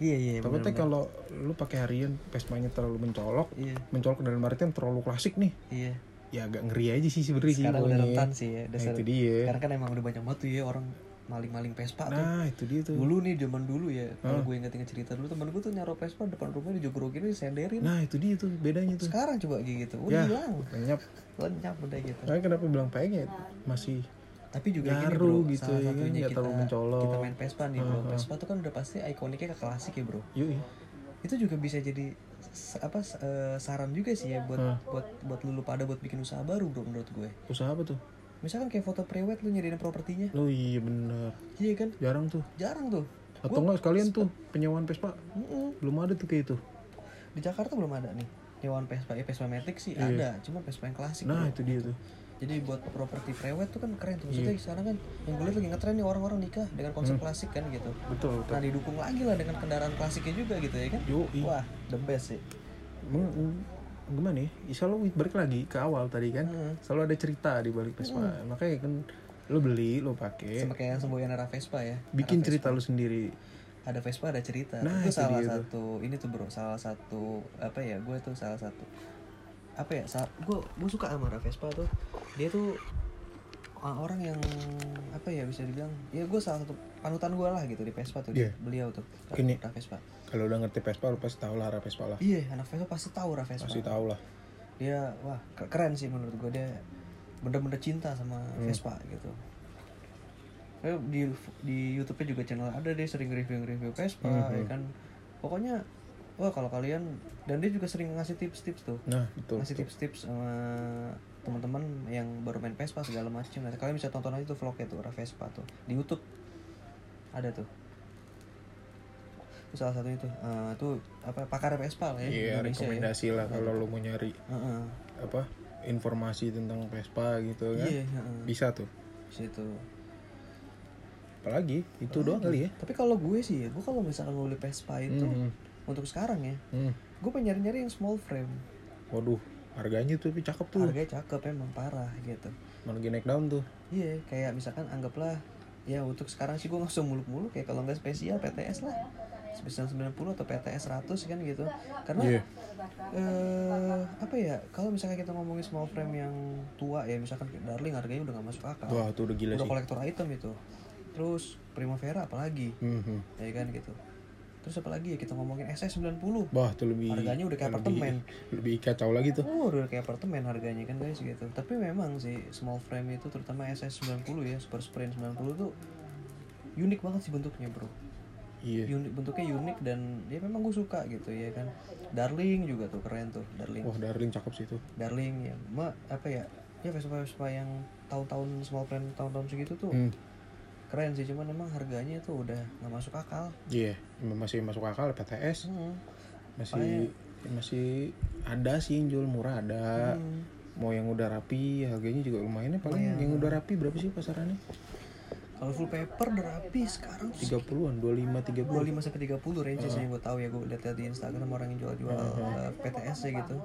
iya 0.00 0.16
iya 0.16 0.32
takutnya 0.40 0.72
bener-bener. 0.72 0.80
kalau 0.80 1.02
lu 1.30 1.52
pakai 1.52 1.78
harian 1.84 2.12
Vespanya 2.32 2.72
terlalu 2.72 2.98
mencolok 3.08 3.52
iya. 3.60 3.76
mencolok 3.92 4.24
dalam 4.24 4.40
artian 4.48 4.72
terlalu 4.72 5.04
klasik 5.04 5.36
nih. 5.36 5.52
Iya. 5.70 5.92
Ya 6.30 6.46
agak 6.46 6.62
ngeri 6.70 6.94
aja 6.94 7.08
sih 7.10 7.22
sebenarnya 7.26 7.54
sih 7.54 7.64
sekarang 7.66 7.82
udah 7.84 7.98
rentan 8.06 8.30
sih 8.32 8.48
ya 8.54 8.62
nah, 8.64 8.78
dasar 8.78 8.92
itu 8.94 9.02
dia. 9.02 9.38
sekarang 9.44 9.62
kan 9.62 9.70
emang 9.74 9.90
udah 9.92 10.04
banyak 10.04 10.22
banget 10.22 10.38
tuh 10.40 10.48
ya 10.48 10.62
orang 10.62 10.86
maling-maling 11.30 11.72
Vespa 11.78 12.10
tuh. 12.10 12.18
Nah 12.18 12.44
itu 12.50 12.62
dia 12.66 12.80
tuh. 12.82 12.98
Dulu 12.98 13.22
nih 13.22 13.38
zaman 13.38 13.62
dulu 13.62 13.86
ya 13.86 14.10
kalau 14.18 14.42
gue 14.42 14.54
inget-inget 14.58 14.88
cerita 14.90 15.14
dulu 15.14 15.30
temen 15.30 15.46
gue 15.54 15.62
tuh 15.62 15.70
nyaro 15.70 15.94
Vespa 15.94 16.26
depan 16.26 16.50
rumahnya 16.50 16.82
dijogrokin 16.82 17.30
disenderin. 17.30 17.80
Nah 17.86 18.02
itu 18.02 18.18
dia 18.18 18.34
tuh 18.34 18.50
bedanya 18.50 18.98
tuh. 18.98 19.06
Sekarang 19.06 19.38
coba 19.38 19.62
kayak 19.62 19.86
gitu 19.86 19.96
ya 20.02 20.02
udah 20.02 20.22
hilang. 20.26 20.52
lenyap. 20.74 21.00
Lenyap 21.38 21.76
udah 21.78 21.98
gitu. 22.02 22.22
Nah, 22.26 22.42
kenapa 22.42 22.64
bilang 22.66 22.90
PX 22.90 23.10
ya 23.14 23.26
masih 23.64 24.02
tapi 24.50 24.68
juga 24.74 24.90
gini 24.90 25.14
Nyaru 25.14 25.18
bro 25.18 25.36
gitu 25.46 25.70
salah 25.70 25.78
ya 25.78 25.90
satunya 25.94 26.20
kita 26.26 26.42
mencolok. 26.42 27.02
kita 27.06 27.16
main 27.22 27.34
Vespa 27.38 27.64
nih 27.70 27.80
bro. 27.86 27.98
Vespa 28.10 28.34
tuh 28.34 28.46
kan 28.50 28.56
udah 28.58 28.72
pasti 28.74 28.96
ikoniknya 28.98 29.48
ke 29.54 29.56
klasik 29.62 29.94
ya 29.94 30.04
bro. 30.04 30.20
Yuk 30.34 30.58
itu 31.20 31.34
juga 31.36 31.56
bisa 31.60 31.76
jadi 31.80 32.16
apa 32.80 32.98
eh, 33.04 33.56
saran 33.60 33.92
juga 33.92 34.16
sih 34.16 34.32
ya 34.32 34.42
buat 34.48 34.58
buat 34.88 35.06
buat 35.28 35.40
lu 35.44 35.62
pada 35.62 35.84
buat 35.84 36.00
bikin 36.00 36.24
usaha 36.24 36.40
baru 36.42 36.66
bro 36.66 36.82
menurut 36.82 37.08
gue. 37.12 37.28
Usaha 37.46 37.70
apa 37.70 37.84
tuh? 37.84 37.98
Misalkan 38.40 38.72
kayak 38.72 38.88
foto 38.88 39.04
prewed 39.04 39.38
lu 39.44 39.52
nyediain 39.52 39.76
propertinya. 39.76 40.32
Oh 40.32 40.48
iya 40.48 40.80
bener. 40.80 41.36
Iya 41.60 41.74
kan? 41.76 41.88
Jarang 42.00 42.26
tuh. 42.32 42.42
Jarang 42.56 42.88
tuh. 42.88 43.04
Atau 43.44 43.60
enggak 43.60 43.84
sekalian 43.84 44.08
tuh 44.10 44.32
penyewaan 44.52 44.88
Vespa. 44.88 45.12
Mm-mm. 45.36 45.76
belum 45.78 45.96
ada 46.00 46.16
tuh 46.16 46.26
kayak 46.26 46.48
itu. 46.48 46.56
Di 47.36 47.40
Jakarta 47.44 47.76
belum 47.76 47.92
ada 47.92 48.10
nih 48.16 48.26
nyewaan 48.64 48.88
Vespa. 48.88 49.12
Ya 49.12 49.24
Vespa 49.28 49.44
Matic 49.44 49.76
sih 49.76 49.92
ada 49.94 50.40
cuma 50.40 50.64
Vespa 50.64 50.88
yang 50.88 50.96
klasik 50.96 51.28
nah 51.28 51.44
bro. 51.44 51.52
itu 51.52 51.60
dia 51.64 51.78
tuh 51.84 51.96
jadi 52.40 52.64
buat 52.64 52.80
properti 52.96 53.36
prewed 53.36 53.68
tuh 53.68 53.84
kan 53.84 53.92
keren 54.00 54.16
tuh. 54.16 54.32
Maksudnya 54.32 54.56
sekarang 54.56 54.84
kan 54.88 54.96
yang 55.28 55.34
gue 55.36 55.44
lihat 55.44 55.56
lagi 55.60 55.68
ngetren 55.76 55.94
nih 56.00 56.06
orang-orang 56.08 56.38
nikah 56.40 56.66
dengan 56.72 56.92
konsep 56.96 57.20
klasik 57.20 57.52
kan 57.52 57.68
gitu. 57.68 57.92
Betul 58.08 58.40
betul. 58.40 58.52
Nah 58.56 58.60
didukung 58.64 58.96
lagi 58.96 59.22
lah 59.28 59.36
dengan 59.36 59.60
kendaraan 59.60 59.92
klasiknya 60.00 60.34
juga 60.40 60.54
gitu 60.56 60.76
ya 60.80 60.88
kan? 60.88 61.00
Yo 61.04 61.28
wah 61.44 61.60
the 61.92 62.00
best 62.00 62.32
sih. 62.32 62.40
Mm, 63.12 63.60
gimana 64.16 64.38
ya? 64.40 64.48
Selalu 64.72 65.12
balik 65.12 65.34
lagi 65.36 65.60
ke 65.68 65.76
awal 65.76 66.08
tadi 66.08 66.32
kan? 66.32 66.48
Heeh. 66.48 66.72
selalu 66.80 67.00
ada 67.12 67.16
cerita 67.20 67.52
di 67.60 67.70
balik 67.76 67.92
Vespa. 68.00 68.24
Makanya 68.48 68.76
kan 68.88 68.92
lo 69.52 69.58
beli 69.60 70.00
lo 70.00 70.16
pakai. 70.16 70.64
Sama 70.64 70.72
kayak 70.72 70.96
yang 70.96 71.00
semboyan 71.04 71.28
era 71.28 71.44
Vespa 71.44 71.84
ya. 71.84 72.00
Bikin 72.16 72.40
cerita 72.40 72.72
lo 72.72 72.80
sendiri. 72.80 73.28
Ada 73.84 74.00
Vespa 74.00 74.32
ada 74.32 74.40
cerita. 74.40 74.80
Nah, 74.80 75.04
itu 75.04 75.12
itu 75.12 75.20
salah 75.20 75.44
dia 75.44 75.44
tuh. 75.44 75.52
satu 75.60 75.84
ini 76.00 76.14
tuh 76.16 76.28
bro 76.32 76.48
salah 76.48 76.80
satu 76.80 77.44
apa 77.60 77.84
ya 77.84 78.00
gue 78.00 78.16
tuh 78.24 78.32
salah 78.32 78.56
satu 78.56 78.84
apa 79.74 79.92
ya 79.92 80.04
gue 80.40 80.58
gue 80.58 80.88
suka 80.88 81.06
sama 81.08 81.30
Vespa 81.38 81.66
tuh. 81.70 81.88
Dia 82.34 82.48
tuh 82.48 82.74
uh, 83.78 83.96
orang 83.96 84.20
yang 84.22 84.38
apa 85.10 85.28
ya 85.28 85.44
bisa 85.44 85.62
dibilang 85.62 85.90
ya 86.10 86.24
gue 86.24 86.40
salah 86.40 86.62
satu 86.62 86.72
panutan 87.00 87.32
gue 87.32 87.48
lah 87.48 87.64
gitu 87.64 87.80
di 87.80 87.90
Vespa 87.90 88.20
tuh 88.20 88.36
dia, 88.36 88.52
beliau 88.60 88.92
tuh 88.92 89.04
Gini. 89.32 89.56
Vespa. 89.56 89.96
kalau 90.28 90.46
udah 90.46 90.62
ngerti 90.62 90.78
Vespa 90.78 91.08
lo 91.08 91.16
pasti 91.16 91.40
tahu 91.40 91.54
lah 91.56 91.72
Vespa 91.80 92.04
lah. 92.06 92.18
Iya 92.20 92.46
anak 92.50 92.66
Vespa 92.66 92.86
pasti 92.86 93.08
tahu 93.10 93.30
Vespa. 93.34 93.66
Pasti 93.66 93.82
tahu 93.82 94.04
lah. 94.06 94.18
Dia 94.78 95.12
wah 95.20 95.40
ke- 95.54 95.68
keren 95.68 95.92
sih 95.96 96.06
menurut 96.06 96.32
gue 96.36 96.50
dia 96.52 96.68
bener-bener 97.40 97.80
cinta 97.80 98.12
sama 98.14 98.36
Hmm. 98.36 98.68
Vespa 98.68 98.94
gitu. 99.06 99.32
Eh, 100.80 100.96
di 101.12 101.28
di 101.60 101.78
YouTube-nya 101.94 102.26
juga 102.26 102.42
channel 102.42 102.68
ada 102.70 102.88
deh 102.88 103.04
sering 103.04 103.28
review-review 103.28 103.92
Vespa 103.92 104.28
Hmm, 104.28 104.48
ya 104.54 104.64
kan. 104.66 104.80
Pokoknya 105.40 105.84
wah 106.40 106.48
kalau 106.48 106.66
kalian 106.66 107.04
dan 107.44 107.60
dia 107.60 107.68
juga 107.68 107.84
sering 107.84 108.08
ngasih 108.10 108.34
tips-tips 108.34 108.80
tuh. 108.82 108.96
Nah 109.04 109.28
betul 109.30 109.60
ngasih 109.60 109.76
tips-tips 109.76 110.24
sama 110.24 110.48
teman-teman 111.40 111.80
yang 112.06 112.24
baru 112.40 112.58
main 112.58 112.72
Vespa 112.72 113.00
segala 113.00 113.28
macam 113.28 113.60
nah, 113.60 113.70
kalian 113.70 113.94
bisa 113.94 114.08
tonton 114.08 114.28
aja 114.30 114.44
tuh 114.44 114.56
vlognya 114.56 114.84
tuh 114.86 114.98
Ra 114.98 115.08
Vespa 115.10 115.46
tuh 115.50 115.64
di 115.84 115.92
YouTube. 115.92 116.20
Ada 117.30 117.52
tuh. 117.52 117.68
Itu 119.68 119.76
salah 119.78 119.94
satu 119.94 120.08
itu 120.08 120.26
Eh, 120.26 120.72
tuh 120.76 120.96
apa 121.22 121.44
pakar 121.46 121.76
Vespa 121.76 122.10
lah 122.10 122.20
ya 122.20 122.26
iya 122.26 122.42
Indonesia 122.56 122.82
ya. 122.82 122.88
rekomendasi 122.88 123.26
lah 123.30 123.46
kalau 123.46 123.70
lo 123.72 123.84
mau 123.84 123.96
nyari 123.96 124.32
Heeh. 124.32 124.80
apa 125.20 125.46
informasi 125.82 126.50
tentang 126.50 126.88
Vespa 126.88 127.38
gitu 127.40 127.72
kan. 127.74 127.86
Iya 127.86 128.02
heeh. 128.02 128.38
bisa 128.44 128.72
tuh. 128.72 128.88
Situ 129.28 129.64
apalagi 131.40 131.80
itu 131.98 132.18
doang 132.20 132.36
kali 132.38 132.66
ya. 132.66 132.70
Tapi 132.74 132.92
kalau 132.92 133.16
gue 133.16 133.40
sih 133.40 133.64
ya 133.64 133.68
gue 133.68 133.80
kalau 133.80 134.02
misalkan 134.02 134.34
mau 134.34 134.44
beli 134.44 134.56
Vespa 134.56 135.00
itu 135.00 135.24
Mhm. 135.24 135.69
Untuk 135.90 136.06
sekarang 136.06 136.40
ya. 136.40 136.56
Hmm. 136.70 136.92
gue 137.20 137.28
pengen 137.28 137.52
nyari-nyari 137.52 137.84
yang 137.84 137.92
small 137.92 138.16
frame. 138.16 138.48
Waduh 139.10 139.36
harganya 139.70 140.16
tuh 140.16 140.28
tapi 140.28 140.40
cakep 140.40 140.66
tuh. 140.68 140.82
Harganya 140.82 141.08
cakep 141.14 141.40
emang 141.48 141.70
parah 141.70 142.10
gitu. 142.20 142.48
Mau 142.82 142.92
lagi 142.92 143.08
naik 143.08 143.24
daun 143.24 143.46
tuh. 143.46 143.62
Iya 143.88 144.18
kayak 144.26 144.54
misalkan 144.54 144.88
anggaplah 144.88 145.36
ya 145.84 146.00
untuk 146.00 146.26
sekarang 146.26 146.56
sih 146.56 146.66
gue 146.66 146.76
nggak 146.76 146.88
usah 146.88 147.02
muluk-muluk 147.02 147.50
kayak 147.50 147.66
kalau 147.66 147.82
nggak 147.82 147.96
spesial 147.96 148.38
PTS 148.38 148.82
lah. 148.82 148.96
Spesial 149.50 149.84
90 149.86 150.14
atau 150.14 150.44
PTS 150.44 150.88
100 150.88 151.10
kan 151.26 151.38
gitu. 151.40 151.64
Karena 152.04 152.22
Iya. 152.24 152.40
eh 153.10 154.00
apa 154.16 154.34
ya 154.34 154.56
kalau 154.70 154.88
misalkan 154.88 155.18
kita 155.18 155.32
ngomongin 155.32 155.60
small 155.60 155.86
frame 155.86 156.22
yang 156.22 156.34
tua 156.76 157.02
ya 157.04 157.18
misalkan 157.18 157.50
Darling 157.60 157.92
harganya 157.92 158.22
udah 158.24 158.34
nggak 158.38 158.46
masuk 158.48 158.64
akal. 158.64 158.88
Wah 158.88 159.10
tuh 159.12 159.26
udah 159.26 159.36
gila 159.36 159.54
udah 159.54 159.66
sih. 159.66 159.70
kolektor 159.70 159.98
item 160.00 160.28
itu. 160.30 160.50
Terus 161.10 161.58
Primavera 161.70 162.24
apalagi? 162.24 162.70
Mhm. 162.78 163.18
ya 163.36 163.50
kan 163.52 163.66
gitu 163.70 163.92
terus 164.60 164.76
apa 164.76 164.88
lagi 164.90 165.12
ya 165.12 165.18
kita 165.18 165.32
ngomongin 165.32 165.66
SS90 165.66 166.20
Wah, 166.50 166.70
itu 166.70 166.84
lebih 166.84 167.08
Harganya 167.10 167.44
udah 167.44 167.56
kayak 167.56 167.72
lebih- 167.72 167.80
apartemen. 167.82 168.14
Lebih 168.50 168.74
kacau 168.78 169.10
lagi 169.10 169.30
tuh. 169.30 169.42
Oh, 169.42 169.68
udah 169.68 169.86
kayak 169.86 170.04
apartemen 170.04 170.42
harganya 170.42 170.84
kan 170.84 170.96
guys 170.96 171.16
gitu. 171.16 171.44
Tapi 171.48 171.72
memang 171.74 172.16
sih 172.16 172.36
small 172.50 172.76
frame 172.78 173.14
itu 173.14 173.26
terutama 173.26 173.64
SS90 173.66 174.20
ya, 174.44 174.56
Super 174.56 174.78
Sprint 174.78 175.16
90 175.16 175.56
tuh 175.56 175.72
unik 176.76 177.00
banget 177.00 177.20
sih 177.22 177.30
bentuknya, 177.30 177.68
Bro. 177.68 177.88
Iya. 178.60 178.92
Unik 178.92 179.12
bentuknya 179.14 179.44
unik 179.50 179.76
dan 179.80 179.98
ya 180.28 180.36
memang 180.38 180.60
gue 180.62 180.74
suka 180.74 181.02
gitu 181.06 181.28
ya 181.28 181.48
kan. 181.50 181.64
Darling 182.10 182.66
juga 182.66 182.84
tuh 182.86 183.00
keren 183.00 183.30
tuh, 183.30 183.44
Darling. 183.56 183.82
Wah, 183.82 183.96
Darling 183.96 184.28
cakep 184.28 184.52
sih 184.52 184.64
itu. 184.66 184.76
Darling 184.94 185.46
ya. 185.46 185.56
Ma, 185.70 185.88
apa 186.06 186.28
ya? 186.28 186.44
Ya 186.80 186.90
Vespa-Vespa 186.90 187.46
yang 187.46 187.68
tahun-tahun 188.06 188.60
small 188.62 188.84
frame 188.84 189.08
tahun-tahun 189.14 189.48
segitu 189.48 189.76
tuh 189.78 189.88
Hmm. 189.88 190.12
Keren 190.90 191.14
sih, 191.14 191.24
cuman 191.24 191.46
memang 191.54 191.70
harganya 191.70 192.18
tuh 192.20 192.42
udah 192.42 192.58
nggak 192.82 192.92
masuk 192.92 193.14
akal. 193.14 193.54
Iya, 193.70 193.94
masih 194.20 194.58
masuk 194.60 194.82
akal 194.84 195.14
PTS. 195.14 195.70
Hmm. 195.70 195.94
Masih 196.58 197.14
masih 197.46 198.12
ada 198.44 198.76
sih 198.82 198.98
yang 198.98 199.06
jual 199.08 199.26
murah 199.30 199.62
ada. 199.62 200.18
Hmm. 200.18 200.42
Mau 200.76 200.90
yang 200.90 201.06
udah 201.06 201.30
rapi 201.30 201.86
harganya 201.86 202.24
juga 202.24 202.40
lumayan 202.42 202.76
ya 202.76 202.80
paling 202.80 203.04
Lumayan. 203.04 203.20
yang 203.20 203.32
udah 203.36 203.48
rapi 203.60 203.72
berapa 203.78 203.96
sih 204.00 204.10
pasarannya? 204.10 204.56
Kalau 205.60 205.76
full 205.76 205.92
paper 205.92 206.26
udah 206.32 206.46
rapi 206.56 206.88
sekarang 206.88 207.36
30-an, 207.36 208.00
25 208.00 208.64
30. 208.64 208.64
25 208.64 209.04
sampai 209.04 209.20
30 209.28 209.60
range 209.60 209.84
sih 209.92 210.08
gue 210.08 210.20
tahu 210.24 210.36
ya 210.40 210.48
gue 210.48 210.62
lihat 210.72 210.96
di 210.96 211.04
Instagram 211.04 211.48
orang 211.52 211.76
yang 211.76 211.84
jual-jual 211.84 212.16
uh, 212.16 212.72
PTS 212.80 213.28
ya 213.28 213.30
gitu. 213.44 213.56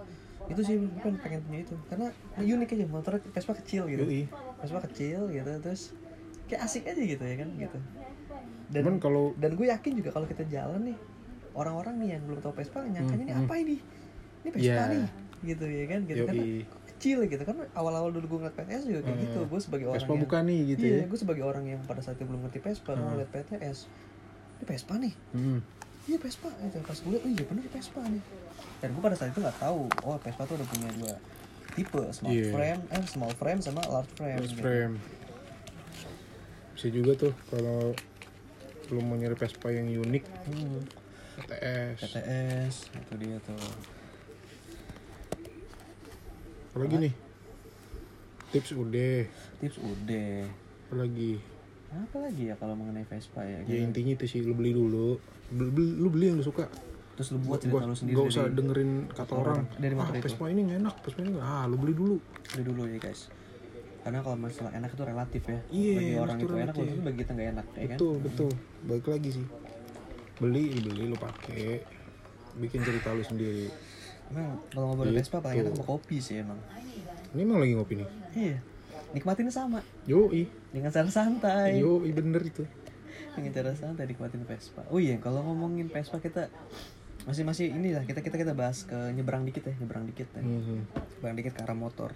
Itu 0.51 0.61
sih 0.67 0.75
gue 0.75 1.11
pengen, 1.23 1.39
punya 1.47 1.63
itu 1.63 1.75
karena 1.87 2.11
unik 2.35 2.69
aja 2.75 2.85
motornya 2.91 3.23
Vespa 3.31 3.53
kecil 3.63 3.87
gitu. 3.87 4.03
Vespa 4.59 4.79
kecil 4.91 5.31
gitu 5.31 5.51
terus 5.63 5.95
kayak 6.45 6.61
asik 6.61 6.83
aja 6.85 6.99
gitu 6.99 7.21
ya 7.21 7.35
kan 7.37 7.49
gitu. 7.55 7.77
Dan 8.67 8.81
Cuman 8.81 8.95
kalau 8.97 9.31
dan 9.35 9.53
gue 9.53 9.67
yakin 9.67 9.91
juga 9.95 10.09
kalau 10.09 10.25
kita 10.25 10.43
jalan 10.45 10.81
nih 10.83 10.97
orang-orang 11.51 11.95
nih 11.97 12.09
yang 12.11 12.23
belum 12.23 12.39
tahu 12.39 12.53
Vespa 12.53 12.83
nyangkanya 12.83 13.23
ini 13.23 13.33
apa 13.35 13.53
ini? 13.55 13.75
Ini 14.41 14.49
Vespa 14.51 14.61
Hmm, 14.61 14.91
Iya. 14.91 14.93
nih 14.95 15.05
gitu 15.45 15.65
ya 15.67 15.85
kan 15.85 15.99
gitu 16.03 16.23
karena 16.23 16.41
Yoi. 16.43 16.61
kecil 16.87 17.17
gitu 17.23 17.43
kan 17.43 17.55
awal-awal 17.71 18.09
dulu 18.09 18.25
gue 18.27 18.39
ngeliat 18.39 18.55
PTS 18.55 18.83
juga 18.83 18.99
kayak 19.03 19.17
gitu 19.21 19.39
gue 19.43 19.59
sebagai 19.59 19.85
orang 19.85 19.99
Vespa 19.99 20.09
yang 20.09 20.23
bukan 20.23 20.41
nih 20.43 20.61
gitu 20.65 20.83
iya, 20.83 20.95
ya. 20.95 21.05
gue 21.05 21.19
sebagai 21.19 21.43
orang 21.43 21.63
yang 21.67 21.79
pada 21.81 22.01
saat 22.01 22.15
itu 22.15 22.25
belum 22.25 22.41
ngerti 22.41 22.59
Vespa 22.59 22.91
gue 22.91 23.05
ngeliat 23.05 23.29
PTS 23.29 23.77
ini 24.55 24.63
Vespa 24.65 24.93
nih 24.95 25.13
Hmm. 25.31 25.59
iya 26.03 26.17
Vespa 26.17 26.49
gitu 26.49 26.77
pas 26.79 26.97
gue 26.97 27.11
liat 27.11 27.21
oh 27.21 27.31
iya 27.31 27.43
bener 27.43 27.63
Vespa 27.67 28.01
nih 28.01 28.23
dan 28.75 28.89
gue 28.89 29.01
pada 29.03 29.13
saat 29.13 29.29
itu 29.29 29.39
nggak 29.39 29.59
tahu 29.59 29.81
oh 30.01 30.17
Vespa 30.17 30.41
tuh 30.43 30.55
udah 30.55 30.67
punya 30.67 30.89
dua 30.95 31.13
tipe 31.71 32.01
small 32.09 32.31
Iya. 32.31 32.49
frame 32.49 32.81
eh 32.89 33.05
small 33.05 33.33
frame 33.33 33.59
sama 33.59 33.81
large 33.85 34.11
frame 34.11 34.41
gitu. 34.41 34.57
frame. 34.57 34.95
Bisa 36.75 36.87
juga 36.89 37.11
tuh 37.15 37.33
kalau 37.47 37.95
lu 38.85 38.99
mau 38.99 39.15
nyari 39.15 39.33
Vespa 39.33 39.71
yang 39.71 39.87
unik 39.87 40.23
Hmm, 40.45 40.83
PTS. 41.37 41.97
PTS 41.97 42.75
itu 42.93 43.13
dia 43.17 43.37
tuh 43.41 43.57
Apalagi 46.69 46.95
nih? 47.01 47.13
Tips 48.51 48.71
udah. 48.73 49.15
tips 49.57 49.77
udah 49.79 50.45
Apalagi? 50.85 51.39
apa 51.87 52.17
lagi 52.19 52.51
ya 52.51 52.55
kalau 52.55 52.75
mengenai 52.75 53.07
Vespa 53.07 53.39
ya 53.39 53.63
Ya 53.63 53.79
gitu. 53.79 53.87
intinya 53.87 54.11
itu 54.13 54.25
sih 54.27 54.39
lu 54.41 54.51
beli 54.51 54.71
dulu. 54.71 55.15
Beli, 55.47 55.71
beli- 55.71 55.95
lu 55.95 56.07
beli 56.09 56.25
yang 56.27 56.37
lu 56.37 56.45
suka. 56.45 56.67
terus 57.15 57.31
lu 57.31 57.39
buat 57.39 57.63
cerita 57.63 57.79
lu 57.79 57.95
sendiri 57.95 58.11
gak 58.13 58.27
usah 58.27 58.43
dari, 58.43 58.55
dengerin 58.59 58.91
kata 59.07 59.31
orang. 59.33 59.63
dari 59.79 59.95
ah, 59.95 59.97
motor 59.97 60.13
itu. 60.13 60.23
Vespa 60.27 60.45
ini 60.51 60.61
enak, 60.67 60.95
Vespa 60.99 61.19
ini. 61.23 61.39
Ah, 61.39 61.63
lu 61.63 61.79
beli 61.79 61.95
dulu. 61.95 62.19
dari 62.45 62.61
dulu 62.61 62.83
ya 62.85 62.99
guys 62.99 63.31
karena 64.05 64.21
kalau 64.21 64.37
masalah 64.37 64.69
enak 64.71 64.89
itu 64.91 65.01
relatif 65.03 65.41
ya 65.43 65.59
Iya, 65.67 65.93
bagi 65.97 66.13
orang 66.15 66.37
itu 66.37 66.53
enak 66.55 66.75
tentu 66.77 67.01
bagi 67.01 67.17
kita 67.17 67.31
nggak 67.33 67.49
enak 67.51 67.65
ya 67.67 67.81
kan 67.81 67.89
betul, 67.91 68.13
betul. 68.21 68.51
Balik 68.85 69.07
lagi 69.09 69.29
sih. 69.33 69.45
Beli, 70.35 70.63
beli 70.77 71.03
lu 71.07 71.17
pakai. 71.17 71.81
Bikin 72.55 72.79
cerita 72.79 73.09
lu 73.09 73.21
sendiri. 73.21 73.67
emang 74.27 74.61
kalau 74.67 74.85
ngobrol 74.89 75.09
Gitu. 75.09 75.17
Vespa 75.19 75.37
paling 75.39 75.57
enak 75.59 75.73
sama 75.73 75.85
kopi 75.87 76.17
sih 76.17 76.35
emang 76.39 76.57
Ini 77.31 77.41
emang 77.41 77.57
lagi 77.59 77.73
ngopi 77.73 77.93
nih. 77.95 78.09
iya 78.35 78.57
nikmatinnya 79.11 79.49
sama 79.49 79.79
Yoi. 80.03 80.43
dengan 80.69 80.89
cara 80.89 81.07
santai 81.07 81.77
Yoi 81.77 82.09
bener 82.11 82.41
itu. 82.41 82.61
dengan 83.31 83.51
cara 83.51 83.71
santai 83.71 84.05
nikmatin 84.05 84.41
Vespa 84.43 84.81
oh 84.87 84.97
iya 84.97 85.17
kalau 85.17 85.41
ngomongin 85.41 85.87
Vespa 85.87 86.17
kita 86.17 86.49
masih 87.23 87.41
masih 87.41 87.65
inilah 87.69 88.01
kita 88.01 88.19
kita 88.19 88.35
kita 88.35 88.53
bahas 88.53 88.81
ke 88.81 88.93
nyebrang 89.11 89.43
dikit 89.43 89.61
ya 89.63 89.73
nyebrang 89.75 90.05
dikit 90.05 90.25
ya. 90.31 90.41
Mhm. 90.41 90.77
nyebrang 91.15 91.35
dikit 91.35 91.53
ke 91.53 91.61
arah 91.61 91.73
motor 91.73 92.11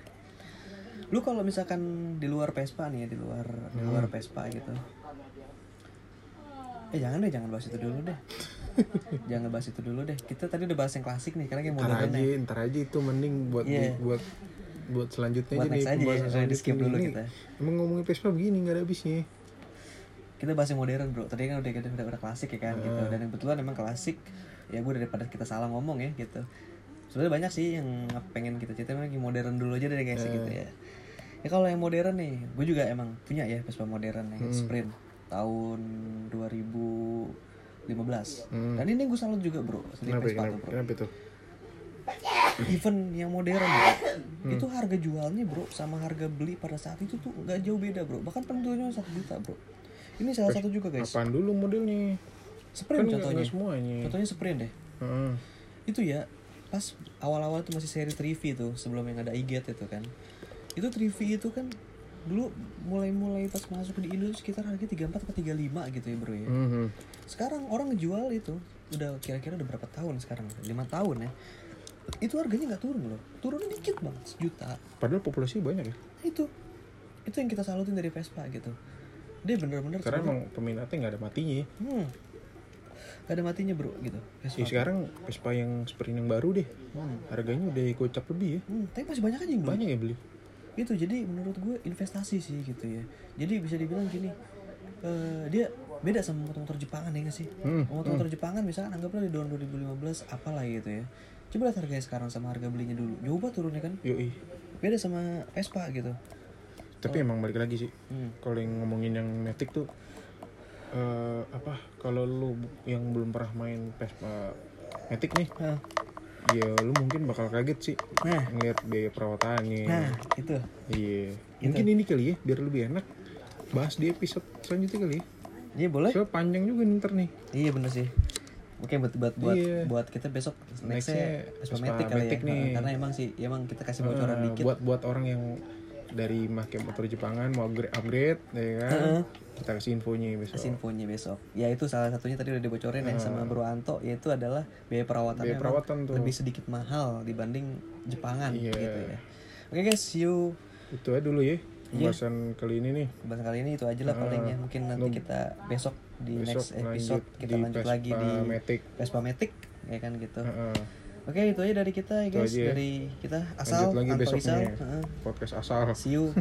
lu 1.09 1.19
kalau 1.19 1.41
misalkan 1.41 1.81
di 2.15 2.25
luar 2.25 2.51
Vespa 2.51 2.85
nih 2.85 3.03
ya 3.03 3.07
di 3.07 3.17
luar 3.17 3.45
di 3.71 3.81
luar 3.81 4.05
Vespa 4.05 4.45
gitu 4.47 4.69
eh 6.89 6.97
jangan 6.97 7.17
deh 7.19 7.29
jangan 7.29 7.49
bahas 7.49 7.65
itu 7.65 7.77
dulu 7.77 7.97
deh 8.01 8.17
jangan 9.27 9.49
bahas 9.49 9.67
itu 9.67 9.79
dulu 9.79 9.99
deh 10.03 10.17
kita 10.17 10.45
tadi 10.45 10.65
udah 10.65 10.73
bahas 10.75 10.91
yang 10.91 11.03
klasik 11.03 11.33
nih 11.33 11.45
karena 11.45 11.61
yang 11.63 11.75
Ntar 11.75 11.85
modern 11.87 12.09
aja, 12.09 12.19
ya 12.19 12.35
ntar 12.39 12.57
aja 12.59 12.79
itu 12.79 12.97
mending 12.99 13.33
buat 13.49 13.65
Iya. 13.65 13.81
di- 13.83 13.97
buat 13.99 14.21
buat 14.89 15.09
selanjutnya 15.11 15.55
Buat 15.55 15.65
aja 15.65 15.69
nih 15.69 15.77
next 15.77 15.89
aja 15.91 16.01
ya, 16.01 16.21
udah 16.25 16.43
di 16.43 16.57
skip 16.57 16.73
dulu 16.75 16.95
nih. 16.95 17.05
kita. 17.07 17.21
Emang 17.57 17.73
ngomongin 17.77 18.03
Vespa 18.03 18.29
begini 18.29 18.57
nggak 18.59 18.73
ada 18.73 18.81
habisnya. 18.81 19.21
kita 20.35 20.55
bahas 20.55 20.71
yang 20.71 20.79
modern 20.79 21.07
bro 21.11 21.27
tadi 21.27 21.45
kan 21.45 21.59
udah 21.59 21.67
udah, 21.67 21.91
udah, 21.91 22.05
udah 22.07 22.21
klasik 22.21 22.49
ya 22.49 22.59
kan 22.63 22.73
Ah. 22.73 22.79
gitu 22.79 23.01
dan 23.05 23.17
yang 23.19 23.29
kebetulan 23.29 23.57
emang 23.59 23.75
klasik 23.75 24.17
ya 24.67 24.79
gue 24.79 24.93
daripada 24.95 25.27
kita 25.27 25.43
salah 25.43 25.67
ngomong 25.67 25.99
ya 25.99 26.15
gitu 26.15 26.41
sebenarnya 27.05 27.31
banyak 27.35 27.51
sih 27.51 27.75
yang 27.75 27.85
pengen 28.31 28.55
kita 28.55 28.71
cerita 28.71 28.95
yang 28.95 29.19
modern 29.19 29.59
dulu 29.59 29.75
aja 29.75 29.85
deh 29.85 29.99
guys 29.99 30.23
Ah. 30.23 30.31
gitu 30.31 30.47
ya 30.49 30.67
ya 31.39 31.47
kalau 31.47 31.65
yang 31.65 31.77
modern 31.77 32.13
nih 32.13 32.33
gue 32.49 32.65
juga 32.65 32.81
emang 32.85 33.13
punya 33.23 33.43
ya 33.43 33.59
Vespa 33.61 33.83
modern 33.83 34.29
yang 34.29 34.41
Hmm. 34.41 34.51
sprint 34.51 34.89
tahun 35.27 35.79
2015 36.29 38.45
Hmm. 38.47 38.75
dan 38.75 38.85
ini 38.85 39.01
gue 39.03 39.15
salut 39.15 39.39
juga 39.39 39.59
bro 39.59 39.79
Kenapa, 39.95 40.21
Vespa 40.21 40.37
kenapa, 40.37 40.49
tuh, 40.49 40.57
bro 40.59 40.69
kenapa 40.69 40.89
itu? 40.93 41.05
even 42.67 43.13
yang 43.13 43.29
modern 43.29 43.59
bro, 43.61 43.89
Hmm. 44.41 44.49
itu 44.51 44.65
harga 44.67 44.95
jualnya 44.95 45.43
bro 45.43 45.63
sama 45.69 45.95
harga 45.97 46.25
beli 46.27 46.53
pada 46.53 46.75
saat 46.75 46.97
itu 46.97 47.13
tuh 47.15 47.29
nggak 47.37 47.61
jauh 47.61 47.77
beda 47.77 48.01
bro 48.03 48.17
bahkan 48.19 48.41
penjualnya 48.41 48.89
satu 48.89 49.07
juta 49.11 49.35
bro 49.37 49.53
ini 50.17 50.31
salah 50.31 50.51
satu 50.51 50.67
juga 50.67 50.87
guys 50.89 51.07
Apaan 51.07 51.29
dulu 51.29 51.53
modelnya? 51.53 52.15
sprint 52.71 53.07
Kan 53.07 53.11
contohnya 53.15 53.43
semuanya. 53.43 53.95
contohnya 54.03 54.25
sprint 54.25 54.57
deh 54.59 54.71
Heeh. 54.99 55.31
itu 55.85 55.99
ya 56.03 56.25
pas 56.67 56.81
awal-awal 57.19 57.59
itu 57.59 57.71
masih 57.71 57.87
seri 57.87 58.11
3V 58.11 58.41
tuh 58.53 58.71
sebelum 58.75 59.03
yang 59.03 59.19
ada 59.19 59.31
iGet 59.31 59.63
itu 59.65 59.85
kan 59.85 60.01
itu 60.79 60.87
3V 60.87 61.19
itu 61.35 61.47
kan 61.49 61.67
dulu 62.21 62.51
mulai-mulai 62.83 63.47
pas 63.47 63.63
masuk 63.65 63.99
di 63.99 64.11
Indo 64.11 64.27
sekitar 64.31 64.63
harga 64.63 64.83
34 64.83 65.23
atau 65.23 65.33
35 65.33 65.55
gitu 65.91 66.05
ya 66.05 66.17
bro 66.17 66.33
ya 66.33 66.47
Mhm. 66.47 66.85
sekarang 67.25 67.63
orang 67.67 67.91
ngejual 67.91 68.31
itu 68.31 68.55
udah 68.91 69.19
kira-kira 69.19 69.55
udah 69.55 69.67
berapa 69.67 69.87
tahun 69.87 70.17
sekarang 70.17 70.45
lima 70.63 70.83
tahun 70.85 71.25
ya 71.25 71.31
itu 72.19 72.33
harganya 72.35 72.73
nggak 72.73 72.81
turun 72.81 73.03
loh 73.07 73.21
turunnya 73.37 73.69
dikit 73.71 74.01
banget 74.01 74.23
sejuta 74.27 74.75
Padahal 74.97 75.21
populasi 75.21 75.61
banyak 75.61 75.85
ya. 75.85 75.95
Nah, 75.95 76.25
itu 76.25 76.43
itu 77.21 77.35
yang 77.35 77.47
kita 77.47 77.61
salutin 77.61 77.93
dari 77.93 78.09
Vespa 78.09 78.43
gitu 78.49 78.73
dia 79.39 79.55
bener-bener 79.55 80.01
Karena 80.01 80.19
emang 80.19 80.39
peminatnya 80.49 80.95
nggak 80.97 81.13
ada 81.13 81.21
matinya. 81.21 81.63
hmm, 81.79 82.03
gak 83.23 83.35
ada 83.37 83.43
matinya 83.45 83.73
bro 83.73 83.93
gitu 84.01 84.19
Vespa 84.41 84.57
Ya 84.57 84.65
sekarang 84.67 84.97
Vespa 85.23 85.49
yang 85.53 85.85
sprint 85.85 86.17
yang 86.17 86.27
baru 86.27 86.51
deh. 86.51 86.67
Hmm. 86.91 87.15
Harganya 87.29 87.69
udah 87.69 87.83
gocap 87.95 88.25
lebih 88.33 88.49
ya. 88.49 88.59
Hmm, 88.65 88.85
tapi 88.89 89.05
masih 89.05 89.21
banyak 89.21 89.39
aja 89.39 89.47
yang 89.47 89.61
beli 89.61 89.71
Banyak 89.71 89.87
ya 89.87 89.97
beli. 89.97 90.15
Itu 90.77 90.93
jadi 90.93 91.25
menurut 91.25 91.57
gue 91.57 91.75
investasi 91.85 92.37
sih 92.41 92.61
gitu 92.65 92.85
ya. 92.85 93.03
Jadi 93.39 93.53
bisa 93.63 93.75
dibilang 93.79 94.05
gini 94.09 94.29
eh, 95.03 95.43
dia 95.49 95.71
beda 95.99 96.23
sama 96.23 96.47
motor-motor 96.47 96.79
Jepangan 96.79 97.11
ya 97.11 97.19
nggak 97.27 97.35
sih? 97.35 97.47
Hmm, 97.63 97.87
motor-motor 97.89 98.29
Jepangan 98.31 98.63
misalkan 98.63 98.95
anggaplah 98.95 99.23
di 99.25 99.31
tahun 99.31 99.47
2015 99.51 100.33
apalah 100.33 100.63
gitu 100.65 100.89
ya. 100.89 101.03
Coba 101.49 101.61
lihat 101.69 101.77
harganya 101.81 102.03
sekarang 102.03 102.29
sama 102.29 102.53
harga 102.53 102.69
belinya 102.69 102.93
dulu. 102.93 103.17
Nyoba 103.25 103.47
turunnya 103.49 103.81
kan? 103.81 103.97
Yoi. 104.05 104.29
beda 104.79 104.95
sama 104.95 105.43
Vespa 105.51 105.91
gitu. 105.91 106.15
Tapi 107.03 107.15
emang 107.19 107.43
balik 107.43 107.59
lagi 107.59 107.87
sih. 107.87 107.91
hmm. 107.91 108.39
Kalau 108.39 108.59
yang 108.59 108.79
ngomongin 108.79 109.19
yang 109.19 109.27
Matic 109.43 109.75
tuh 109.75 109.87
eh 110.89 111.41
apa 111.53 111.77
kalau 112.01 112.25
lu 112.25 112.57
yang 112.89 113.13
belum 113.13 113.29
pernah 113.29 113.53
main 113.53 113.93
Vespa 113.93 114.57
Matic 115.13 115.37
nih 115.37 115.47
nah, 115.61 115.77
ya 116.49 116.65
lu 116.81 116.91
mungkin 116.97 117.29
bakal 117.29 117.45
kaget 117.51 117.79
sih 117.79 117.95
nah. 118.25 118.43
ngeliat 118.49 118.77
biaya 118.87 119.09
perawatannya. 119.13 119.85
Nah 119.85 120.09
itu. 120.35 120.55
Iya. 120.89 121.35
Gitu. 121.35 121.67
mungkin 121.69 121.85
ini 121.91 122.03
kali 122.07 122.23
ya 122.31 122.35
biar 122.41 122.59
lebih 122.63 122.81
enak 122.89 123.05
bahas 123.69 123.99
di 123.99 124.09
episode 124.09 124.45
selanjutnya 124.65 124.99
kali 125.05 125.15
ya. 125.19 125.23
Iya 125.77 125.87
boleh. 125.93 126.09
Soalnya 126.09 126.31
panjang 126.33 126.63
juga 126.65 126.81
nih 126.87 126.95
ntar 126.97 127.11
nih. 127.13 127.29
Iya 127.53 127.69
bener 127.75 127.91
sih. 127.93 128.07
Oke 128.79 128.95
buat 128.95 129.13
buat 129.13 129.35
buat, 129.35 129.55
Iya. 129.59 129.83
buat 129.85 130.07
kita 130.07 130.31
besok 130.31 130.55
Nextnya 130.87 131.51
Vespa 131.59 131.77
Matic 131.83 132.07
kali 132.07 132.25
ya. 132.31 132.39
nih. 132.39 132.63
karena 132.79 132.89
emang 132.95 133.11
sih 133.11 133.35
emang 133.37 133.67
kita 133.67 133.83
kasih 133.83 134.07
bocoran 134.07 134.39
Eh, 134.39 134.43
dikit. 134.49 134.63
buat 134.63 134.79
buat 134.79 135.01
orang 135.03 135.25
yang 135.27 135.41
dari 136.11 136.45
make 136.45 136.77
motor 136.79 137.03
Jepangan 137.03 137.51
mau 137.51 137.65
upgrade, 137.65 137.91
upgrade 137.91 138.39
ya 138.51 138.73
kan 138.79 138.91
Heeh. 138.91 139.21
kita 139.55 139.71
kasih 139.73 139.91
infonya 139.93 140.33
besok 140.35 140.55
kasih 140.55 140.69
infonya 140.71 141.05
besok 141.05 141.37
ya 141.53 141.67
itu 141.67 141.85
salah 141.85 142.09
satunya 142.09 142.33
tadi 142.33 142.49
udah 142.49 142.59
dibocorin 142.59 143.03
ya 143.03 143.13
sama 143.15 143.43
Bro 143.43 143.61
Anto 143.61 143.99
yaitu 143.99 144.29
adalah 144.29 144.65
biaya 144.87 145.03
perawatan 145.03 145.43
Biaya 145.43 145.57
perawatan 145.57 145.97
tuh. 146.03 146.15
lebih 146.15 146.31
sedikit 146.31 146.65
mahal 146.65 147.21
dibanding 147.21 147.77
Jepangan 148.05 148.51
Iya. 148.51 148.71
gitu 148.71 148.99
ya 149.05 149.17
oke 149.67 149.81
guys 149.83 150.01
see 150.01 150.23
you 150.23 150.57
itu 150.89 151.09
aja 151.09 151.21
dulu 151.21 151.39
ya 151.39 151.61
Iya. 151.89 152.13
pembahasan 152.13 152.35
kali 152.53 152.73
ini 152.77 152.89
nih 152.91 153.07
Bahasan 153.23 153.43
kali 153.43 153.57
ini 153.59 153.71
itu 153.73 153.85
aja 153.85 154.03
lah 154.05 154.13
paling 154.15 154.43
ya. 154.45 154.55
Mungkin 154.55 154.81
nanti 154.85 155.01
Lu- 155.03 155.09
kita 155.11 155.39
besok 155.65 155.97
di 156.17 156.37
besok 156.37 156.61
next 156.61 156.77
episode 156.77 157.25
kita 157.35 157.55
lanjut 157.55 157.81
lagi 157.83 158.11
di 158.11 158.29
Matic 158.43 158.81
Vespa 158.93 159.19
Matic 159.19 159.49
ya 159.85 159.97
kan 159.97 160.13
gitu. 160.15 160.37
Heeh. 160.39 160.73
Oke, 161.29 161.53
itu 161.53 161.61
aja 161.61 161.73
dari 161.85 161.91
kita 161.93 162.25
ya 162.25 162.29
guys, 162.33 162.49
aja 162.49 162.57
ya. 162.57 162.67
dari 162.73 162.91
kita 163.21 163.39
asal 163.53 163.93
lanjut 163.93 164.01
lagi 164.01 164.09
Anto 164.17 164.23
besok 164.25 164.41
podcast 165.21 165.53
asal 165.61 165.85
See 165.93 166.17
you 166.17 166.33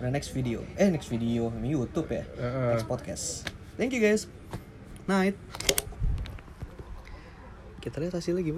the 0.00 0.08
next 0.08 0.32
video. 0.32 0.64
Eh, 0.80 0.88
next 0.88 1.12
video 1.12 1.52
di 1.52 1.76
YouTube 1.76 2.08
ya. 2.08 2.24
Heeh. 2.24 2.80
Next 2.80 2.88
podcast. 2.88 3.44
Thank 3.76 3.92
you 3.92 4.00
guys. 4.00 4.24
Night. 5.04 5.36
Kita 7.84 8.00
lihat 8.00 8.16
hasilnya 8.16 8.40
gimana. 8.40 8.54